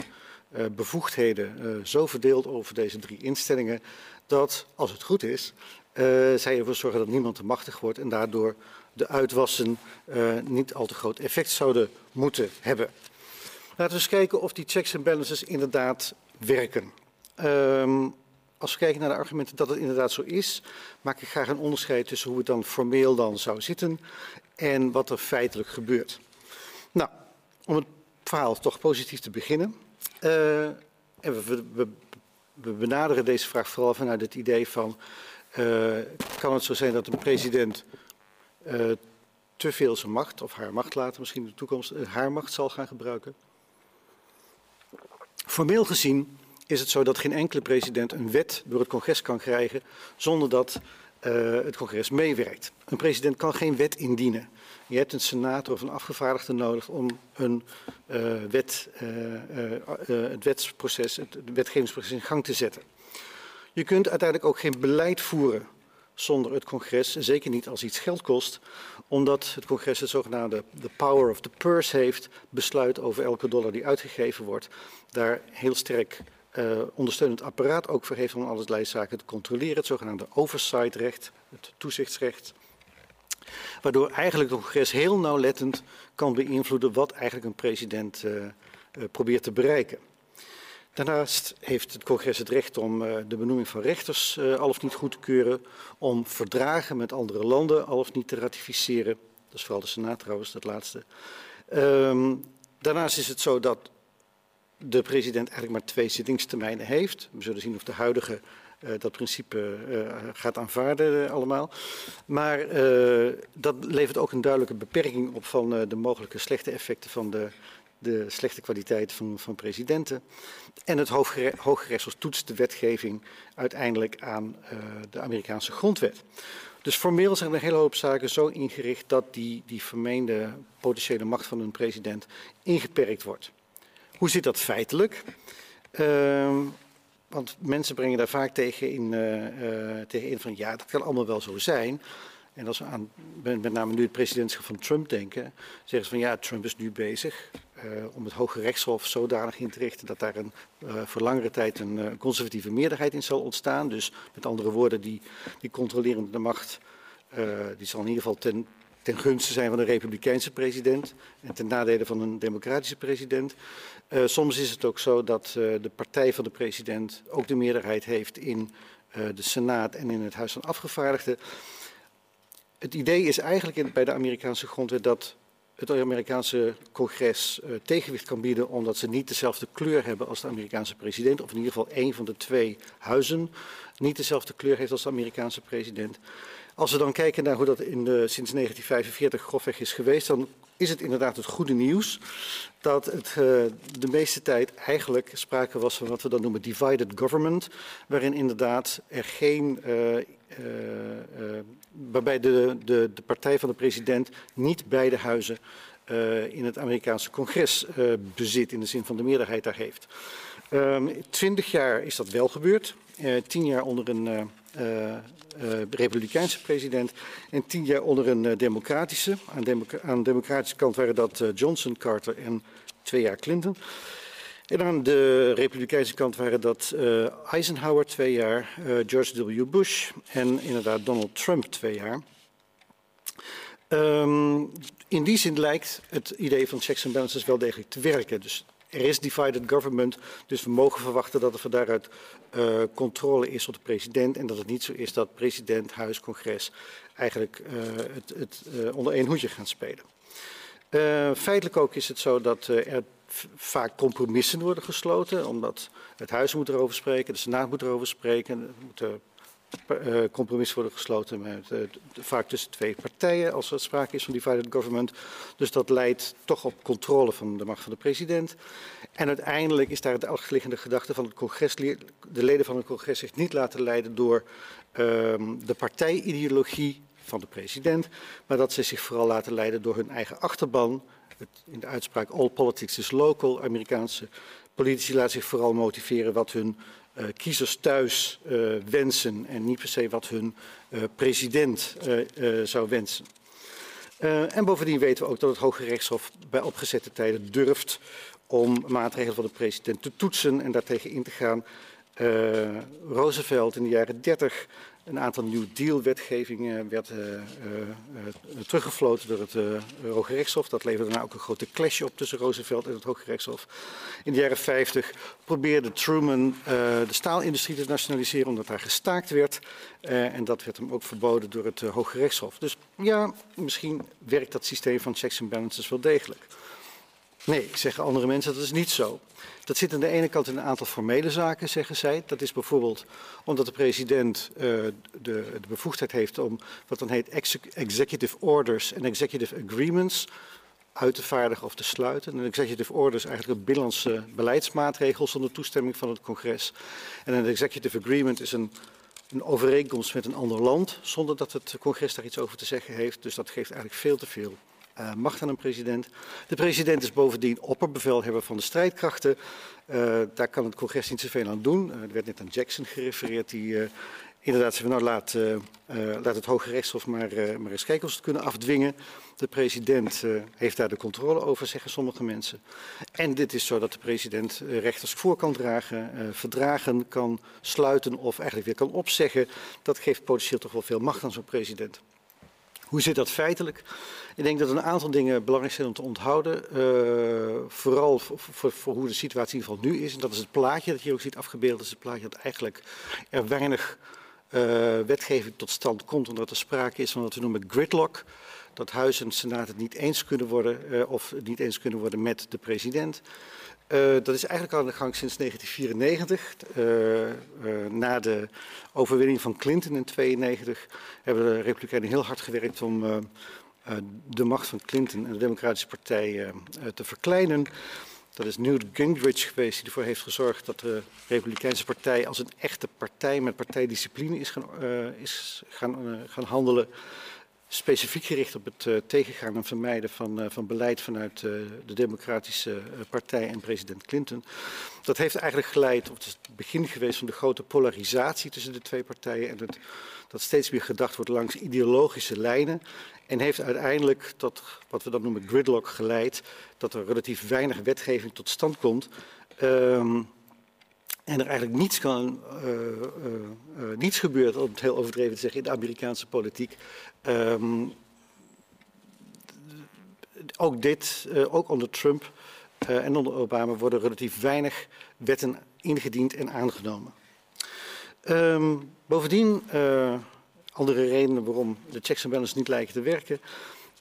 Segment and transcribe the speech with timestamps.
[0.57, 3.81] uh, bevoegdheden uh, zo verdeeld over deze drie instellingen
[4.27, 5.53] dat, als het goed is,
[5.93, 6.03] uh,
[6.35, 8.55] zij ervoor zorgen dat niemand te machtig wordt en daardoor
[8.93, 9.77] de uitwassen
[10.43, 12.89] niet al te groot effect zouden moeten hebben.
[13.69, 16.91] Laten we eens kijken of die checks en balances inderdaad werken.
[17.43, 18.15] Um,
[18.63, 20.61] als we kijken naar de argumenten dat het inderdaad zo is,
[21.01, 23.99] maak ik graag een onderscheid tussen hoe het dan formeel dan zou zitten
[24.55, 26.19] en wat er feitelijk gebeurt.
[26.91, 27.09] Nou,
[27.65, 27.85] om het
[28.23, 29.75] verhaal toch positief te beginnen.
[30.21, 31.87] Uh, en we, we,
[32.53, 34.97] benaderen deze vraag vooral vanuit het idee van,
[35.57, 35.97] uh,
[36.39, 37.85] kan het zo zijn dat een president
[38.67, 38.91] uh,
[39.55, 42.69] te veel zijn macht, of haar macht later misschien in de toekomst, haar macht zal
[42.69, 43.35] gaan gebruiken?
[45.35, 46.37] Formeel gezien
[46.67, 49.81] is het zo dat geen enkele president een wet door het congres kan krijgen
[50.15, 50.79] zonder dat
[51.27, 52.71] uh, het congres meewerkt.
[52.85, 54.49] Een president kan geen wet indienen.
[54.87, 57.63] Je hebt een senator of een afgevaardigde nodig om een
[58.07, 62.81] uh, wet, uh, het wetsproces, het wetgevingsproces in gang te zetten.
[63.73, 65.67] Je kunt uiteindelijk ook geen beleid voeren
[66.13, 68.59] zonder het congres, zeker niet als iets geld kost,
[69.07, 73.71] omdat het congres het zogenaamde the power of the purse heeft, besluit over elke dollar
[73.71, 74.67] die uitgegeven wordt,
[75.09, 76.19] daar heel sterk
[76.57, 81.73] uh, ondersteunend apparaat ook voor heeft om allerlei zaken te controleren, het zogenaamde oversight-recht, het
[81.77, 82.53] toezichtsrecht.
[83.81, 85.83] Waardoor eigenlijk het congres heel nauwlettend
[86.15, 88.49] kan beïnvloeden wat eigenlijk een president uh, uh,
[89.11, 89.97] probeert te bereiken.
[90.93, 95.11] Daarnaast heeft het congres het recht om de benoeming van rechters al of niet goed
[95.11, 95.65] te keuren,
[95.97, 99.17] om verdragen met andere landen al of niet te ratificeren.
[99.47, 101.03] Dat is vooral de Senaat trouwens, dat laatste.
[101.73, 102.45] Um,
[102.79, 103.89] daarnaast is het zo dat
[104.89, 107.29] de president eigenlijk maar twee zittingstermijnen heeft.
[107.31, 108.39] We zullen zien of de huidige
[108.79, 111.71] uh, dat principe uh, gaat aanvaarden uh, allemaal.
[112.25, 112.67] Maar
[113.53, 117.47] dat levert ook een duidelijke beperking op van de mogelijke slechte effecten van de,
[117.99, 120.23] de slechte kwaliteit van, van presidenten.
[120.85, 121.09] En het
[121.57, 123.21] Hooggerechtshof toetst de wetgeving
[123.55, 124.55] uiteindelijk aan
[125.09, 126.23] de Amerikaanse grondwet.
[126.81, 131.23] Dus formeel zijn er een hele hoop zaken zo ingericht dat die, die vermeende potentiële
[131.23, 132.25] macht van een president
[132.63, 133.51] ingeperkt wordt.
[134.23, 135.23] Hoe zit dat feitelijk?
[135.99, 136.59] Uh,
[137.27, 141.01] want mensen brengen daar vaak tegen in, uh, uh, tegen in van ja, dat kan
[141.01, 142.01] allemaal wel zo zijn.
[142.53, 143.09] En als we aan
[143.41, 145.53] met name nu het presidentschap van Trump denken,
[145.83, 149.69] zeggen ze van ja, Trump is nu bezig uh, om het Hoge Rechtshof zodanig in
[149.69, 150.51] te richten dat daar een,
[151.05, 153.89] voor langere tijd een conservatieve meerderheid in zal ontstaan.
[153.89, 155.21] Dus met andere woorden, die,
[155.59, 156.79] die controlerende macht,
[157.77, 158.67] die zal in ieder geval ten,
[159.03, 163.55] ten gunste zijn van een republikeinse president en ten nadele van een democratische president.
[164.09, 167.55] Uh, soms is het ook zo dat uh, de partij van de president ook de
[167.55, 168.71] meerderheid heeft in
[169.17, 171.37] uh, de Senaat en in het Huis van Afgevaardigden.
[172.77, 175.35] Het idee is eigenlijk in, bij de Amerikaanse grondwet dat
[175.75, 180.95] het Amerikaanse congres tegenwicht kan bieden omdat ze niet dezelfde kleur hebben als de Amerikaanse
[180.95, 183.49] president, of in ieder geval één van de twee huizen
[183.97, 186.19] niet dezelfde kleur heeft als de Amerikaanse president.
[186.75, 190.47] Als we dan kijken naar hoe dat in de, sinds 1945 grofweg is geweest, dan
[190.77, 192.19] is het inderdaad het goede nieuws
[192.81, 193.35] dat het uh,
[193.99, 197.67] de meeste tijd eigenlijk sprake was van wat we dan noemen divided government,
[198.07, 200.23] waarin inderdaad er geen, uh, uh,
[202.11, 205.57] waarbij de, de, de partij van de president niet beide huizen
[206.49, 207.85] in het Amerikaanse congres
[208.35, 210.07] bezit, in de zin van de meerderheid daar heeft.
[210.73, 212.95] Ehm, twintig jaar is dat wel gebeurd,
[213.47, 214.49] tien jaar onder een
[214.79, 215.13] uh,
[215.89, 217.11] republikeinse president
[217.49, 219.37] en tien jaar onder een democratische.
[219.55, 222.63] Aan, aan, de democratische kant waren dat Johnson, Carter en
[223.01, 223.75] twee jaar Clinton.
[224.65, 226.95] En aan de republikeinse kant waren dat
[227.51, 229.63] Eisenhower twee jaar, George W.
[229.65, 232.21] Bush en inderdaad Donald Trump twee jaar.
[233.89, 234.71] Um,
[235.07, 238.41] in die zin lijkt het idee van checks and balances wel degelijk te werken.
[238.41, 240.17] Dus er is divided government,
[240.47, 242.09] dus we mogen verwachten dat er van daaruit
[242.55, 246.19] uh, controle is op de president en dat het niet zo is dat president, huis,
[246.19, 246.71] congres
[247.15, 247.81] eigenlijk uh,
[248.13, 250.05] het, het uh, onder één hoedje gaan spelen.
[251.35, 253.03] feitelijk ook is het zo dat er
[253.55, 258.61] vaak compromissen worden gesloten, omdat het huis moet erover spreken, de senaat moet erover spreken,
[258.61, 259.21] er moeten
[260.31, 261.79] compromissen worden gesloten met, uh,
[262.19, 265.11] vaak tussen twee partijen als er sprake is van divided government.
[265.55, 268.55] Dus dat leidt toch op controle van de macht van de president.
[269.11, 271.97] En uiteindelijk is daar de achterliggende gedachte van het congres, de
[272.31, 274.43] leden van het congres zich niet laten leiden door
[274.91, 274.97] uh,
[275.65, 278.07] de partijideologie van de president,
[278.45, 281.03] maar dat ze zich vooral laten leiden door hun eigen achterban.
[281.37, 284.27] Het, in de uitspraak all politics is local, Amerikaanse
[284.75, 286.77] politici laten zich vooral motiveren wat hun
[287.37, 290.55] kiezers thuis uh, wensen en niet per se wat hun
[290.89, 291.95] uh, president
[292.63, 293.25] zou wensen.
[294.49, 297.99] en bovendien weten we ook dat het Hoge Rechtshof bij opgezette tijden durft
[298.47, 301.63] om maatregelen van de president te toetsen en daartegen in te gaan.
[303.07, 304.67] Roosevelt in de jaren 30
[305.03, 307.17] een aantal New Deal-wetgevingen werd uh,
[308.67, 309.55] teruggefloten door het
[310.03, 310.69] Hoge Rechtshof.
[310.69, 313.67] Dat leverde daarna ook een grote clash op tussen Roosevelt en het Hoge Rechtshof.
[314.23, 315.13] In de jaren 50
[315.45, 319.59] probeerde Truman de staalindustrie te nationaliseren omdat daar gestaakt werd.
[320.01, 322.57] en dat werd hem ook verboden door het Hoge Rechtshof.
[322.57, 326.47] Dus ja, misschien werkt dat systeem van checks and balances wel degelijk.
[327.45, 329.19] Nee, zeggen andere mensen, dat is niet zo.
[329.63, 332.23] Dat zit aan de ene kant in een aantal formele zaken, zeggen zij.
[332.25, 333.05] Dat is bijvoorbeeld
[333.45, 337.29] omdat de president uh, de, de, bevoegdheid heeft om wat dan heet
[337.73, 340.27] executive orders en executive agreements
[340.93, 342.37] uit te vaardigen of te sluiten.
[342.37, 346.73] Een executive order is eigenlijk een binnenlandse beleidsmaatregel zonder toestemming van het congres.
[347.25, 348.71] En een executive agreement is een,
[349.29, 352.93] een overeenkomst met een ander land zonder dat het congres daar iets over te zeggen
[352.93, 353.23] heeft.
[353.23, 354.57] Dus dat geeft eigenlijk veel te veel
[354.99, 356.07] uh, macht aan een president.
[356.47, 359.37] De president is bovendien opperbevelhebber van de strijdkrachten.
[359.85, 361.87] Uh, daar kan het congres niet zoveel aan doen.
[361.87, 363.87] Uh, er werd net aan Jackson gerefereerd, die
[364.39, 365.37] inderdaad zei, nou laat,
[366.23, 367.29] laat het Hoge Rechtshof maar,
[367.59, 368.95] maar eens kijken of ze het kunnen afdwingen.
[369.35, 370.23] De president
[370.55, 372.61] heeft daar de controle over, zeggen sommige mensen.
[373.11, 378.37] En dit is zo dat de president rechters voor kan dragen, verdragen kan sluiten of
[378.39, 379.47] eigenlijk weer kan opzeggen.
[379.81, 382.01] Dat geeft potentieel toch wel veel macht aan zo'n president.
[382.93, 383.83] Hoe zit dat feitelijk?
[384.35, 386.63] Ik denk dat een aantal dingen belangrijk zijn om te onthouden.
[386.73, 390.13] Uh, vooral voor, hoe de situatie in ieder geval nu is.
[390.13, 391.77] En dat is het plaatje dat je hier ook ziet afgebeeld.
[391.77, 392.83] Dat is het plaatje dat eigenlijk
[393.29, 393.97] er weinig
[394.49, 394.61] uh,
[394.99, 396.29] wetgeving tot stand komt.
[396.29, 398.23] Omdat er sprake is van wat we noemen gridlock.
[398.73, 402.21] Dat huis en senaat het niet eens kunnen worden uh, of niet eens kunnen worden
[402.21, 403.21] met de president.
[403.87, 406.55] Uh, dat is eigenlijk al aan de gang sinds 1994.
[406.75, 408.49] Uh, uh, na de
[408.93, 410.87] overwinning van Clinton in 1992
[411.23, 413.23] hebben de Republikeinen heel hard gewerkt om
[414.29, 416.53] de macht van Clinton en de Democratische Partij
[416.93, 417.65] te verkleinen.
[418.33, 422.51] Dat is Newt Gingrich geweest die ervoor heeft gezorgd dat de Republikeinse Partij als een
[422.57, 424.83] echte partij met partijdiscipline is gaan,
[425.17, 426.87] is gaan, gaan handelen
[427.73, 431.51] specifiek gericht op het uh, tegengaan en vermijden van, uh, van beleid vanuit uh,
[431.85, 434.43] de Democratische Partij en president Clinton.
[435.01, 438.73] Dat heeft eigenlijk geleid, of het is het begin geweest van de grote polarisatie tussen
[438.73, 439.79] de twee partijen en het,
[440.27, 442.81] dat steeds meer gedacht wordt langs ideologische lijnen.
[443.27, 446.41] En heeft uiteindelijk tot wat we dan noemen gridlock geleid,
[446.77, 449.09] dat er relatief weinig wetgeving tot stand komt.
[449.61, 450.29] Um,
[451.23, 452.77] en er eigenlijk niets, kan, uh, uh,
[453.79, 456.77] uh, niets gebeurt, om het heel overdreven te zeggen, in de Amerikaanse politiek.
[457.27, 457.93] Um,
[460.57, 462.31] ook dit, ook onder Trump
[462.77, 467.13] en onder Obama, worden relatief weinig wetten ingediend en aangenomen.
[468.29, 469.63] Um, bovendien,
[470.73, 473.39] andere redenen waarom de checks en balances niet lijken te werken,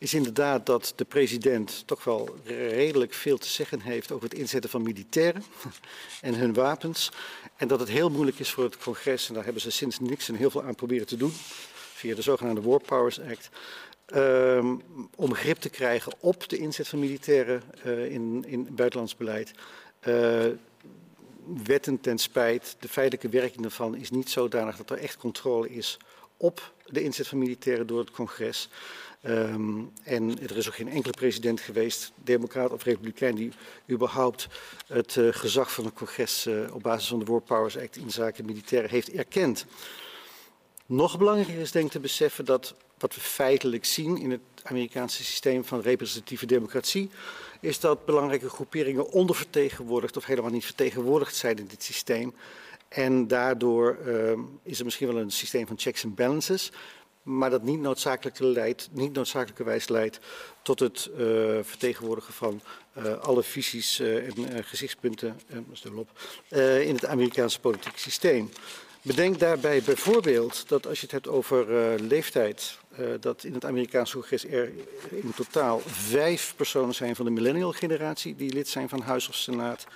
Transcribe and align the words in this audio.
is 0.03 0.15
inderdaad 0.15 0.67
dat 0.67 0.93
de 0.97 1.05
president 1.05 1.83
toch 1.87 2.05
wel 2.05 2.37
redelijk 2.45 3.15
veel 3.15 3.39
te 3.39 3.49
zeggen 3.49 3.81
heeft 3.81 4.13
over 4.13 4.29
het 4.29 4.39
inzetten 4.39 4.71
van 4.71 4.83
militairen 4.83 5.45
en 6.21 6.35
hun 6.35 6.55
wapens. 6.55 7.11
En 7.57 7.69
dat 7.69 7.81
het 7.81 7.89
heel 7.89 8.11
moeilijk 8.11 8.39
is 8.39 8.51
voor 8.51 8.65
het 8.65 8.79
congres, 8.79 9.29
en 9.29 9.35
daar 9.35 9.45
hebben 9.45 9.63
ze 9.63 9.71
sinds 9.71 10.01
niks 10.01 10.29
en 10.29 10.35
heel 10.35 10.51
veel 10.51 10.63
aan 10.63 10.75
proberen 10.75 11.07
te 11.07 11.17
doen, 11.17 11.33
via 11.95 12.15
de 12.15 12.23
zogenaamde 12.23 12.61
War 12.61 12.81
Powers 12.81 13.21
Act, 13.21 13.49
um, 14.15 14.83
om 15.17 15.35
grip 15.35 15.59
te 15.59 15.69
krijgen 15.69 16.13
op 16.21 16.49
de 16.49 16.57
inzet 16.57 16.89
van 16.89 16.99
militairen 16.99 17.63
uh, 17.87 18.11
in, 18.11 18.45
in 18.47 18.69
buitenlands 18.75 19.17
beleid. 19.17 19.53
Uh, 20.09 20.47
wetten 21.65 22.01
ten 22.01 22.19
spijt, 22.19 22.77
de 22.81 22.89
feitelijke 22.89 23.29
werking 23.29 23.63
daarvan 23.63 23.95
is 23.97 24.11
niet 24.11 24.31
zodanig 24.31 24.77
dat 24.77 24.91
er 24.91 24.99
echt 24.99 25.17
controle 25.17 25.71
is 25.71 25.99
op 26.37 26.73
de 26.87 27.03
inzet 27.03 27.29
van 27.29 27.39
militairen 27.39 27.87
door 27.87 27.99
het 27.99 28.11
congres. 28.11 28.69
Um, 29.27 29.93
en 30.03 30.41
er 30.43 30.57
is 30.57 30.69
ook 30.69 30.75
geen 30.75 30.89
enkele 30.89 31.13
president 31.13 31.61
geweest, 31.61 32.13
democraat 32.25 32.73
of 32.73 32.83
republikein, 32.83 33.35
die 33.35 33.53
überhaupt 33.91 34.49
het 34.87 35.17
uh, 35.17 35.29
gezag 35.31 35.73
van 35.73 35.85
het 35.85 35.95
congres 35.95 36.47
uh, 36.47 36.75
op 36.75 36.83
basis 36.83 37.09
van 37.09 37.19
de 37.19 37.25
War 37.25 37.41
Powers 37.41 37.79
Act 37.79 37.97
in 37.97 38.11
zaken 38.11 38.45
militairen 38.45 38.91
heeft 38.91 39.11
erkend. 39.13 39.67
Nog 40.87 41.19
belangrijker 41.19 41.59
is 41.59 41.73
denk 41.73 41.87
ik 41.87 41.93
te 41.93 42.01
beseffen 42.01 42.45
dat 42.45 42.75
wat 42.99 43.15
we 43.15 43.21
feitelijk 43.21 43.85
zien 43.85 44.17
in 44.19 44.31
het 44.31 44.41
Amerikaanse 44.63 45.25
systeem 45.25 45.65
van 45.65 45.81
representatieve 45.81 46.47
democratie, 46.47 47.11
is 47.61 47.81
dat 47.81 48.05
belangrijke 48.05 48.49
groeperingen 48.49 49.11
ondervertegenwoordigd 49.11 50.17
of 50.17 50.25
helemaal 50.25 50.51
niet 50.51 50.65
vertegenwoordigd 50.65 51.37
zijn 51.37 51.57
in 51.57 51.67
dit 51.67 51.83
systeem. 51.83 52.35
En 52.89 53.27
daardoor 53.27 53.99
uh, 54.07 54.33
is 54.63 54.79
er 54.79 54.85
misschien 54.85 55.07
wel 55.07 55.19
een 55.19 55.31
systeem 55.31 55.67
van 55.67 55.79
checks 55.79 56.05
and 56.05 56.15
balances, 56.15 56.71
maar 57.23 57.51
dat 57.51 57.63
niet, 57.63 57.81
noodzakelijk 57.81 58.39
leidt, 58.39 58.89
niet 58.93 59.13
noodzakelijkerwijs 59.13 59.89
leidt 59.89 60.19
tot 60.63 60.81
het 60.81 61.11
uh, 61.13 61.19
vertegenwoordigen 61.63 62.35
van 62.35 62.61
uh, 62.99 63.19
alle 63.19 63.43
visies 63.43 64.01
uh, 64.01 64.39
en 64.39 64.65
gezichtspunten 64.65 65.41
in 66.81 66.95
het 66.95 67.07
Amerikaanse 67.07 67.61
politieke 67.61 67.99
systeem. 67.99 68.51
Bedenk 69.03 69.39
daarbij 69.39 69.83
bijvoorbeeld 69.83 70.69
dat 70.69 70.87
als 70.87 70.97
je 70.97 71.03
het 71.03 71.15
hebt 71.15 71.29
over 71.29 71.67
leeftijd, 72.01 72.79
dat 73.21 73.45
in 73.45 73.55
het 73.55 73.65
Amerikaanse 73.65 74.13
congres 74.13 74.47
er 74.47 74.71
in 75.11 75.33
totaal 75.37 75.81
vijf 75.87 76.55
personen 76.57 76.95
zijn 76.95 77.17
van 77.17 77.25
de 77.25 77.31
millennial 77.31 77.73
generatie 77.73 78.37
die 78.37 78.53
lid 78.53 78.69
zijn 78.69 78.89
van 78.89 79.01
Huis 79.01 79.29
of 79.29 79.35
Senaat. 79.35 79.87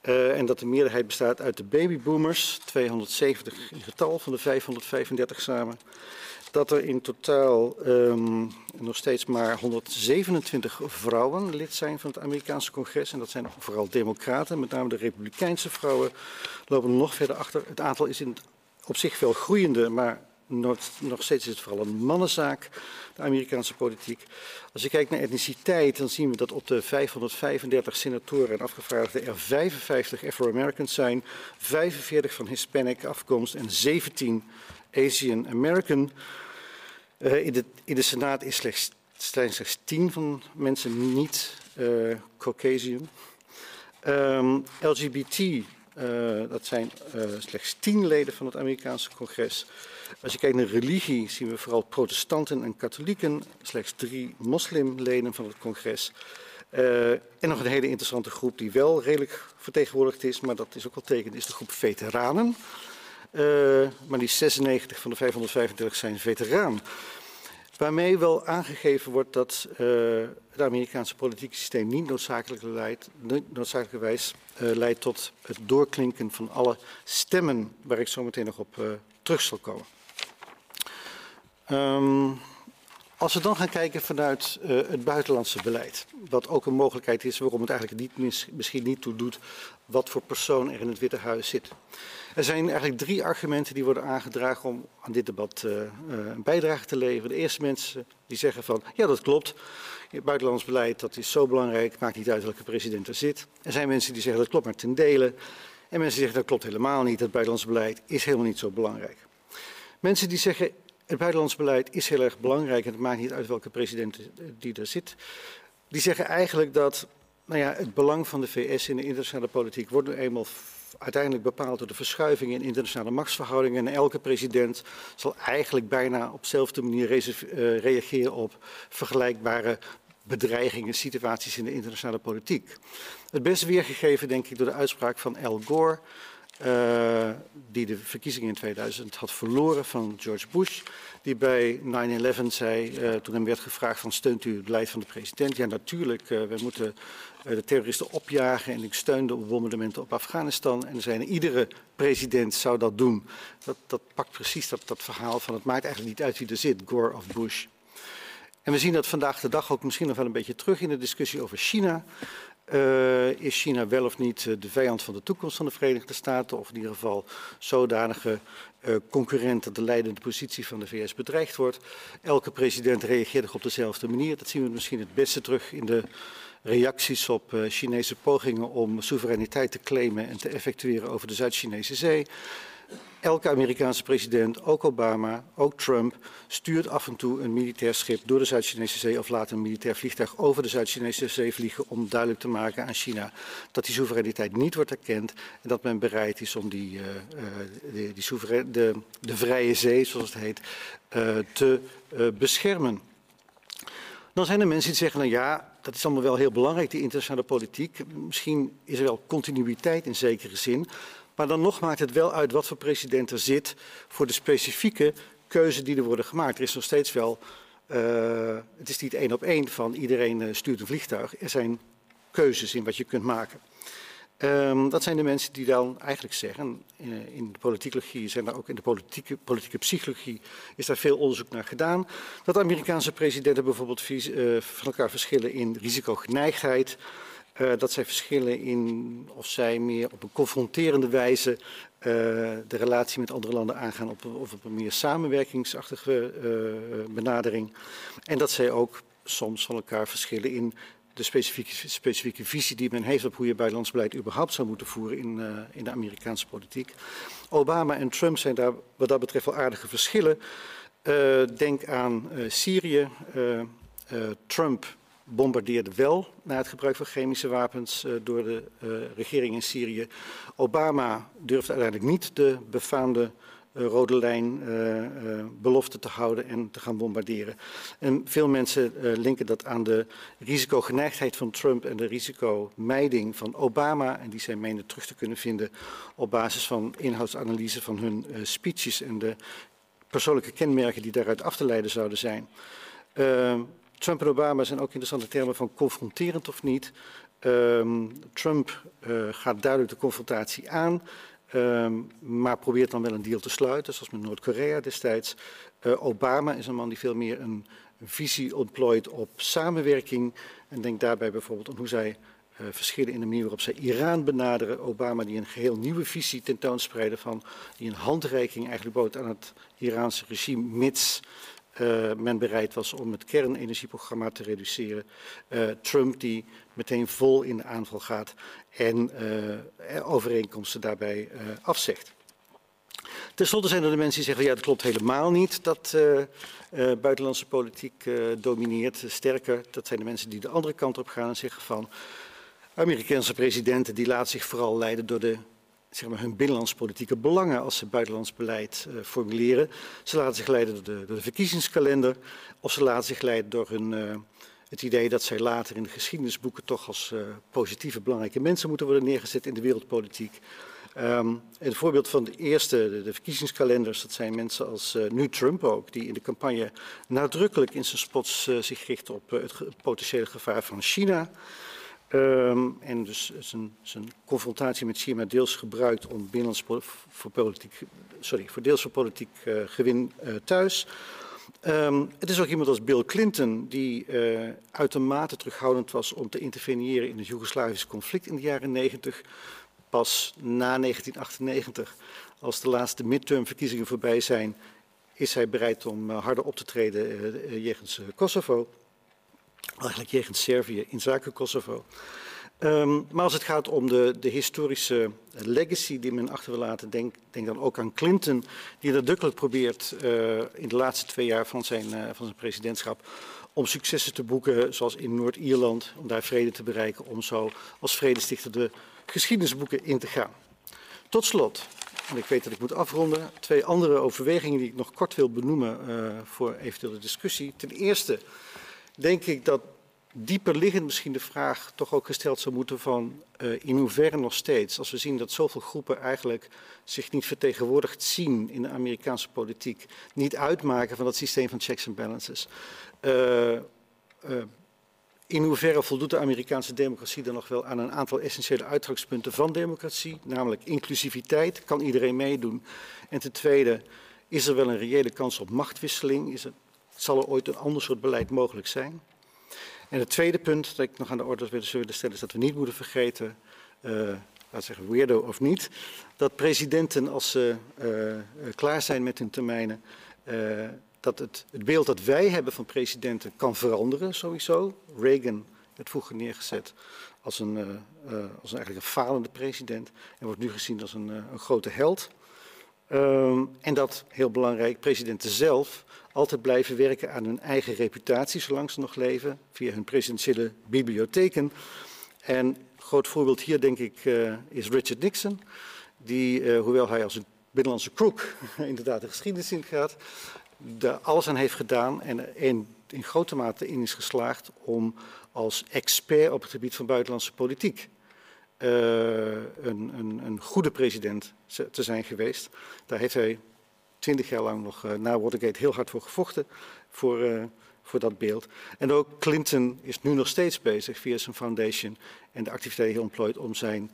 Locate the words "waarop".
313.40-313.60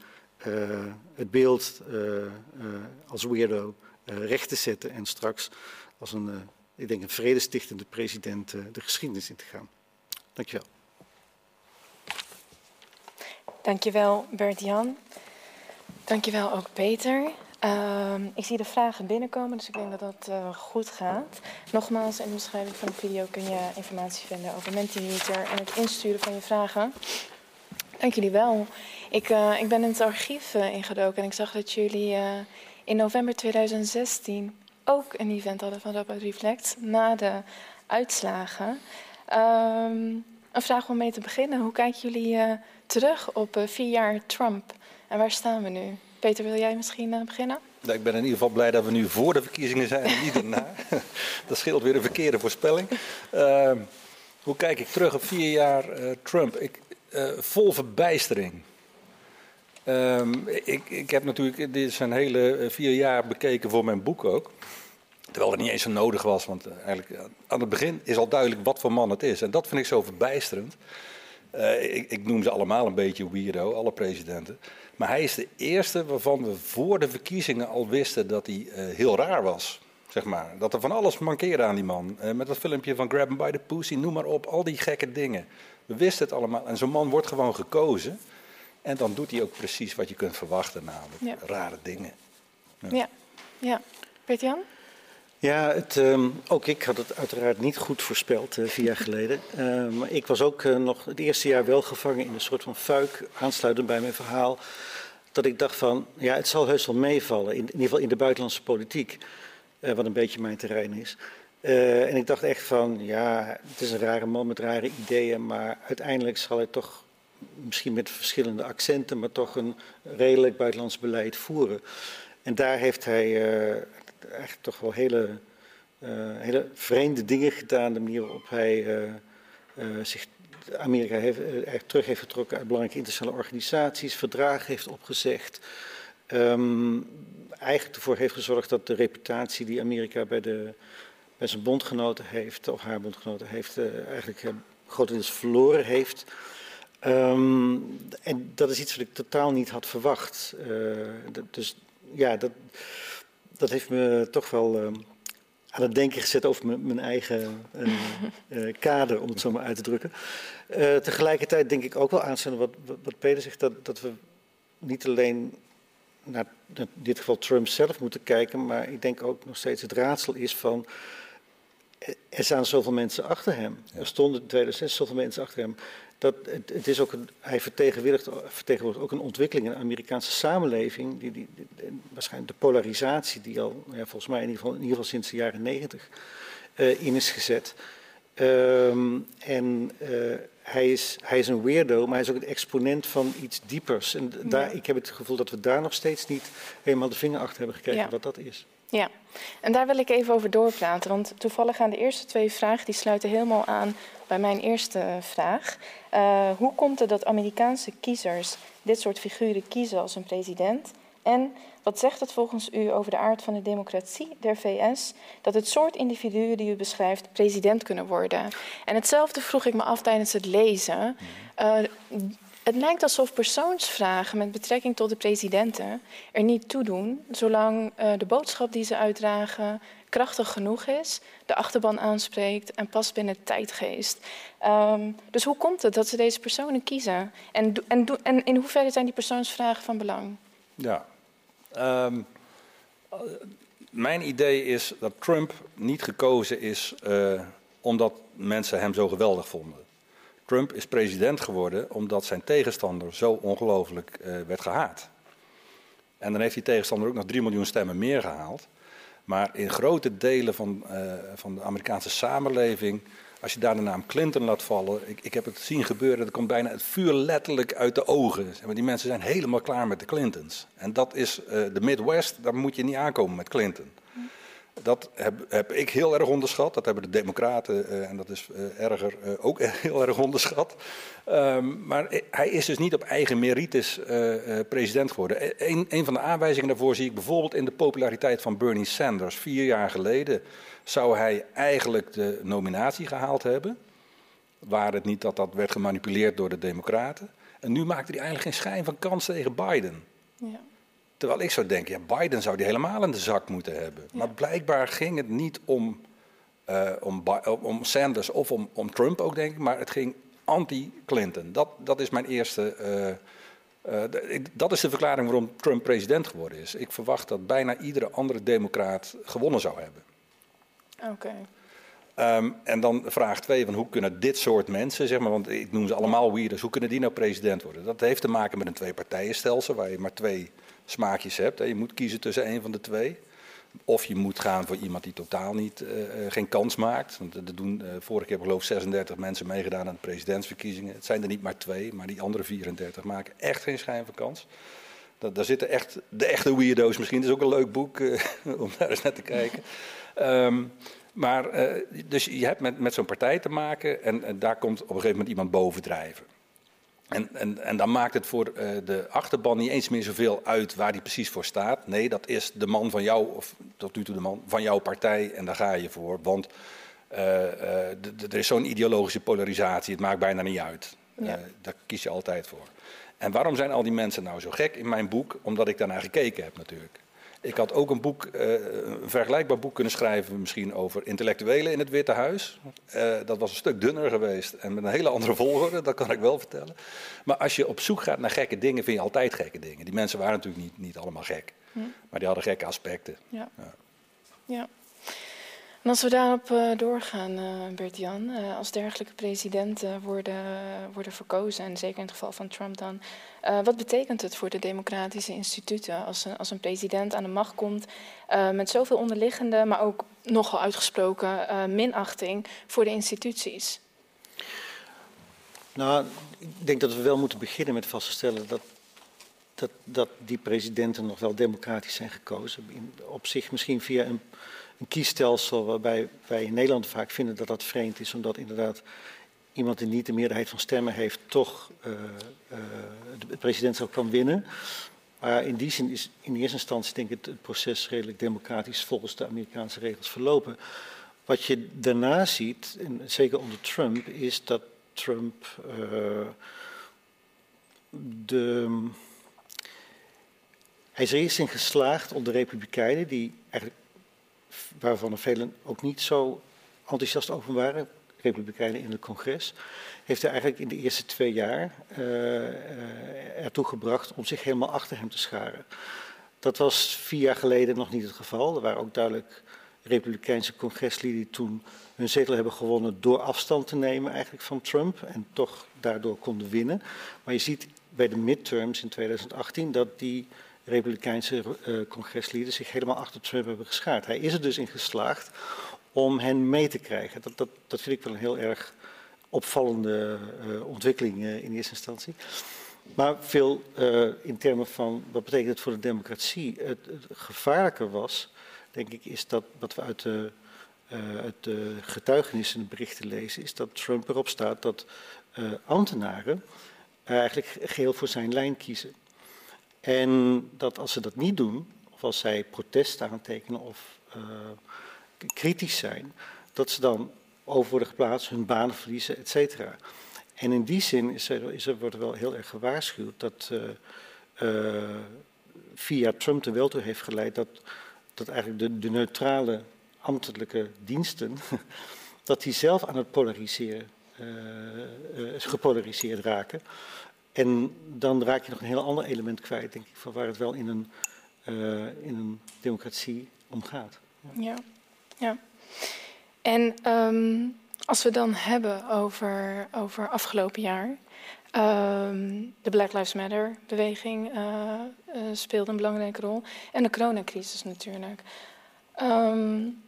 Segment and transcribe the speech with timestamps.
[1.14, 1.82] het beeld
[3.06, 5.50] als weirdo recht te zetten en straks
[5.98, 6.30] als een,
[6.74, 9.68] ik denk een vredestichtende president de geschiedenis in te gaan.
[10.32, 10.77] Dankjewel.
[13.68, 14.96] Dankjewel Bert-Jan.
[16.04, 17.30] Dankjewel ook Peter.
[17.64, 21.40] Uh, ik zie de vragen binnenkomen, dus ik denk dat dat uh, goed gaat.
[21.72, 25.76] Nogmaals, in de beschrijving van de video kun je informatie vinden over Mentimeter en het
[25.76, 26.92] insturen van je vragen.
[27.98, 28.66] Dank jullie wel.
[29.10, 32.16] Ik, uh, ik ben in het archief uh, ingedoken en ik zag dat jullie
[32.84, 37.32] in november 2016 ook een event hadden van Rapport Reflect na de
[37.86, 38.80] uitslagen.
[39.32, 41.60] Um, een vraag om mee te beginnen.
[41.60, 42.58] Hoe kijken jullie
[42.88, 44.72] terug op vier jaar Trump
[45.08, 45.96] en waar staan we nu?
[46.18, 47.58] Peter, wil jij misschien uh, beginnen?
[47.82, 50.34] Ik ben in ieder geval blij dat we nu voor de verkiezingen zijn en niet
[50.34, 50.74] daarna.
[51.46, 52.88] dat scheelt weer een verkeerde voorspelling.
[53.34, 53.72] Uh,
[54.42, 56.56] hoe kijk ik terug op vier jaar uh, Trump?
[56.56, 56.80] Ik,
[57.38, 58.62] vol verbijstering.
[59.84, 64.50] Ehm, ik, ik heb natuurlijk dit zijn hele vier jaar bekeken voor mijn boek ook.
[65.30, 68.64] Terwijl het niet eens zo nodig was, want eigenlijk aan het begin is al duidelijk
[68.64, 69.42] wat voor man het is.
[69.42, 70.76] En dat vind ik zo verbijsterend.
[71.80, 74.58] Ik, ik, noem ze allemaal een beetje weirdo, alle presidenten.
[74.96, 78.74] Maar hij is de eerste waarvan we voor de verkiezingen al wisten dat hij uh,
[78.74, 79.80] heel raar was.
[80.08, 80.54] Zeg maar.
[80.58, 82.16] Dat er van alles mankeerde aan die man.
[82.22, 84.46] Uh, met dat filmpje van Grab him by the pussy, noem maar op.
[84.46, 85.46] Al die gekke dingen.
[85.86, 86.66] We wisten het allemaal.
[86.66, 88.18] En zo'n man wordt gewoon gekozen.
[88.82, 92.12] En dan doet hij ook precies wat je kunt verwachten, namelijk rare dingen.
[92.78, 93.08] Ja, ja.
[93.58, 93.80] ja.
[94.24, 94.58] Bert-Jan?
[95.40, 99.40] Ja, um, ook ik had het uiteraard niet goed voorspeld uh, vier jaar geleden.
[99.98, 102.76] Maar ik was ook uh, nog het eerste jaar wel gevangen in een soort van
[102.76, 104.58] fuik, aansluitend bij mijn verhaal.
[105.32, 108.08] Dat ik dacht van, ja, het zal heus wel meevallen, in, in ieder geval in
[108.08, 109.18] de buitenlandse politiek,
[109.80, 111.16] wat een beetje mijn terrein is.
[111.60, 115.78] en ik dacht echt van, ja, het is een rare man met rare ideeën, maar
[115.86, 117.04] uiteindelijk zal hij toch,
[117.54, 121.80] misschien met verschillende accenten, maar toch een redelijk buitenlands beleid voeren.
[122.42, 123.42] En daar heeft hij
[124.30, 125.38] echt toch wel hele,
[125.98, 127.92] uh, hele vreemde dingen gedaan.
[127.92, 129.12] De manier waarop hij uh,
[129.78, 130.26] uh, zich
[130.78, 131.40] Amerika heeft,
[131.86, 135.60] terug heeft getrokken uit belangrijke internationale organisaties, verdragen heeft opgezegd.
[136.32, 137.06] Um,
[137.58, 140.74] eigenlijk ervoor heeft gezorgd dat de reputatie die Amerika bij, de,
[141.38, 144.44] bij zijn bondgenoten heeft, of haar bondgenoten heeft, eigenlijk
[144.86, 146.24] grotendeels verloren heeft.
[147.06, 150.54] Um, en dat is iets wat ik totaal niet had verwacht.
[151.50, 151.76] dus
[152.14, 152.50] ja, dat
[153.58, 154.86] dat heeft me toch wel uh,
[155.70, 157.92] aan het denken gezet over mijn eigen uh,
[158.48, 160.12] uh, kader, om het zo maar uit te drukken.
[161.02, 162.70] tegelijkertijd denk ik ook wel aanstaan wat,
[163.02, 164.12] wat Peter zegt, dat, dat we
[164.78, 165.54] niet alleen
[166.24, 169.92] naar in dit geval Trump zelf moeten kijken, maar ik denk ook nog steeds het
[169.92, 170.86] raadsel is van
[172.28, 173.78] er staan zoveel mensen achter hem.
[173.94, 175.76] Er stonden in 2006 zoveel mensen achter hem
[176.18, 180.30] dat het, het is ook een, hij vertegenwoordigt, vertegenwoordigt ook een ontwikkeling in de Amerikaanse
[180.30, 181.20] samenleving.
[181.20, 181.48] Die, die,
[182.08, 185.30] waarschijnlijk de polarisatie die al, ja, volgens mij in ieder, geval, in ieder geval sinds
[185.30, 186.08] de jaren negentig
[186.76, 187.74] uh, in is gezet.
[188.34, 193.06] Um, en uh, hij, is, hij is een weirdo, maar hij is ook een exponent
[193.06, 194.14] van iets diepers.
[194.14, 196.50] En daar, ik heb het gevoel dat we daar nog steeds niet
[196.82, 198.08] helemaal de vinger achter hebben gekregen ja.
[198.08, 198.66] wat dat is.
[198.90, 199.08] Ja,
[199.60, 201.10] en daar wil ik even over doorpraten.
[201.10, 203.96] Want toevallig gaan de eerste twee vragen die sluiten helemaal aan
[204.26, 205.76] bij mijn eerste vraag.
[206.14, 210.90] Uh, hoe komt het dat Amerikaanse kiezers dit soort figuren kiezen als een president?
[211.22, 211.52] En
[211.82, 215.68] wat zegt het volgens u over de aard van de democratie der VS dat het
[215.68, 218.48] soort individuen die u beschrijft president kunnen worden?
[218.84, 221.16] En hetzelfde vroeg ik me af tijdens het lezen.
[221.58, 221.78] Uh,
[222.62, 226.00] het lijkt alsof persoonsvragen met betrekking tot de presidenten
[226.32, 231.54] er niet toe doen, zolang uh, de boodschap die ze uitdragen krachtig genoeg is, de
[231.54, 234.18] achterban aanspreekt en past binnen de tijdgeest.
[234.66, 237.32] Um, dus hoe komt het dat ze deze personen kiezen?
[237.52, 240.36] En, en, en in hoeverre zijn die persoonsvragen van belang?
[240.74, 241.06] Ja,
[241.76, 242.26] um,
[243.90, 247.40] mijn idee is dat Trump niet gekozen is uh,
[247.80, 249.86] omdat mensen hem zo geweldig vonden.
[250.44, 255.08] Trump is president geworden omdat zijn tegenstander zo ongelooflijk uh, werd gehaat.
[256.18, 258.66] En dan heeft die tegenstander ook nog 3 miljoen stemmen meer gehaald.
[259.28, 263.00] Maar in grote delen van, uh, van de Amerikaanse samenleving,
[263.40, 266.30] als je daar de naam Clinton laat vallen, ik, ik heb het zien gebeuren, er
[266.30, 268.46] komt bijna het vuur letterlijk uit de ogen.
[268.74, 270.66] Die mensen zijn helemaal klaar met de Clintons.
[270.74, 273.90] En dat is uh, de Midwest, daar moet je niet aankomen met Clinton.
[274.82, 276.74] Dat heb, heb, ik heel erg onderschat.
[276.74, 280.76] Dat hebben de Democraten, uh, en dat is uh, erger, uh, ook heel erg onderschat.
[281.28, 284.00] Um, maar hij is dus niet op eigen merites
[284.68, 285.42] president geworden.
[285.42, 289.36] E, een, van de aanwijzingen daarvoor zie ik bijvoorbeeld in de populariteit van Bernie Sanders.
[289.36, 290.42] Vier jaar geleden
[290.84, 293.78] zou hij eigenlijk de nominatie gehaald hebben.
[294.58, 297.30] Waar het niet dat dat werd gemanipuleerd door de Democraten.
[297.60, 300.04] En nu maakte hij eigenlijk geen schijn van kans tegen Biden.
[300.36, 300.60] Ja.
[301.18, 304.08] Terwijl ik zou denken, ja, Biden zou die helemaal in de zak moeten hebben.
[304.12, 306.00] Maar blijkbaar ging het niet om,
[306.70, 307.22] uh, om,
[307.60, 310.14] om, Sanders of om, om, Trump ook, denk ik, maar het ging
[310.44, 311.52] anti-Clinton.
[311.52, 312.76] Dat, dat is mijn eerste.
[313.84, 316.74] Uh, uh, dat is de verklaring waarom Trump president geworden is.
[316.74, 320.02] Ik verwacht dat bijna iedere andere democraat gewonnen zou hebben.
[321.02, 321.10] Oké.
[321.10, 322.36] Okay.
[322.36, 325.72] Um, en dan vraag twee, van hoe kunnen dit soort mensen, zeg maar, want ik
[325.72, 327.84] noem ze allemaal weirdos, hoe kunnen die nou president worden?
[327.84, 330.50] Dat heeft te maken met een twee-partijenstelsel waar je maar twee
[330.90, 331.58] smaakjes hebt.
[331.58, 333.16] Je moet kiezen tussen een van de twee.
[333.84, 335.88] Of je moet gaan voor iemand die totaal niet, uh,
[336.28, 337.18] geen kans maakt.
[337.18, 340.94] Want er doen, uh, vorige keer geloof ik 36 mensen meegedaan aan de presidentsverkiezingen.
[340.94, 344.14] Het zijn er niet maar twee, maar die andere 34 maken echt geen schijn van
[344.14, 344.46] kans.
[345.18, 347.20] Daar zitten echt de echte weirdo's misschien.
[347.20, 348.00] Dat is ook een leuk boek
[348.58, 349.62] om daar eens naar te kijken.
[350.22, 350.72] Um,
[351.12, 351.50] maar
[352.06, 354.94] dus je hebt met, met zo'n partij te maken en, en daar komt op een
[354.94, 356.24] gegeven moment iemand bovendrijven.
[357.08, 360.74] En, en, en, dan maakt het voor uh, de achterban niet eens meer zoveel uit
[360.74, 361.86] waar die precies voor staat.
[361.86, 364.78] Nee, dat is de man van jou, of tot nu toe de man van jouw
[364.78, 366.18] partij, en daar ga je voor.
[366.22, 366.48] Want
[367.12, 367.88] uh, uh,
[368.30, 370.96] er is zo'n ideologische polarisatie, het maakt bijna niet uit.
[371.14, 371.38] Ja.
[371.60, 372.66] daar kies je altijd voor.
[373.18, 375.38] En waarom zijn al die mensen nou zo gek in mijn boek?
[375.42, 377.00] Omdat ik daarnaar gekeken heb natuurlijk.
[377.40, 378.52] Ik had ook een boek, uh,
[378.84, 382.60] een vergelijkbaar boek kunnen schrijven, misschien over intellectuelen in het Witte Huis.
[382.94, 386.10] Uh, dat was een stuk dunner geweest en met een hele andere volgorde, dat kan
[386.10, 386.76] ik wel vertellen.
[387.24, 389.84] Maar als je op zoek gaat naar gekke dingen, vind je altijd gekke dingen.
[389.84, 391.78] Die mensen waren natuurlijk niet, niet allemaal gek, hm.
[391.78, 393.16] maar die hadden gekke aspecten.
[393.28, 393.48] Ja.
[393.56, 393.74] ja.
[394.44, 394.68] ja.
[395.82, 397.38] En als we daarop uh, doorgaan,
[397.74, 400.44] Bert-Jan, als dergelijke presidenten worden,
[400.92, 403.00] worden verkozen, en zeker in het geval van Trump dan,
[403.64, 407.54] wat betekent het voor de democratische instituten als een, als een president aan de macht
[407.54, 407.84] komt
[408.52, 413.80] met zoveel onderliggende, maar ook nogal uitgesproken minachting voor de instituties?
[415.74, 416.04] Nou,
[416.38, 418.60] ik denk dat we wel moeten beginnen met vast te stellen dat,
[419.54, 422.92] dat, dat die presidenten nog wel democratisch zijn gekozen.
[423.06, 424.20] Op zich misschien via een
[424.78, 428.82] een kiesstelsel waarbij wij in Nederland vaak vinden dat dat vreemd is, omdat inderdaad
[429.58, 432.58] iemand die niet de meerderheid van stemmen heeft, toch uh, uh,
[433.28, 434.44] het presidentschap kan winnen.
[435.20, 439.16] Maar in die zin is in eerste instantie denk ik het proces redelijk democratisch volgens
[439.16, 440.58] de Amerikaanse regels verlopen.
[441.24, 446.26] Wat je daarna ziet, en zeker onder Trump, is dat Trump uh,
[448.26, 448.86] de.
[450.92, 453.34] Hij is er eerst in geslaagd onder de Republikeinen, die
[454.78, 456.42] waarvan er velen ook niet zo
[456.90, 457.88] enthousiast over waren,
[458.20, 459.54] republikeinen in het congres,
[460.04, 464.98] heeft hij eigenlijk in de eerste twee jaar uh, ertoe gebracht om zich helemaal achter
[464.98, 465.64] hem te scharen.
[466.38, 468.56] Dat was vier jaar geleden nog niet het geval.
[468.56, 469.42] Er waren ook duidelijk
[469.82, 471.62] republikeinse congresleden die toen
[471.94, 476.48] hun zetel hebben gewonnen door afstand te nemen eigenlijk van Trump en toch daardoor konden
[476.48, 476.82] winnen.
[477.24, 480.28] Maar je ziet bij de midterms in 2018 dat die
[480.64, 484.06] Republikeinse uh, congresleden zich helemaal achter Trump hebben geschaard.
[484.06, 485.30] Hij is er dus in geslaagd
[486.04, 487.22] om hen mee te krijgen.
[487.22, 488.74] Dat, dat, dat vind ik wel een heel erg
[489.28, 492.14] opvallende uh, ontwikkeling uh, in eerste instantie.
[492.94, 493.62] Maar veel
[494.22, 496.56] in termen van wat betekent het voor de democratie.
[496.62, 498.32] Het, het gevaarlijke was,
[498.70, 500.30] denk ik, is dat wat we uit de,
[501.22, 504.86] uit de getuigenissen en berichten lezen, is dat Trump erop staat dat
[505.64, 506.44] ambtenaren
[507.04, 508.94] eigenlijk geheel voor zijn lijn kiezen.
[509.80, 513.98] En dat als ze dat niet doen, of als zij protest aantekenen of
[515.26, 516.12] kritisch zijn,
[516.52, 517.10] dat ze dan
[517.44, 519.76] over worden geplaatst, hun banen verliezen, et cetera.
[520.34, 523.50] En in die zin is er, is er, wordt er wel heel erg gewaarschuwd dat
[523.52, 523.62] uh,
[524.42, 524.96] uh,
[525.74, 527.48] via Trump er wel toe heeft geleid dat,
[528.14, 529.62] dat eigenlijk de, de neutrale
[530.00, 531.36] ambtelijke diensten,
[532.24, 533.88] dat die zelf aan het polariseren,
[535.38, 536.60] gepolariseerd raken.
[537.32, 540.36] En dan raak je nog een heel ander element kwijt, denk ik, van waar het
[540.36, 540.90] wel in een,
[542.02, 543.98] in een democratie om gaat.
[544.32, 544.56] Ja.
[545.18, 545.36] Ja.
[546.42, 550.96] En um, als we dan hebben over, over afgelopen jaar.
[551.52, 554.42] Um, de Black Lives Matter beweging uh,
[555.14, 556.42] uh, speelde een belangrijke rol.
[556.72, 558.22] En de coronacrisis natuurlijk.
[559.02, 559.82] Um,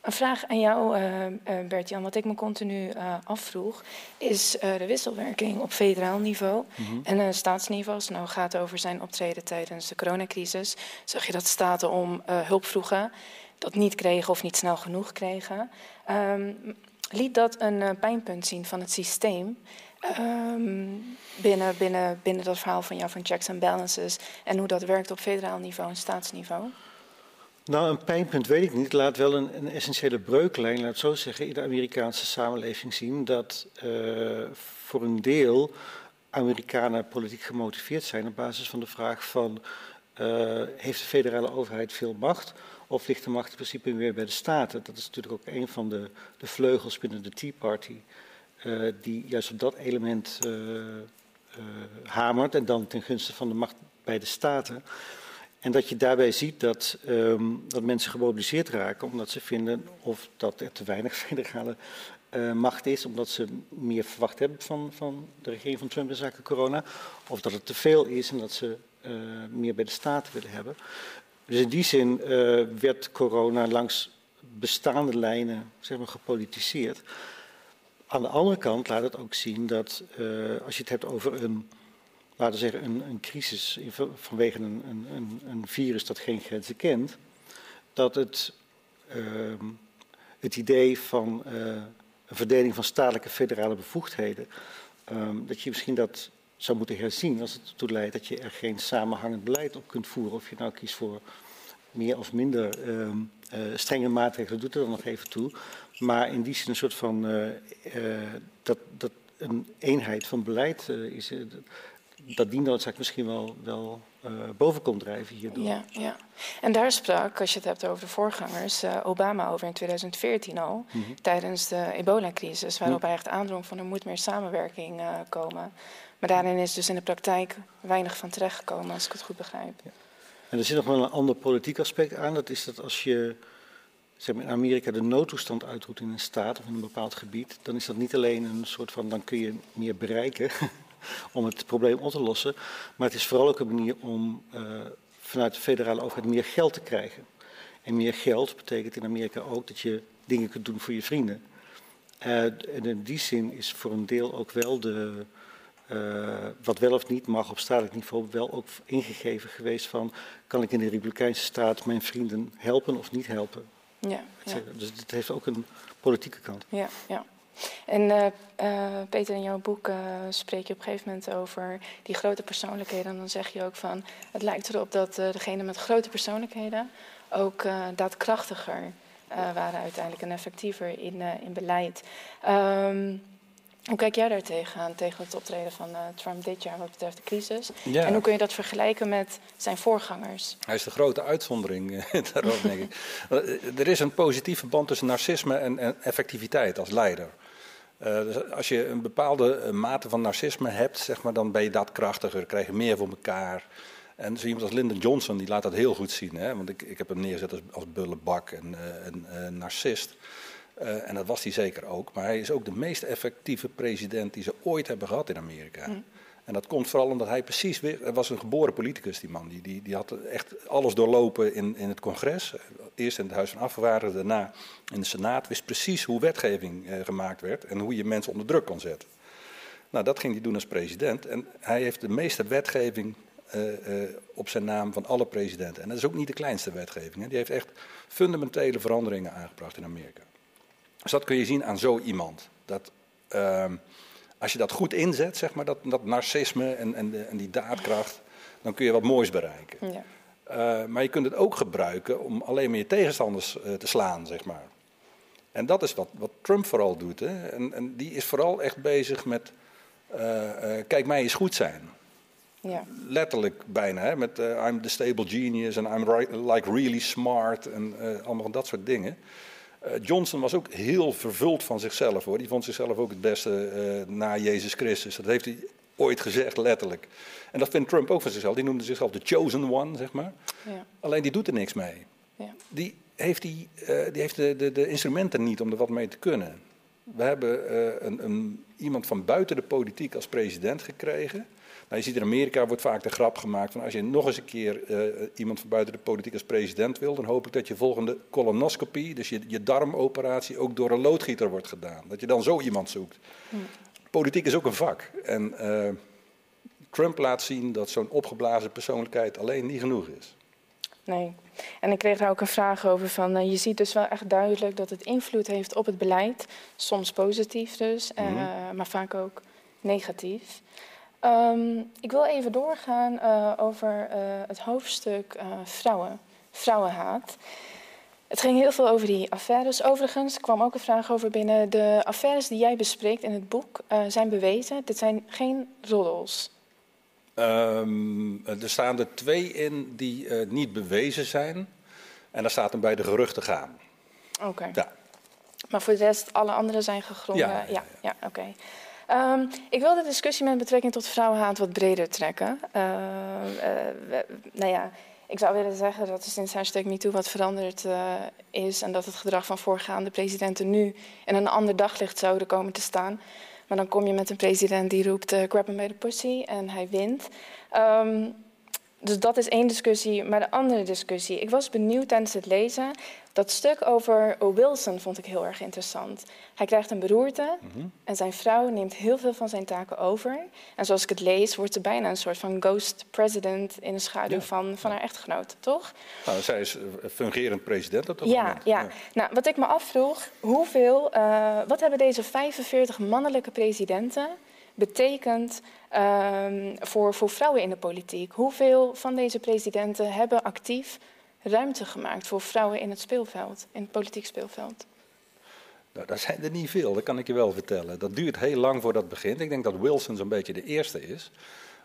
[0.00, 1.26] een vraag aan jou, uh,
[1.68, 2.90] Bert-Jan, wat ik me continu
[3.24, 3.82] afvroeg,
[4.18, 7.00] is de wisselwerking op federaal niveau mm -hmm.
[7.04, 7.94] en staatsniveau.
[7.94, 12.22] Als het nou gaat over zijn optreden tijdens de coronacrisis, zag je dat staten om
[12.26, 13.12] hulp vroegen,
[13.58, 15.70] dat niet kregen of niet snel genoeg kregen.
[16.10, 16.76] Um,
[17.10, 19.58] liet dat een pijnpunt zien van het systeem
[20.18, 24.82] um, binnen, binnen, binnen dat verhaal van jou van checks and balances en hoe dat
[24.82, 26.70] werkt op federaal niveau en staatsniveau?
[27.64, 28.92] Nou, een pijnpunt weet ik niet.
[28.92, 33.66] Laat wel een, een essentiële breuklijn, laat zo zeggen, in de Amerikaanse samenleving zien dat
[33.84, 35.70] uh, voor een deel
[36.30, 39.62] Amerikanen politiek gemotiveerd zijn op basis van de vraag van
[40.20, 42.54] uh, heeft de federale overheid veel macht
[42.88, 44.80] of ligt de macht in principe weer bij de staten?
[44.82, 47.96] Dat is natuurlijk ook een van de, de vleugels binnen de Tea Party
[48.64, 50.38] uh, die juist op dat element
[52.04, 53.74] hamert en dan ten gunste van de macht
[54.04, 54.84] bij de staten.
[55.60, 60.28] En dat je daarbij ziet dat, um, dat mensen gemobiliseerd raken omdat ze vinden of
[60.36, 61.76] dat er te weinig federale
[62.54, 66.42] macht is, omdat ze meer verwacht hebben van, van de regering van Trump in zaken
[66.42, 66.84] corona,
[67.28, 68.76] of dat het te veel is en dat ze
[69.50, 70.76] meer bij de staten willen hebben.
[71.48, 72.28] Dus in die zin uh,
[72.80, 77.02] werd corona langs bestaande lijnen zeg maar, gepolitiseerd.
[78.06, 80.02] Aan de andere kant laat het ook zien dat
[80.64, 81.68] als je het hebt over een
[82.38, 83.78] laten we zeggen, een, een crisis
[84.14, 84.82] vanwege een,
[85.14, 87.16] een, een, virus dat geen grenzen kent,
[87.92, 88.52] dat het,
[89.16, 89.54] uh,
[90.38, 91.52] het idee van uh,
[92.26, 94.46] een verdeling van statelijke federale bevoegdheden,
[95.12, 98.50] um, dat je misschien dat zou moeten herzien als het ertoe leidt dat je er
[98.50, 100.32] geen samenhangend beleid op kunt voeren.
[100.32, 101.20] Of je nou kiest voor
[101.90, 103.10] meer of minder uh,
[103.74, 105.50] strenge maatregelen, doet er dan nog even toe.
[105.98, 107.48] Maar in die zin een soort van uh,
[108.62, 111.32] dat, dat een eenheid van beleid is
[112.16, 114.00] dat die noodzaak misschien wel, wel
[114.56, 115.64] boven komt drijven hierdoor.
[115.64, 116.16] Ja, ja.
[116.60, 120.76] En daar sprak, als je het hebt over de voorgangers, Obama over in 2014 al,
[120.76, 121.20] mm -hmm.
[121.22, 125.72] tijdens de ebola-crisis, waarop hij echt aandrong van er moet meer samenwerking komen.
[126.18, 129.82] Maar daarin is dus in de praktijk weinig van terechtgekomen, als ik het goed begrijp.
[130.48, 133.36] En er zit nog wel een ander politiek aspect aan, dat is dat als je
[134.16, 137.58] zeg maar, in Amerika de noodtoestand uitroept in een staat of in een bepaald gebied,
[137.62, 140.50] dan is dat niet alleen een soort van, dan kun je meer bereiken
[141.32, 142.54] om het probleem op te lossen,
[142.96, 144.80] maar het is vooral ook een manier om uh,
[145.20, 147.26] vanuit de federale overheid meer geld te krijgen.
[147.82, 151.42] En meer geld betekent in Amerika ook dat je dingen kunt doen voor je vrienden.
[152.26, 155.26] Uh, en in die zin is voor een deel ook wel de,
[156.62, 160.12] wat wel of niet mag op statelijk niveau wel ook ingegeven geweest van
[160.46, 163.64] kan ik in de Republikeinse staat mijn vrienden helpen of niet helpen.
[163.98, 164.54] Ja, ja.
[164.72, 165.66] Dus het heeft ook een
[166.00, 166.64] politieke kant.
[166.68, 167.24] Ja, ja.
[167.86, 168.26] En uh,
[168.62, 169.96] uh, Peter, in jouw boek uh,
[170.28, 173.12] spreek je op een gegeven moment over die grote persoonlijkheden.
[173.12, 176.90] En dan zeg je ook van, het lijkt erop dat degenen met grote persoonlijkheden
[177.28, 177.64] ook
[177.94, 178.92] daadkrachtiger
[179.54, 182.02] waren uiteindelijk en effectiever in, in beleid.
[182.48, 183.22] Um,
[183.88, 187.16] hoe kijk jij daar tegenaan, tegen het optreden van uh, Trump dit jaar wat betreft
[187.16, 187.70] de crisis?
[187.82, 188.04] Ja.
[188.04, 190.56] En hoe kun je dat vergelijken met zijn voorgangers?
[190.66, 192.96] Hij is de grote uitzondering daarop, denk ik.
[193.78, 197.28] er is een positief verband tussen narcisme en, en effectiviteit als leider.
[198.02, 201.70] Uh, dus als je een bepaalde mate van narcisme hebt, zeg maar, dan ben je
[201.70, 203.66] dat krachtiger, krijg je meer voor elkaar.
[204.16, 206.34] En zo iemand als Lyndon Johnson, die laat dat heel goed zien.
[206.36, 206.56] Hè?
[206.56, 210.16] Want ik, ik heb hem neergezet als, als bullebak en een narcist.
[210.82, 212.12] Uh, en dat was hij zeker ook.
[212.12, 215.88] Maar hij is ook de meest effectieve president die ze ooit hebben gehad in Amerika.
[215.88, 216.04] Mm.
[216.44, 217.98] En dat komt vooral omdat hij precies weer.
[218.02, 219.48] Hij was een geboren politicus, die man.
[219.48, 222.54] Die, die, die had echt alles doorlopen in, in het congres.
[222.94, 224.52] Eerst in het Huis van Afgevaardigden, daarna
[224.92, 225.48] in de Senaat.
[225.48, 229.08] Wist precies hoe wetgeving eh, gemaakt werd en hoe je mensen onder druk kon zetten.
[229.90, 231.26] Nou, dat ging hij doen als president.
[231.26, 233.14] En hij heeft de meeste wetgeving
[233.54, 233.62] uh,
[234.34, 235.82] op zijn naam van alle presidenten.
[235.82, 237.22] En dat is ook niet de kleinste wetgeving.
[237.22, 237.28] Hè.
[237.28, 237.68] Die heeft echt
[238.08, 240.22] fundamentele veranderingen aangebracht in Amerika.
[241.02, 242.48] Dus dat kun je zien aan zo iemand.
[242.64, 242.90] Dat,
[243.34, 243.64] uh,
[244.38, 247.50] als je dat goed inzet, zeg maar, dat, dat narcisme en, en, de, en die
[247.50, 248.20] daadkracht,
[248.62, 249.92] dan kun je wat moois bereiken.
[249.92, 250.04] Ja.
[250.50, 254.26] Uh, maar je kunt het ook gebruiken om alleen maar je tegenstanders uh, te slaan,
[254.26, 254.62] zeg maar.
[255.52, 257.20] En dat is wat, wat Trump vooral doet.
[257.20, 257.48] Hè?
[257.48, 259.52] En, en die is vooral echt bezig met,
[260.14, 260.20] uh,
[260.86, 261.90] kijk mij eens goed zijn.
[262.60, 262.84] Ja.
[263.08, 264.16] Letterlijk bijna, hè?
[264.16, 267.94] met I'm the stable genius en I'm right, like really smart en
[268.24, 269.16] allemaal dat soort dingen.
[269.86, 272.38] Uh, Johnson was ook heel vervuld van zichzelf hoor.
[272.38, 275.16] Die vond zichzelf ook het beste uh, na Jezus Christus.
[275.16, 275.58] Dat heeft hij
[275.96, 277.08] ooit gezegd, letterlijk.
[277.52, 278.54] En dat vindt Trump ook van zichzelf.
[278.54, 280.32] Die noemde zichzelf de chosen one, zeg maar.
[280.64, 280.86] Ja.
[281.00, 282.06] Alleen die doet er niks mee.
[282.36, 282.54] Ja.
[282.68, 286.08] Die heeft, die, uh, die heeft de, de, de, instrumenten niet om er wat mee
[286.08, 286.60] te kunnen.
[287.04, 287.76] We hebben
[288.06, 291.46] een, een, iemand van buiten de politiek als president gekregen.
[291.88, 294.36] Nou, je ziet in Amerika wordt vaak de grap gemaakt van als je nog eens
[294.36, 297.68] een keer uh, iemand van buiten de politiek als president wil, dan hoop ik dat
[297.68, 302.04] je volgende colonoscopie, dus je, je darmoperatie, ook door een loodgieter wordt gedaan.
[302.08, 303.18] Dat je dan zo iemand zoekt.
[303.48, 303.56] Hm.
[304.10, 305.10] Politiek is ook een vak.
[305.24, 305.88] En uh,
[306.90, 310.36] Trump laat zien dat zo'n opgeblazen persoonlijkheid alleen niet genoeg is.
[311.04, 311.34] Nee.
[311.80, 314.28] En ik kreeg daar ook een vraag over van, uh, je ziet dus wel echt
[314.28, 316.46] duidelijk dat het invloed heeft op het beleid.
[316.76, 318.76] Soms positief dus, mm -hmm.
[318.76, 319.42] maar vaak ook
[319.80, 320.62] negatief.
[321.24, 324.16] Um, ik wil even doorgaan uh, over uh,
[324.46, 327.36] het hoofdstuk uh, vrouwen, vrouwenhaat.
[328.26, 329.82] Het ging heel veel over die affaires.
[329.82, 331.70] Overigens kwam ook een vraag over binnen.
[331.70, 334.82] De affaires die jij bespreekt in het boek zijn bewezen.
[334.84, 336.50] Dit zijn geen roddels.
[337.34, 341.68] Um, er staan er twee in die niet bewezen zijn.
[342.30, 343.78] En daar staat er bij de geruchten gaan.
[344.40, 344.48] Oké.
[344.48, 344.70] Okay.
[344.74, 344.92] Ja.
[345.68, 347.42] Maar voor de rest, alle andere zijn gegronde.
[347.42, 347.84] Ja, ja, ja.
[348.02, 348.26] ja oké.
[348.26, 348.54] Okay.
[349.10, 352.60] Um, ik wil de discussie met betrekking tot vrouwenhaat wat breder trekken.
[352.76, 354.18] Uh, uh,
[354.52, 354.90] nou ja,
[355.26, 358.14] ik zou willen zeggen dat er sinds hashtag MeToo wat veranderd uh,
[358.50, 358.82] is...
[358.82, 360.94] en dat het gedrag van voorgaande presidenten nu
[361.24, 363.20] in een ander daglicht zouden komen te staan.
[363.66, 366.70] Maar dan kom je met een president die roept grab him by the pussy en
[366.70, 367.28] hij wint.
[367.76, 368.34] Um,
[369.00, 370.24] dus dat is één discussie.
[370.24, 371.40] Maar de andere discussie.
[371.40, 372.90] Ik was benieuwd tijdens het lezen.
[373.38, 376.24] Dat stuk over Wilson vond ik heel erg interessant.
[376.54, 377.92] Hij krijgt een beroerte mm -hmm.
[378.04, 380.38] en zijn vrouw neemt heel veel van zijn taken over.
[380.76, 383.98] En zoals ik het lees, wordt ze bijna een soort van ghost president in de
[383.98, 384.42] schaduw ja.
[384.42, 385.92] van, van haar echtgenoot, toch?
[386.26, 386.78] Nou, zij is
[387.12, 388.64] fungerend president op dat ja, moment.
[388.64, 388.88] Ja, ja.
[389.12, 394.28] Nou, wat ik me afvroeg, hoeveel, uh, wat hebben deze 45 mannelijke presidenten
[394.74, 395.60] betekent
[395.96, 398.32] um, voor, voor vrouwen in de politiek.
[398.32, 400.98] Hoeveel van deze presidenten hebben actief
[401.42, 404.86] ruimte gemaakt voor vrouwen in het speelveld, in het politiek speelveld?
[405.92, 407.98] Nou, dat zijn er niet veel, dat kan ik je wel vertellen.
[407.98, 409.40] Dat duurt heel lang voordat het begint.
[409.40, 411.30] Ik denk dat Wilson zo'n beetje de eerste is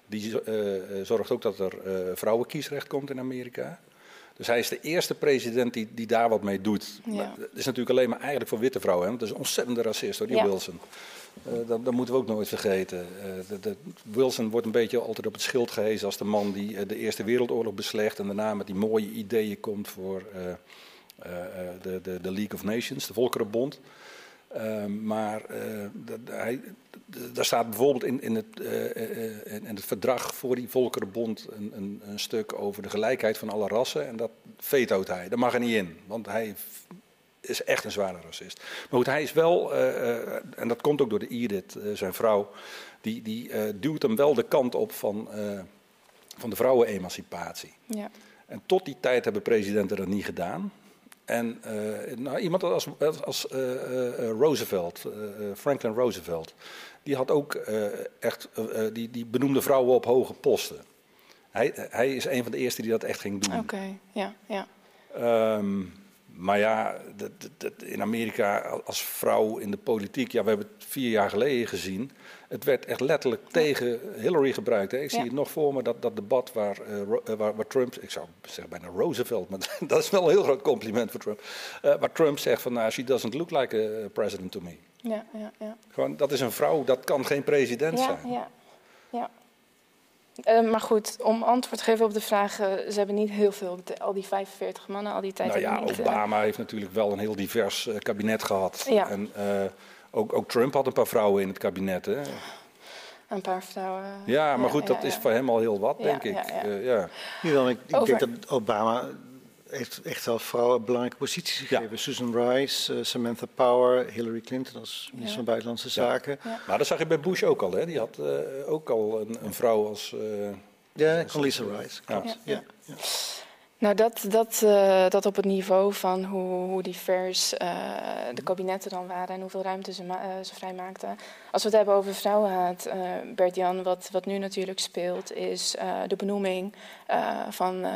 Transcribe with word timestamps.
die 0.05 0.41
zorgt 1.03 1.31
ook 1.31 1.41
dat 1.41 1.59
er 1.59 1.71
vrouwenkiesrecht 2.17 2.88
komt 2.88 3.09
in 3.09 3.19
Amerika. 3.19 3.80
Dus 4.35 4.47
hij 4.47 4.59
is 4.59 4.69
de 4.69 4.80
eerste 4.81 5.15
president 5.15 5.73
die, 5.73 5.88
die 5.93 6.07
daar 6.07 6.30
wat 6.30 6.43
mee 6.43 6.61
doet. 6.61 7.01
Ja. 7.05 7.34
Dat 7.38 7.49
is 7.53 7.65
natuurlijk 7.65 7.89
alleen 7.89 8.09
maar 8.09 8.19
eigenlijk 8.19 8.49
voor 8.49 8.59
witte 8.59 8.80
vrouwen. 8.80 9.03
Hè? 9.03 9.09
Want 9.09 9.19
dat 9.19 9.30
is 9.30 9.35
een 9.35 9.41
ontzettende 9.41 9.81
racist 9.81 10.19
hoor, 10.19 10.27
die 10.27 10.41
Wilson. 10.41 10.80
Uh, 11.47 11.68
dat, 11.68 11.85
dat, 11.85 11.93
moeten 11.93 12.14
we 12.14 12.19
ook 12.19 12.27
nooit 12.27 12.47
vergeten. 12.47 13.07
De, 13.61 13.76
Wilson 14.03 14.49
wordt 14.49 14.65
een 14.65 14.72
beetje 14.72 14.99
altijd 14.99 15.27
op 15.27 15.34
het 15.34 15.41
schild 15.41 15.72
gehezen 15.72 16.05
als 16.05 16.18
de 16.18 16.23
man 16.23 16.51
die 16.51 16.72
uh, 16.72 16.81
de 16.88 16.95
Eerste 16.95 17.23
Wereldoorlog 17.23 17.73
beslecht 17.73 18.19
en 18.19 18.26
daarna 18.26 18.53
met 18.53 18.68
die 18.68 18.76
mooie 18.76 19.10
ideeën 19.10 19.60
komt 19.60 19.88
voor 19.88 20.23
de, 21.81 22.01
de, 22.01 22.31
League 22.31 22.53
of 22.53 22.64
Nations, 22.64 23.07
de 23.07 23.14
Volkerenbond. 23.14 23.80
Maar 25.01 25.41
hij, 26.30 26.61
daar 27.34 27.45
staat 27.45 27.69
bijvoorbeeld 27.69 28.03
in, 28.03 28.22
in, 28.22 28.35
het, 28.35 28.45
het 29.64 29.85
verdrag 29.85 30.35
voor 30.35 30.55
die 30.55 30.69
Volkerenbond 30.69 31.47
een, 31.51 32.01
een, 32.05 32.19
stuk 32.19 32.60
over 32.60 32.81
de 32.81 32.89
gelijkheid 32.89 33.38
van 33.38 33.49
alle 33.49 33.68
rassen. 33.68 34.07
En 34.07 34.15
dat 34.15 34.31
vetoot 34.57 35.07
hij. 35.07 35.30
Dat 35.30 35.39
mag 35.39 35.53
er 35.53 35.60
niet 35.60 35.76
in. 35.76 35.97
Want 36.07 36.26
hij 36.26 36.55
is 37.43 37.63
echt 37.63 37.83
een 37.83 37.91
zware 37.91 38.17
racist. 38.25 38.57
Maar 38.57 38.99
goed, 38.99 39.05
hij 39.05 39.23
is 39.23 39.33
wel, 39.33 39.73
uh, 39.73 39.79
uh, 39.79 40.35
en 40.55 40.67
dat 40.67 40.81
komt 40.81 41.01
ook 41.01 41.09
door 41.09 41.19
de 41.19 41.27
Edith, 41.27 41.75
uh, 41.75 41.95
zijn 41.95 42.13
vrouw, 42.13 42.51
die, 43.01 43.21
die 43.21 43.51
duwt 43.79 44.01
hem 44.01 44.15
wel 44.15 44.33
de 44.33 44.43
kant 44.43 44.75
op 44.75 44.91
van, 44.91 45.27
van 46.37 46.49
de 46.49 46.55
vrouwenemancipatie. 46.55 47.73
Ja. 47.85 48.09
En 48.45 48.61
tot 48.65 48.85
die 48.85 48.95
tijd 48.99 49.23
hebben 49.23 49.41
presidenten 49.41 49.97
dat 49.97 50.07
niet 50.07 50.25
gedaan. 50.25 50.71
En 51.25 51.61
nou, 52.15 52.39
iemand 52.39 52.63
als, 52.63 52.87
als 53.23 53.47
Roosevelt, 54.17 55.05
Franklin 55.55 55.93
Roosevelt, 55.93 56.53
die 57.03 57.15
had 57.15 57.31
ook 57.31 57.53
echt, 58.19 58.49
die, 58.93 59.09
die 59.09 59.25
benoemde 59.25 59.61
vrouwen 59.61 59.95
op 59.95 60.05
hoge 60.05 60.33
posten. 60.33 60.83
Hij, 61.51 61.71
hij 61.75 62.15
is 62.15 62.25
een 62.25 62.43
van 62.43 62.51
de 62.51 62.57
eerste 62.57 62.81
die 62.81 62.91
dat 62.91 63.03
echt 63.03 63.19
ging 63.19 63.41
doen. 63.41 63.59
Oké, 63.59 63.97
ja, 64.11 64.33
ja. 64.47 64.67
Um, 65.57 65.93
maar 66.35 66.60
ja, 66.60 66.95
in 67.85 68.01
Amerika 68.01 68.60
als 68.85 69.03
vrouw 69.03 69.57
in 69.57 69.72
de 69.72 69.77
politiek, 69.77 70.31
ja, 70.31 70.43
we 70.43 70.49
hebben 70.49 70.68
het 70.77 70.85
vier 70.85 71.10
jaar 71.10 71.30
geleden 71.30 71.68
gezien. 71.68 72.11
Het 72.47 72.64
werd 72.64 72.85
echt 72.85 72.99
letterlijk 72.99 73.49
tegen 73.49 73.99
Hillary 74.15 74.53
gebruikt. 74.53 74.91
Hè. 74.91 74.97
Ik 74.97 75.10
zie 75.10 75.23
het 75.23 75.31
nog 75.31 75.51
voor 75.51 75.73
me, 75.73 75.84
dat, 75.84 76.01
dat 76.01 76.15
debat 76.15 76.53
waar, 76.53 76.77
uh, 76.89 77.35
waar, 77.38 77.55
waar, 77.55 77.68
Trump, 77.68 77.95
ik 77.95 78.10
zou 78.10 78.26
zeggen 78.41 78.69
bijna 78.69 78.88
Roosevelt, 78.88 79.49
maar 79.49 79.60
dat 79.88 79.99
is 79.99 80.10
wel 80.10 80.23
een 80.23 80.30
heel 80.30 80.43
groot 80.43 80.61
compliment 80.61 81.11
voor 81.11 81.19
Trump. 81.19 81.41
Uh, 81.85 81.95
waar 81.99 82.11
Trump 82.11 82.39
zegt 82.39 82.61
van, 82.61 82.73
nou, 82.73 82.91
she 82.91 83.03
doesn't 83.03 83.34
look 83.34 83.51
like 83.51 84.01
a 84.05 84.10
president 84.10 84.51
to 84.51 84.60
me. 84.61 84.76
Ja, 84.95 85.26
ja, 85.34 85.51
ja. 85.60 85.77
Gewoon, 85.89 86.18
dat 86.18 86.31
is 86.31 86.39
een 86.39 86.51
vrouw, 86.51 86.84
dat 86.84 87.03
kan 87.03 87.26
geen 87.26 87.43
president 87.43 87.99
ja, 87.99 88.05
zijn. 88.05 88.34
Ja, 88.34 88.49
ja. 89.10 89.30
Uh, 90.49 90.72
maar 90.72 90.81
goed, 90.81 91.18
om 91.22 91.43
antwoord 91.43 91.77
te 91.77 91.84
geven 91.84 92.05
op 92.05 92.14
de 92.14 92.22
vraag, 92.22 92.55
ze 92.55 92.93
hebben 92.95 93.15
niet 93.15 93.30
heel 93.30 93.51
veel, 93.51 93.80
al 93.97 94.14
die 94.14 94.26
45 94.26 94.88
mannen, 94.88 95.14
al 95.14 95.22
die 95.22 95.34
tijd. 95.34 95.49
Nou 95.49 95.61
ja, 95.61 95.80
niet, 95.80 95.99
Obama 95.99 96.41
heeft 96.41 96.57
natuurlijk 96.57 96.93
wel 96.93 97.11
een 97.11 97.19
heel 97.19 97.35
divers 97.35 97.88
uh, 97.88 97.97
kabinet 97.97 98.43
gehad. 98.43 98.85
Ja. 98.89 99.10
En 99.10 99.31
uh, 99.38 99.43
ook, 100.11 100.34
ook, 100.34 100.49
Trump 100.49 100.73
had 100.73 100.88
een 100.88 100.93
paar 100.93 101.07
vrouwen 101.07 101.41
in 101.41 101.47
het 101.47 101.57
kabinet. 101.57 102.05
Hè? 102.05 102.22
Een 103.27 103.41
paar 103.41 103.64
vrouwen. 103.64 104.03
Ja, 104.26 104.57
maar 104.57 104.69
goed, 104.69 104.88
ja, 104.88 104.93
dat 104.93 105.03
is 105.03 105.15
voor 105.15 105.31
hem 105.31 105.49
al 105.49 105.60
heel 105.60 105.80
wat, 105.80 105.97
denk 106.01 106.23
ik. 106.23 106.38
Ja, 106.64 107.07
ja. 107.41 107.69
ik, 107.69 107.77
ik 107.88 108.05
denk 108.05 108.19
dat 108.19 108.49
Obama 108.49 109.10
heeft 109.77 110.01
echt 110.01 110.25
wel 110.25 110.39
vrouwen 110.39 110.83
belangrijke 110.83 111.17
posities 111.17 111.57
gegeven. 111.57 111.89
Ja. 111.89 111.97
Susan 111.97 112.35
Rice, 112.35 112.93
uh, 112.93 113.03
Samantha 113.03 113.45
Power, 113.55 114.11
Hillary 114.11 114.41
Clinton 114.41 114.79
als 114.79 115.09
minister 115.11 115.29
ja. 115.29 115.35
van 115.35 115.45
Buitenlandse 115.45 115.89
Zaken. 115.89 116.39
Ja. 116.43 116.59
Maar 116.67 116.77
dat 116.77 116.87
zag 116.87 116.99
je 116.99 117.07
bij 117.07 117.19
Bush 117.19 117.43
ook 117.43 117.61
al, 117.61 117.71
hè? 117.71 117.85
Die 117.85 117.99
had 117.99 118.17
uh, 118.19 118.27
ook 118.67 118.89
al 118.89 119.21
een, 119.21 119.37
een 119.43 119.53
vrouw 119.53 119.87
als... 119.87 120.13
Uh, 120.15 120.49
ja, 120.93 121.23
Condoleezza 121.23 121.63
Rice, 121.63 122.01
klopt. 122.05 122.37
Ja. 122.43 122.63
Nou, 123.77 123.95
dat, 123.95 124.25
dat, 124.29 124.61
uh, 124.63 125.09
dat 125.09 125.25
op 125.25 125.35
het 125.35 125.45
niveau 125.45 125.93
van 125.93 126.23
hoe, 126.23 126.69
hoe 126.69 126.83
divers 126.83 127.53
uh, 127.53 127.59
de 128.33 128.41
kabinetten 128.41 128.89
dan 128.89 129.07
waren 129.07 129.35
en 129.35 129.41
hoeveel 129.41 129.61
ruimte 129.61 129.93
ze, 129.93 130.03
uh, 130.03 130.15
ze 130.43 130.55
vrijmaakten. 130.55 131.17
Als 131.51 131.63
we 131.63 131.69
het 131.69 131.77
hebben 131.77 131.95
over 131.95 132.13
vrouwenhaat, 132.13 132.89
Bert-Jan, 133.35 133.83
wat, 133.83 134.09
wat 134.11 134.25
nu 134.25 134.37
natuurlijk 134.37 134.79
speelt, 134.79 135.33
is 135.33 135.75
de 136.07 136.15
benoeming 136.15 136.73
van 137.49 137.85
uh, 137.85 137.91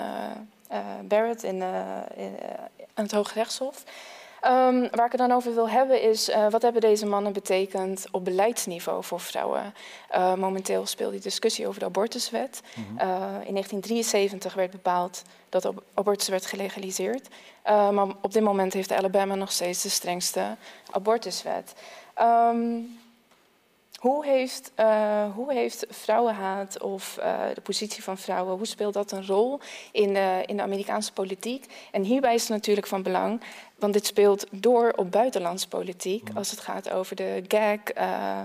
Barrett 1.03 1.43
in, 1.43 1.53
in, 1.53 1.61
uh, 1.61 2.49
aan 2.93 3.03
het 3.03 3.11
Hooggerechtshof. 3.11 3.83
Um, 4.45 4.89
waar 4.91 5.05
ik 5.05 5.11
het 5.11 5.17
dan 5.17 5.31
over 5.31 5.53
wil 5.53 5.69
hebben 5.69 6.01
is, 6.01 6.31
wat 6.49 6.61
hebben 6.61 6.81
deze 6.81 7.05
mannen 7.05 7.33
betekend 7.33 8.05
op 8.11 8.25
beleidsniveau 8.25 9.03
voor 9.03 9.19
vrouwen? 9.19 9.73
momenteel 10.35 10.85
speelt 10.85 11.11
die 11.11 11.19
discussie 11.19 11.67
over 11.67 11.79
de 11.79 11.85
abortuswet. 11.85 12.61
Mm 12.75 12.83
-hmm. 12.83 12.97
in 13.45 13.53
1973 13.53 14.53
werd 14.53 14.71
bepaald 14.71 15.21
dat 15.49 15.61
de 15.61 15.73
abortus 15.93 16.27
werd 16.27 16.45
gelegaliseerd. 16.45 17.27
maar 17.65 18.07
op 18.21 18.33
dit 18.33 18.43
moment 18.43 18.73
heeft 18.73 18.91
Alabama 18.91 19.35
nog 19.35 19.51
steeds 19.51 19.81
de 19.81 19.89
strengste 19.89 20.55
abortuswet. 20.91 21.73
Um, 22.21 22.99
hoe 23.97 24.25
heeft, 24.25 24.71
uh, 24.79 25.33
hoe 25.35 25.53
heeft 25.53 25.85
vrouwenhaat 25.89 26.81
of 26.81 27.17
uh, 27.19 27.39
de 27.53 27.61
positie 27.61 28.03
van 28.03 28.17
vrouwen, 28.17 28.57
hoe 28.57 28.67
speelt 28.67 28.93
dat 28.93 29.11
een 29.11 29.25
rol 29.25 29.59
in 29.91 30.13
de, 30.13 30.43
in 30.45 30.57
de 30.57 30.63
Amerikaanse 30.63 31.13
politiek? 31.13 31.65
En 31.91 32.03
hierbij 32.03 32.33
is 32.33 32.41
het 32.41 32.49
natuurlijk 32.49 32.87
van 32.87 33.03
belang, 33.03 33.41
want 33.75 33.93
dit 33.93 34.05
speelt 34.05 34.45
door 34.51 34.93
op 34.95 35.11
buitenlandse 35.11 35.67
politiek, 35.67 36.29
als 36.33 36.51
het 36.51 36.59
gaat 36.59 36.89
over 36.89 37.15
de 37.15 37.43
gag, 37.47 37.79
uh, 37.97 38.41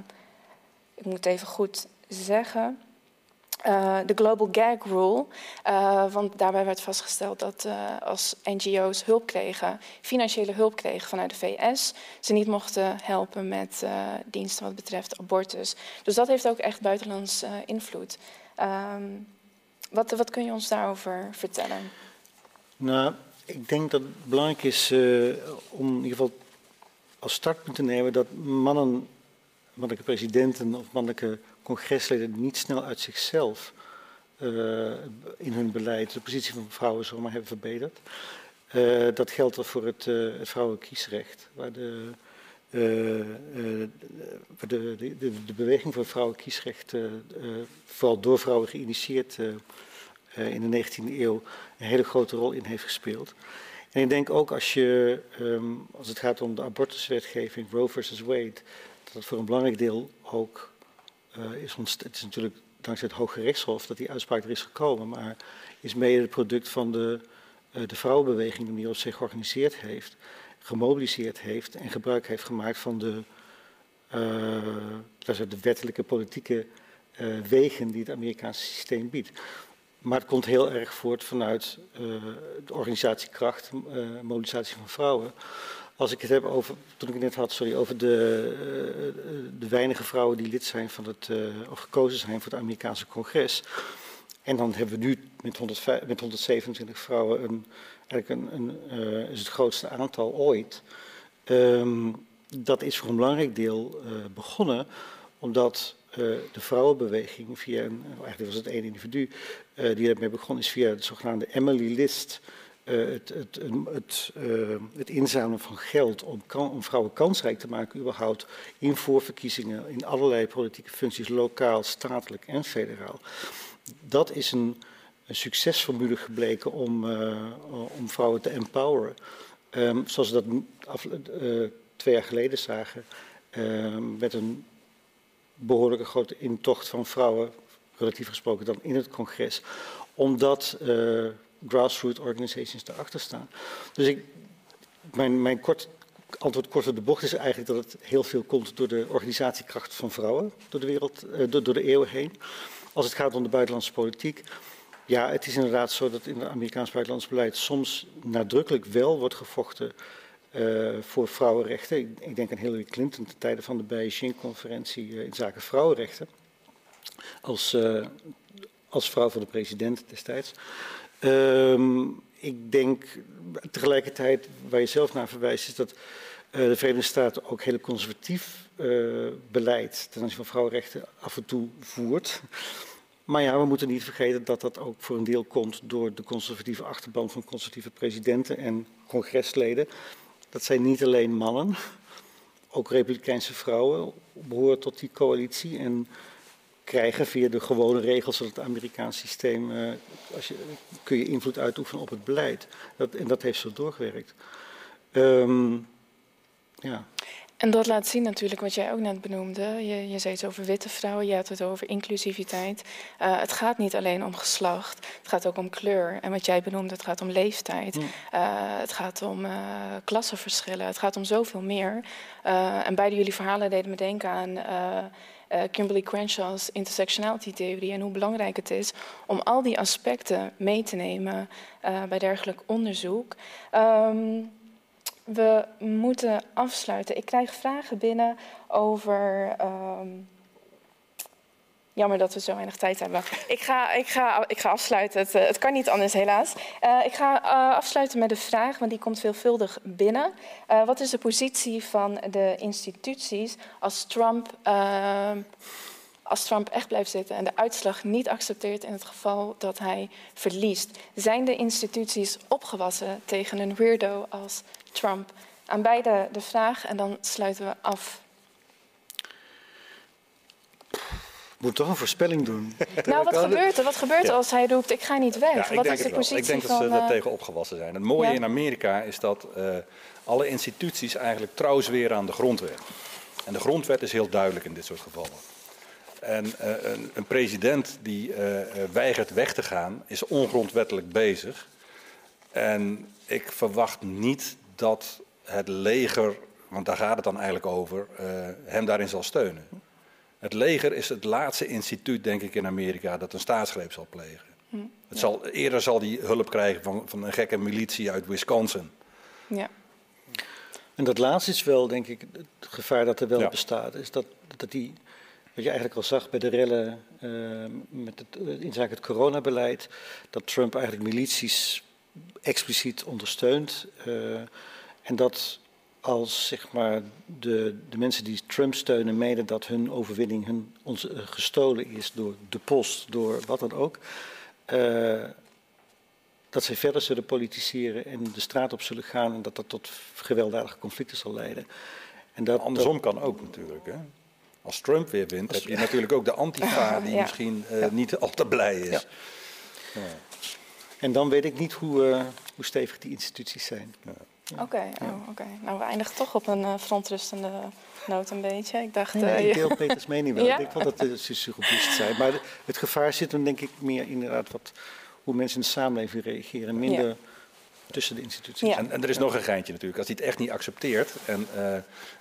ik 0.95 1.05
moet 1.05 1.17
het 1.17 1.27
even 1.27 1.47
goed 1.47 1.87
zeggen, 2.09 2.79
de 4.07 4.13
Global 4.15 4.49
Gag 4.53 4.85
Rule. 4.85 5.25
Uh, 5.69 6.13
want 6.13 6.39
daarbij 6.39 6.65
werd 6.65 6.81
vastgesteld 6.81 7.39
dat 7.39 7.65
uh, 7.67 8.01
als 8.01 8.35
NGO's 8.45 9.05
hulp 9.05 9.27
kregen, 9.27 9.81
financiële 10.01 10.53
hulp 10.53 10.77
kregen 10.77 11.09
vanuit 11.09 11.31
de 11.31 11.37
VS, 11.37 11.95
ze 12.21 12.33
niet 12.33 12.47
mochten 12.47 12.97
helpen 13.03 13.49
met 13.49 13.85
diensten 14.25 14.65
wat 14.65 14.75
betreft 14.75 15.19
abortus. 15.19 15.75
Dus 16.03 16.15
dat 16.15 16.29
heeft 16.29 16.49
ook 16.49 16.59
echt 16.59 16.81
buitenlands 16.81 17.45
invloed. 17.67 18.19
Um, 18.95 19.27
wat, 19.91 20.11
wat, 20.11 20.31
kun 20.31 20.45
je 20.45 20.53
ons 20.53 20.69
daarover 20.69 21.29
vertellen? 21.31 21.91
Nou, 22.77 23.15
ik 23.45 23.69
denk 23.69 23.91
dat 23.91 24.01
het 24.01 24.25
belangrijk 24.25 24.63
is 24.63 24.91
om 25.71 25.89
in 25.89 25.95
ieder 25.95 26.11
geval 26.11 26.33
als 27.19 27.33
startpunt 27.33 27.77
te 27.77 27.83
nemen 27.83 28.13
dat 28.13 28.27
mannen, 28.45 29.09
mannelijke 29.75 30.05
presidenten 30.05 30.75
of 30.75 30.85
mannelijke 30.91 31.39
congresleden 31.63 32.41
niet 32.41 32.57
snel 32.57 32.85
uit 32.85 33.01
zichzelf 33.01 33.73
uh, 34.43 34.93
in 35.37 35.53
hun 35.53 35.71
beleid 35.71 36.13
de 36.13 36.21
positie 36.21 36.55
van 36.55 36.67
vrouwen 36.69 37.05
zomaar 37.05 37.31
hebben 37.31 37.49
verbeterd. 37.49 37.99
Uh, 38.75 39.15
dat 39.15 39.31
geldt 39.31 39.59
al 39.59 39.65
voor 39.65 39.87
het, 39.87 40.07
uh, 40.07 40.39
het 40.39 40.49
vrouwenkiesrecht, 40.49 41.49
waar 41.55 41.73
de, 41.73 42.11
de, 42.71 43.89
de, 44.67 45.17
de, 45.19 45.53
beweging 45.55 45.95
voor 45.95 46.07
vrouwenkiesrecht 46.07 46.93
vooral 47.85 48.21
door 48.21 48.39
vrouwen 48.39 48.69
geïnitieerd 48.69 49.39
in 50.35 50.71
de 50.71 50.85
19e 50.85 51.21
eeuw 51.21 51.43
een 51.79 51.87
hele 51.87 52.05
grote 52.05 52.37
rol 52.37 52.53
in 52.53 52.65
heeft 52.65 52.85
gespeeld. 52.85 53.35
En 53.91 54.03
ik 54.03 54.09
denk 54.09 54.31
ook 54.31 54.53
als, 54.53 54.75
je, 54.75 55.21
um, 55.41 55.87
als 55.91 56.09
het 56.09 56.19
gaat 56.19 56.41
om 56.41 56.55
de 56.55 56.63
abortuswetgeving, 56.63 57.71
Roe 57.71 57.89
versus 57.89 58.21
Wade, 58.21 58.53
dat 59.05 59.13
het 59.13 59.25
voor 59.25 59.39
een 59.39 59.45
belangrijk 59.45 59.79
deel 59.79 60.11
ook 60.23 60.72
uh, 61.39 61.63
is 61.63 61.77
het 61.77 62.15
is 62.15 62.23
natuurlijk 62.23 62.57
dankzij 62.81 63.09
het 63.09 63.17
Hoge 63.17 63.41
Rechtshof 63.41 63.87
dat 63.87 63.97
die 63.97 64.11
uitspraak 64.11 64.45
er 64.45 64.51
is 64.51 64.63
gekomen, 64.63 65.09
maar 65.09 65.37
is 65.81 65.95
mede 65.95 66.21
het 66.21 66.31
product 66.31 66.69
van 66.69 66.93
de, 66.93 67.21
uh, 67.73 67.83
de 67.87 67.97
vrouwenbeweging 67.97 68.75
die 68.77 68.89
op 68.89 68.97
zich 68.97 69.17
georganiseerd 69.17 69.77
heeft, 69.77 70.17
gemobiliseerd 70.59 71.41
heeft 71.41 71.75
en 71.75 71.91
gebruik 71.91 72.27
heeft 72.27 72.45
gemaakt 72.45 72.79
van 72.79 72.99
de, 72.99 73.23
uh, 74.15 75.49
de 75.49 75.61
wettelijke 75.61 76.03
politieke 76.03 76.67
wegen 77.49 77.91
die 77.91 78.01
het 78.01 78.11
Amerikaanse 78.11 78.65
systeem 78.65 79.11
biedt. 79.11 79.31
Maar 79.99 80.19
het 80.19 80.29
komt 80.29 80.45
heel 80.45 80.71
erg 80.73 80.95
voort 80.95 81.25
vanuit 81.25 81.79
de 82.65 82.73
organisatiekracht, 82.75 83.71
mobilisatie 84.23 84.77
van 84.77 84.89
vrouwen. 84.89 85.33
Als 86.03 86.13
ik 86.13 86.21
het 86.21 86.31
heb 86.31 86.45
over, 86.45 86.75
toen 86.97 87.09
ik 87.09 87.15
het 87.15 87.23
net 87.23 87.35
had, 87.35 87.53
sorry, 87.53 87.75
over 87.75 87.99
de, 87.99 88.53
uh, 88.53 89.51
de 89.59 89.69
weinige 89.69 90.05
vrouwen 90.05 90.37
die 90.37 90.49
lid 90.49 90.65
zijn 90.65 90.91
van 90.91 91.05
het, 91.05 91.29
uh, 91.31 91.71
of 91.71 91.79
gekozen 91.79 92.19
zijn 92.19 92.41
voor 92.41 92.53
het 92.53 92.61
Amerikaanse 92.61 93.07
congres. 93.07 93.63
En 94.43 94.57
dan 94.57 94.75
hebben 94.75 94.99
we 94.99 95.05
nu 95.05 95.19
met, 95.43 95.57
105, 95.57 96.07
met 96.07 96.21
127 96.21 96.99
vrouwen 96.99 97.43
een, 97.43 97.67
eigenlijk 98.07 98.53
een, 98.53 98.55
een 98.55 99.01
uh, 99.01 99.31
is 99.31 99.39
het 99.39 99.49
grootste 99.49 99.89
aantal 99.89 100.33
ooit. 100.33 100.83
Um, 101.45 102.27
dat 102.57 102.83
is 102.83 102.99
voor 102.99 103.09
een 103.09 103.17
belangrijk 103.17 103.57
deel 103.57 104.01
begonnen 104.35 104.87
omdat 105.39 105.95
de 106.53 106.61
vrouwenbeweging 106.61 107.59
via, 107.59 107.83
een, 107.83 108.05
eigenlijk 108.07 108.51
was 108.51 108.55
het 108.55 108.67
één 108.67 108.85
individu 108.85 109.31
die 109.75 110.07
daarmee 110.07 110.29
begon, 110.29 110.59
is 110.59 110.69
via 110.69 110.95
de 110.95 111.03
zogenaamde 111.03 111.47
Emily 111.53 111.95
List 111.95 112.41
het, 112.85 113.29
het, 113.29 113.61
het, 113.93 114.33
uh, 114.37 114.77
het, 114.97 115.11
inzamelen 115.11 115.59
van 115.59 115.77
geld 115.77 116.23
om, 116.23 116.43
om, 116.55 116.83
vrouwen 116.83 117.13
kansrijk 117.13 117.59
te 117.59 117.69
maken, 117.69 118.01
überhaupt 118.01 118.47
in 118.79 118.97
voorverkiezingen, 118.97 119.89
in 119.89 120.05
allerlei 120.05 120.47
politieke 120.47 120.91
functies, 120.91 121.29
lokaal, 121.29 121.83
statelijk 121.83 122.45
en 122.47 122.65
federaal. 122.65 123.21
Dat 124.01 124.31
is 124.31 124.53
een, 124.53 124.83
succesformule 125.35 126.17
gebleken 126.17 126.73
om, 126.73 127.05
uh, 127.05 127.53
om 127.71 128.09
vrouwen 128.09 128.41
te 128.41 128.51
empoweren. 128.51 129.17
Um, 129.71 130.09
zoals 130.09 130.31
we 130.31 130.43
dat 130.43 131.23
twee 131.97 132.15
jaar 132.15 132.23
geleden 132.23 132.59
zagen, 132.59 133.05
ehm, 133.51 134.17
met 134.17 134.33
een 134.33 134.65
behoorlijke 135.55 136.05
grote 136.05 136.39
intocht 136.39 136.89
van 136.89 137.07
vrouwen, 137.07 137.53
relatief 137.97 138.29
gesproken 138.29 138.67
dan 138.67 138.79
in 138.83 138.95
het 138.95 139.09
congres, 139.09 139.63
omdat 140.15 140.77
grassroots 141.69 142.19
organisations 142.19 142.85
daarachter 142.85 143.21
staan. 143.21 143.49
Dus 143.93 144.07
ik, 144.07 144.25
mijn, 145.15 145.43
mijn 145.43 145.61
kort, 145.61 145.89
antwoord 146.39 146.69
kort 146.69 146.87
op 146.87 146.95
de 146.95 147.01
bocht 147.01 147.23
is 147.23 147.33
eigenlijk 147.33 147.69
dat 147.69 147.85
het 147.85 147.97
heel 148.01 148.23
veel 148.23 148.43
komt 148.43 148.77
door 148.77 148.89
de 148.89 149.07
organisatiekracht 149.09 149.95
van 149.95 150.11
vrouwen 150.11 150.53
door 150.69 150.81
de 150.81 150.87
wereld, 150.87 151.25
uh, 151.25 151.51
door, 151.51 151.63
door 151.63 151.75
de 151.75 151.83
eeuwen 151.83 152.09
heen. 152.09 152.33
Als 152.93 153.05
het 153.05 153.15
gaat 153.15 153.35
om 153.35 153.43
de 153.43 153.49
buitenlandse 153.49 153.93
politiek, 153.93 154.43
ja, 155.07 155.31
het 155.31 155.47
is 155.47 155.55
inderdaad 155.55 155.93
zo 155.93 156.11
dat 156.11 156.27
in 156.27 156.41
het 156.41 156.49
Amerikaans 156.49 156.91
buitenlands 156.91 157.29
beleid 157.29 157.57
soms 157.57 158.07
nadrukkelijk 158.23 158.85
wel 158.85 159.19
wordt 159.19 159.35
gevochten 159.35 159.93
uh, 160.57 160.91
voor 161.01 161.29
vrouwenrechten. 161.29 161.99
Ik, 161.99 162.09
ik, 162.21 162.37
denk 162.37 162.51
aan 162.51 162.59
Hillary 162.59 162.85
Clinton 162.85 163.25
ten 163.25 163.39
tijde 163.39 163.63
van 163.63 163.77
de 163.77 163.83
Beijing-conferentie 163.83 165.09
uh, 165.09 165.25
in 165.25 165.35
zaken 165.35 165.61
vrouwenrechten. 165.61 166.29
Als, 167.41 167.77
als 168.89 169.11
vrouw 169.11 169.31
van 169.31 169.41
de 169.41 169.47
president 169.47 170.05
destijds. 170.09 170.53
Um, 171.25 172.23
ik 172.35 172.73
denk 172.73 173.05
tegelijkertijd, 173.71 174.49
waar 174.69 174.81
je 174.81 174.87
zelf 174.87 175.15
naar 175.15 175.29
verwijst, 175.29 175.69
is 175.69 175.75
dat 175.75 175.95
de 176.51 176.77
Verenigde 176.77 177.09
Staten 177.09 177.45
ook 177.45 177.63
heel 177.63 177.81
conservatief 177.81 178.69
beleid 179.51 180.09
ten 180.11 180.23
aanzien 180.23 180.37
van 180.37 180.47
vrouwenrechten 180.47 181.05
af 181.21 181.37
en 181.37 181.45
toe 181.45 181.69
voert. 181.81 182.43
Maar 183.25 183.43
ja, 183.43 183.59
we 183.59 183.65
moeten 183.65 183.89
niet 183.89 184.05
vergeten 184.05 184.45
dat 184.45 184.61
dat 184.61 184.79
ook 184.79 184.95
voor 184.99 185.17
een 185.17 185.25
deel 185.25 185.45
komt 185.45 185.81
door 185.83 186.15
de 186.15 186.23
conservatieve 186.23 186.83
achterban 186.83 187.31
van 187.31 187.45
conservatieve 187.45 187.91
presidenten 187.91 188.57
en 188.57 188.87
congresleden. 189.07 189.89
Dat 190.49 190.65
zijn 190.65 190.83
niet 190.83 191.05
alleen 191.05 191.35
mannen, 191.35 191.75
ook 192.71 192.91
Republikeinse 192.91 193.55
vrouwen 193.55 194.13
behoren 194.33 194.79
tot 194.79 194.99
die 194.99 195.11
coalitie 195.13 195.79
en 195.79 196.09
krijgen 196.85 197.27
via 197.27 197.49
de 197.49 197.61
gewone 197.61 198.01
regels 198.01 198.37
van 198.37 198.47
het 198.47 198.61
Amerikaans 198.61 199.19
systeem, 199.19 199.71
uh, 199.71 199.93
als 200.35 200.49
je, 200.49 200.55
kun 201.03 201.17
je 201.17 201.25
invloed 201.25 201.59
uitoefenen 201.59 202.03
op 202.03 202.11
het 202.11 202.25
beleid. 202.25 202.67
Dat, 202.97 203.15
en 203.15 203.27
dat 203.27 203.43
heeft 203.43 203.59
zo 203.59 203.73
doorgewerkt. 203.73 204.35
Um, 205.13 205.89
ja. 206.75 207.05
En 207.57 207.71
dat 207.71 207.87
laat 207.87 208.07
zien 208.07 208.23
natuurlijk 208.23 208.61
wat 208.61 208.75
jij 208.75 208.93
ook 208.93 208.99
net 208.99 209.21
benoemde. 209.21 209.63
Je, 209.63 210.09
je 210.11 210.19
zei 210.19 210.35
het 210.35 210.45
over 210.45 210.65
witte 210.65 210.89
vrouwen, 210.89 211.27
je 211.27 211.35
had 211.35 211.49
het 211.49 211.63
over 211.63 211.89
inclusiviteit. 211.89 212.83
Uh, 213.23 213.41
het 213.41 213.53
gaat 213.53 213.79
niet 213.79 213.95
alleen 213.95 214.25
om 214.25 214.35
geslacht, 214.35 215.07
het 215.19 215.29
gaat 215.29 215.47
ook 215.47 215.57
om 215.57 215.71
kleur. 215.71 216.19
En 216.21 216.31
wat 216.31 216.47
jij 216.47 216.63
benoemde, 216.63 216.93
het 216.93 217.03
gaat 217.03 217.21
om 217.21 217.31
leeftijd. 217.31 217.97
Uh, 217.97 218.05
het 218.79 218.93
gaat 218.93 219.23
om 219.23 219.45
uh, 219.45 219.53
klassenverschillen, 220.05 220.87
het 220.87 220.99
gaat 220.99 221.17
om 221.17 221.25
zoveel 221.25 221.61
meer. 221.61 222.05
en 222.85 222.95
beide 222.95 223.17
jullie 223.17 223.35
verhalen 223.35 223.71
deden 223.71 223.91
me 223.91 223.97
denken 223.97 224.29
aan... 224.29 224.59
Kimberly 225.71 226.03
Crenshaw's 226.03 226.71
intersectionality 226.71 227.53
theorie 227.53 227.93
en 227.93 228.01
hoe 228.01 228.11
belangrijk 228.11 228.57
het 228.57 228.71
is 228.71 228.93
om 229.27 229.41
al 229.41 229.63
die 229.63 229.79
aspecten 229.79 230.53
mee 230.57 230.83
te 230.83 230.97
nemen 230.97 231.49
bij 232.09 232.19
dergelijk 232.19 232.61
onderzoek. 232.67 233.37
Um, 233.75 234.53
we 235.25 235.65
moeten 235.79 236.43
afsluiten. 236.55 237.17
Ik 237.17 237.25
krijg 237.25 237.55
vragen 237.55 237.99
binnen 237.99 238.37
over. 238.69 239.57
Um, 239.61 240.29
jammer 241.93 242.19
dat 242.19 242.35
we 242.35 242.41
zo 242.41 242.55
weinig 242.55 242.77
tijd 242.77 243.01
hebben. 243.01 243.23
Ik 243.49 243.61
ga, 243.61 243.93
ik 243.93 244.07
ga, 244.07 244.45
ik 244.49 244.59
ga 244.59 244.71
afsluiten. 244.71 245.21
Het, 245.21 245.33
het 245.33 245.59
kan 245.59 245.73
niet 245.73 245.89
anders, 245.89 246.13
helaas. 246.13 246.53
Uh, 246.85 247.05
ik 247.05 247.13
ga 247.13 247.43
uh, 247.45 247.77
afsluiten 247.77 248.19
met 248.19 248.31
een 248.31 248.37
vraag, 248.37 248.79
want 248.79 248.91
die 248.91 249.01
komt 249.01 249.21
veelvuldig 249.21 249.79
binnen. 249.83 250.33
Wat 250.67 251.01
is 251.01 251.11
de 251.11 251.19
positie 251.19 251.85
van 251.85 252.21
de 252.31 252.55
instituties 252.59 253.57
als 253.79 254.05
Trump 254.05 254.51
als 256.33 256.45
Trump 256.45 256.69
echt 256.69 256.89
blijft 256.89 257.11
zitten 257.11 257.37
en 257.37 257.45
de 257.45 257.57
uitslag 257.57 258.05
niet 258.05 258.29
accepteert 258.29 258.85
in 258.85 258.93
het 258.93 259.05
geval 259.05 259.55
dat 259.59 259.79
hij 259.79 260.11
verliest, 260.35 260.99
zijn 261.15 261.45
de 261.45 261.57
instituties 261.57 262.39
opgewassen 262.49 263.23
tegen 263.25 263.59
een 263.59 263.75
weirdo 263.75 264.27
als 264.29 264.63
Trump? 264.93 265.33
Aan 265.67 265.83
beide 265.83 266.29
de 266.33 266.41
vraag 266.41 266.87
en 266.87 266.97
dan 266.97 267.19
sluiten 267.21 267.67
we 267.67 267.75
af. 267.81 268.21
Ik 271.52 271.52
moet 271.63 271.75
toch 271.75 271.89
een 271.89 271.97
voorspelling 271.97 272.45
doen. 272.45 272.77
nou, 273.05 273.25
wat 273.25 273.37
gebeurt 273.37 273.79
er? 273.79 273.85
Wat 273.85 273.97
gebeurt 273.97 274.29
er 274.29 274.33
als 274.33 274.51
hij 274.51 274.67
roept: 274.67 274.91
Ik 274.91 275.03
ga 275.03 275.17
niet 275.17 275.39
weg? 275.39 275.69
Ja, 275.69 275.75
wat 275.75 275.87
is 275.87 276.03
de 276.03 276.11
positie 276.11 276.37
Ik 276.37 276.47
denk 276.47 276.67
dat 276.67 276.79
ze 276.79 276.89
er 276.89 277.07
tegen 277.07 277.31
opgewassen 277.31 277.77
zijn. 277.77 277.95
Het 277.95 278.03
mooie 278.03 278.29
ja. 278.29 278.35
in 278.35 278.45
Amerika 278.45 279.03
is 279.03 279.19
dat 279.19 279.47
uh, 279.57 279.77
alle 280.25 280.49
instituties 280.49 281.15
eigenlijk 281.15 281.57
trouw 281.57 281.81
zweren 281.81 282.17
aan 282.17 282.27
de 282.27 282.33
grondwet. 282.33 282.79
En 283.45 283.53
de 283.53 283.61
grondwet 283.61 284.03
is 284.03 284.13
heel 284.13 284.29
duidelijk 284.29 284.65
in 284.65 284.75
dit 284.75 284.85
soort 284.85 285.01
gevallen. 285.01 285.31
En 286.21 286.47
uh, 286.47 286.53
een, 286.83 287.11
een, 287.15 287.25
president 287.25 287.99
die 288.03 288.29
uh, 288.29 288.37
weigert 288.93 289.35
weg 289.35 289.53
te 289.53 289.63
gaan, 289.63 290.03
is 290.07 290.27
ongrondwettelijk 290.27 291.13
bezig. 291.13 291.69
En 292.51 293.13
ik 293.27 293.53
verwacht 293.53 294.03
niet 294.03 294.57
dat 294.75 295.21
het 295.45 295.69
leger, 295.69 296.37
want 296.69 296.87
daar 296.87 296.97
gaat 296.97 297.15
het 297.15 297.25
dan 297.25 297.37
eigenlijk 297.37 297.67
over, 297.67 298.07
uh, 298.21 298.27
hem 298.65 298.85
daarin 298.85 299.09
zal 299.09 299.23
steunen. 299.23 299.69
Het 300.43 300.53
leger 300.53 300.93
is 300.93 301.09
het 301.09 301.25
laatste 301.25 301.67
instituut, 301.67 302.25
denk 302.25 302.43
ik, 302.43 302.55
in 302.55 302.67
Amerika 302.67 303.17
dat 303.17 303.33
een 303.33 303.41
staatsgreep 303.41 303.93
zal 303.93 304.07
plegen. 304.11 304.47
Hm. 304.69 304.77
Het 305.09 305.19
zal, 305.19 305.47
eerder 305.47 305.83
zal 305.83 305.99
die 305.99 306.21
hulp 306.21 306.51
krijgen 306.51 306.83
van, 306.83 307.03
van 307.07 307.23
een 307.23 307.33
gekke 307.33 307.57
militie 307.57 308.11
uit 308.11 308.27
Wisconsin. 308.27 308.91
Ja. 309.47 309.69
En 310.95 311.05
dat 311.05 311.19
laatste 311.19 311.51
is 311.51 311.65
wel, 311.65 311.89
denk 311.89 312.07
ik, 312.07 312.21
het 312.33 312.47
gevaar 312.61 313.05
dat 313.05 313.21
er 313.21 313.29
wel 313.29 313.41
ja. 313.41 313.49
bestaat. 313.49 313.95
Is 313.95 314.11
dat, 314.11 314.27
dat 314.57 314.71
die 314.71 314.93
wat 315.55 315.65
je 315.65 315.71
eigenlijk 315.71 315.97
al 315.97 316.03
zag 316.03 316.31
bij 316.31 316.39
de 316.39 316.49
rellen 316.49 317.05
uh, 317.21 317.65
met 317.89 318.19
het, 318.19 318.41
uh, 318.41 318.61
in 318.61 318.73
zaken 318.73 318.97
het 318.97 319.07
coronabeleid, 319.07 319.89
dat 320.31 320.47
Trump 320.47 320.75
eigenlijk 320.75 321.05
milities 321.05 321.83
expliciet 322.41 323.05
ondersteunt. 323.05 323.87
Uh, 324.07 324.35
en 325.03 325.17
dat 325.17 325.59
als 326.03 326.47
zeg 326.47 326.73
maar, 326.73 327.03
de, 327.39 327.79
de 327.89 327.99
mensen 327.99 328.25
die 328.25 328.41
Trump 328.47 328.75
steunen 328.75 329.19
menen 329.19 329.47
dat 329.47 329.67
hun 329.67 329.91
overwinning 329.91 330.47
hun, 330.47 330.75
ons, 330.83 331.07
gestolen 331.11 331.87
is 331.87 332.13
door 332.15 332.35
de 332.49 332.59
post, 332.59 333.13
door 333.13 333.41
wat 333.47 333.61
dan 333.61 333.73
ook. 333.73 333.99
dat 336.51 336.65
zij 336.65 336.77
verder 336.77 337.01
zullen 337.01 337.25
politiseren 337.25 338.05
en 338.05 338.33
de 338.35 338.41
straat 338.41 338.73
op 338.73 338.83
zullen 338.83 339.03
gaan 339.03 339.35
en 339.35 339.43
dat 339.43 339.57
dat 339.57 339.69
tot 339.69 339.91
gewelddadige 340.15 340.79
conflicten 340.79 341.17
zal 341.17 341.33
leiden. 341.33 341.67
En 342.35 342.45
dat, 342.45 342.61
Andersom 342.61 343.01
dat, 343.01 343.13
kan 343.13 343.23
ook 343.23 343.41
natuurlijk. 343.41 343.87
Hè? 343.87 343.99
als 344.63 344.81
Trump 344.81 345.11
weer 345.11 345.27
wint, 345.27 345.53
heb 345.55 345.63
je 345.63 345.77
natuurlijk 345.77 346.13
ook 346.13 346.25
de 346.25 346.35
antifa 346.35 347.01
die 347.01 347.15
ja. 347.15 347.21
misschien 347.21 347.65
uh, 347.71 347.81
ja. 347.81 347.89
niet 347.91 348.17
al 348.17 348.31
te 348.31 348.47
blij 348.47 348.81
is. 348.81 349.07
Ja. 349.95 350.01
En 350.99 351.13
dan 351.13 351.29
weet 351.29 351.45
ik 351.45 351.59
niet 351.59 351.73
hoe, 351.73 352.09
uh, 352.09 352.23
hoe 352.55 352.65
stevig 352.65 352.99
die 352.99 353.11
instituties 353.11 353.65
zijn. 353.65 353.95
Oké, 354.53 354.63
okay, 354.63 354.93
oh, 355.03 355.29
okay. 355.29 355.59
nou 355.61 355.79
we 355.79 355.85
eindigen 355.85 356.15
toch 356.15 356.35
op 356.35 356.47
een 356.47 356.61
uh, 356.61 356.75
frontrustende 356.79 357.51
noot 358.07 358.31
een 358.31 358.41
beetje. 358.41 358.79
Ik 358.79 358.95
dacht... 358.95 359.15
Nee, 359.15 359.49
ik 359.49 359.55
deel 359.55 359.77
Peters 359.77 360.07
mening 360.07 360.35
wel. 360.35 360.47
Ik 360.47 360.57
denk 360.57 360.73
wel 360.73 360.83
dat 360.83 360.99
de 360.99 361.51
robuust 361.57 361.93
zijn. 361.93 362.17
Maar 362.19 362.33
het 362.65 362.77
gevaar 362.77 363.13
zit 363.13 363.33
hem 363.33 363.45
denk 363.45 363.61
ik 363.61 363.71
meer 363.79 364.09
inderdaad 364.09 364.51
wat, 364.51 364.73
hoe 365.25 365.35
mensen 365.35 365.57
in 365.57 365.63
de 365.63 365.69
samenleving 365.69 366.25
reageren. 366.25 366.79
Minder 366.79 367.17
tussen 367.93 368.17
de 368.17 368.23
instituties. 368.23 368.69
Ja. 368.69 368.79
En, 368.79 368.91
en, 368.91 369.03
er 369.03 369.09
is 369.09 369.19
nog 369.19 369.35
een 369.35 369.43
geintje 369.43 369.73
natuurlijk. 369.73 369.99
Als 369.99 370.09
hij 370.09 370.17
het 370.19 370.27
echt 370.27 370.39
niet 370.39 370.51
accepteert 370.51 371.11
en 371.25 371.47
uh, 371.57 371.77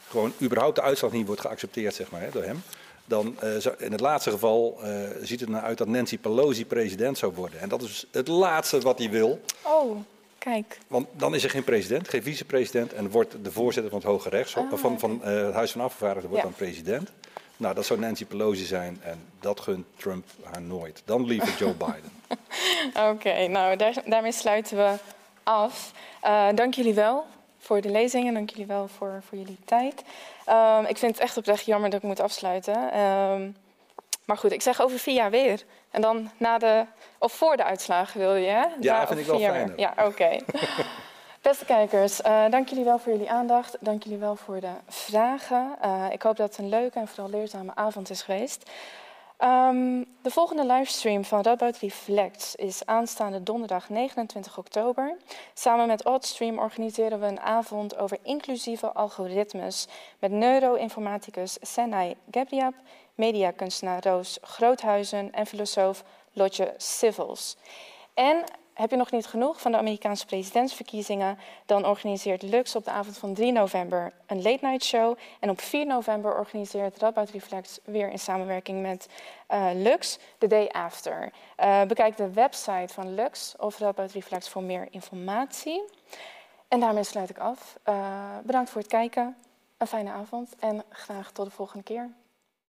gewoon 0.08 0.34
überhaupt 0.42 0.76
de 0.76 0.82
uitslag 0.82 1.12
niet 1.12 1.26
wordt 1.26 1.42
geaccepteerd 1.42 1.96
zeg 1.96 2.12
maar, 2.12 2.22
hè, 2.22 2.30
door 2.32 2.44
hem. 2.44 2.64
Dan 3.06 3.38
uh, 3.44 3.66
in 3.78 3.92
het 3.92 4.00
laatste 4.00 4.32
geval 4.32 4.80
uh, 4.84 5.10
ziet 5.22 5.40
het 5.40 5.50
nou 5.50 5.64
uit 5.64 5.78
dat 5.78 5.88
Nancy 5.88 6.18
Pelosi 6.18 6.66
president 6.66 7.18
zou 7.18 7.34
worden. 7.34 7.60
En 7.60 7.70
dat 7.70 7.82
is 7.82 8.06
het 8.12 8.28
laatste 8.28 8.80
wat 8.80 8.98
hij 8.98 9.10
wil. 9.10 9.42
Oh, 9.62 9.98
kijk. 10.44 10.78
Want 10.88 11.08
dan 11.12 11.36
is 11.36 11.44
er 11.44 11.50
geen 11.50 11.64
president, 11.64 12.10
geen 12.10 12.24
vicepresident. 12.24 12.94
En 12.94 13.10
wordt 13.10 13.36
de 13.44 13.52
voorzitter 13.52 13.92
van 13.92 14.00
het 14.00 14.10
Hoge 14.10 14.30
Rechtshof, 14.30 14.72
ah, 14.72 14.80
van, 14.80 15.00
van 15.00 15.22
uh, 15.24 15.46
het 15.46 15.54
Huis 15.54 15.72
van 15.72 15.82
Afgevaardigden, 15.82 16.30
wordt 16.30 16.46
dan 16.46 16.54
president. 16.54 17.12
Nou, 17.58 17.76
dat 17.76 17.86
zou 17.86 18.00
Nancy 18.00 18.26
Pelosi 18.26 18.66
zijn 18.66 19.00
en 19.04 19.20
dat 19.40 19.60
gunt 19.60 19.86
Trump 19.98 20.26
haar 20.44 20.62
nooit. 20.62 21.02
Dan 21.06 21.26
liever 21.26 21.56
Joe 21.58 21.74
Biden. 21.86 22.12
Oké, 22.88 23.10
okay, 23.10 23.46
nou 23.46 23.76
daar, 23.76 23.94
daarmee 24.06 24.32
sluiten 24.32 24.78
we 24.78 24.96
af. 25.44 25.92
Uh, 26.24 26.48
dank 26.56 26.74
jullie 26.74 26.94
wel 26.94 27.26
voor 27.58 27.82
de 27.82 27.90
lezingen. 27.90 28.34
Dank 28.34 28.50
jullie 28.50 28.66
wel 28.66 28.88
voor, 28.88 29.22
voor 29.28 29.38
jullie 29.38 29.58
tijd. 29.66 30.04
Um, 30.50 30.86
ik 30.86 30.98
vind 30.98 31.12
het 31.12 31.20
echt 31.20 31.38
oprecht 31.38 31.66
jammer 31.66 31.90
dat 31.90 32.02
ik 32.02 32.08
moet 32.08 32.20
afsluiten. 32.20 33.00
Um, 33.00 33.56
Maar 34.26 34.38
goed, 34.38 34.52
ik 34.52 34.62
zeg 34.62 34.82
over 34.82 35.00
vier 35.00 35.14
jaar 35.14 35.32
weer. 35.32 35.64
En 35.92 36.02
dan 36.02 36.32
na 36.38 36.58
de, 36.58 36.86
of 37.20 37.34
voor 37.34 37.58
de 37.58 37.64
uitslagen 37.64 38.20
wil 38.20 38.36
je, 38.36 38.50
hè? 38.50 38.66
Ja, 38.80 39.08
vind 39.08 39.20
ik 39.20 39.26
wel 39.26 39.38
weer. 39.38 39.74
Ja, 39.76 39.94
oké. 40.06 40.38
Beste 41.42 41.66
kijkers, 41.66 42.22
eh, 42.22 42.50
dank 42.50 42.70
jullie 42.70 42.84
wel 42.84 43.00
voor 43.00 43.12
jullie 43.12 43.30
aandacht. 43.30 43.78
Dank 43.80 44.04
jullie 44.04 44.18
wel 44.18 44.36
voor 44.36 44.60
de 44.60 44.74
vragen. 44.88 45.76
Eh, 45.82 46.06
ik 46.12 46.22
hoop 46.22 46.38
dat 46.38 46.50
het 46.50 46.58
een 46.58 46.70
leuke 46.70 47.00
en 47.00 47.08
vooral 47.08 47.30
leerzame 47.30 47.76
avond 47.76 48.10
is 48.10 48.22
geweest. 48.22 48.70
Ehm, 49.42 50.04
de 50.22 50.32
volgende 50.32 50.66
livestream 50.66 51.26
van 51.26 51.42
Radboud 51.42 51.78
Reflects 51.78 52.56
is 52.56 52.86
aanstaande 52.86 53.44
donderdag 53.44 53.90
29 53.90 54.58
oktober. 54.58 55.18
Samen 55.54 55.88
met 55.88 56.06
Oddstream 56.06 56.60
organiseren 56.60 57.20
we 57.20 57.26
een 57.26 57.40
avond 57.40 57.98
over 57.98 58.18
inclusieve 58.24 58.92
algoritmes 58.92 59.88
met 60.20 60.32
neuroinformaticus 60.32 61.58
Senai 61.62 62.16
Gabriab, 62.32 62.74
mediakunstenaar 63.16 64.04
Roos 64.04 64.38
Groothuizen 64.42 65.32
en 65.32 65.46
filosoof 65.46 66.04
Lotje 66.34 66.74
Civils. 66.78 67.58
En 68.14 68.44
heb 68.74 68.90
je 68.90 68.96
nog 68.96 69.12
niet 69.12 69.26
genoeg 69.26 69.62
van 69.62 69.72
de 69.72 69.78
Amerikaanse 69.78 70.26
presidentsverkiezingen? 70.26 71.40
Dan 71.66 71.86
organiseert 71.86 72.42
Lux 72.42 72.76
op 72.76 72.84
de 72.84 72.92
avond 72.92 73.18
van 73.18 73.34
3 73.34 73.52
november 73.52 74.14
een 74.28 74.42
late 74.42 74.66
night 74.66 74.84
show. 74.84 75.18
En 75.40 75.50
op 75.50 75.62
4 75.62 75.86
november 75.86 76.38
organiseert 76.38 76.98
Radboud 76.98 77.30
Reflects 77.30 77.80
weer 77.84 78.10
in 78.10 78.20
samenwerking 78.20 78.82
met 78.82 79.08
eh, 79.48 79.70
Lux 79.74 80.18
The 80.38 80.48
Day 80.48 80.68
After. 80.68 81.32
Eh, 81.56 81.84
bekijk 81.84 82.18
de 82.18 82.34
website 82.34 82.94
van 82.94 83.16
Lux 83.16 83.56
of 83.58 83.80
Radboud 83.80 84.12
Reflects 84.12 84.50
voor 84.50 84.64
meer 84.64 84.88
informatie. 84.92 85.84
En 86.68 86.80
daarmee 86.80 87.04
sluit 87.04 87.30
ik 87.30 87.38
af. 87.38 87.78
Eh, 87.84 88.38
bedankt 88.44 88.70
voor 88.70 88.82
het 88.82 88.90
kijken. 88.90 89.38
Een 89.78 89.88
fijne 89.88 90.12
avond 90.12 90.56
en 90.60 90.84
graag 90.90 91.32
tot 91.32 91.46
de 91.46 91.52
volgende 91.52 91.84
keer. 91.84 92.10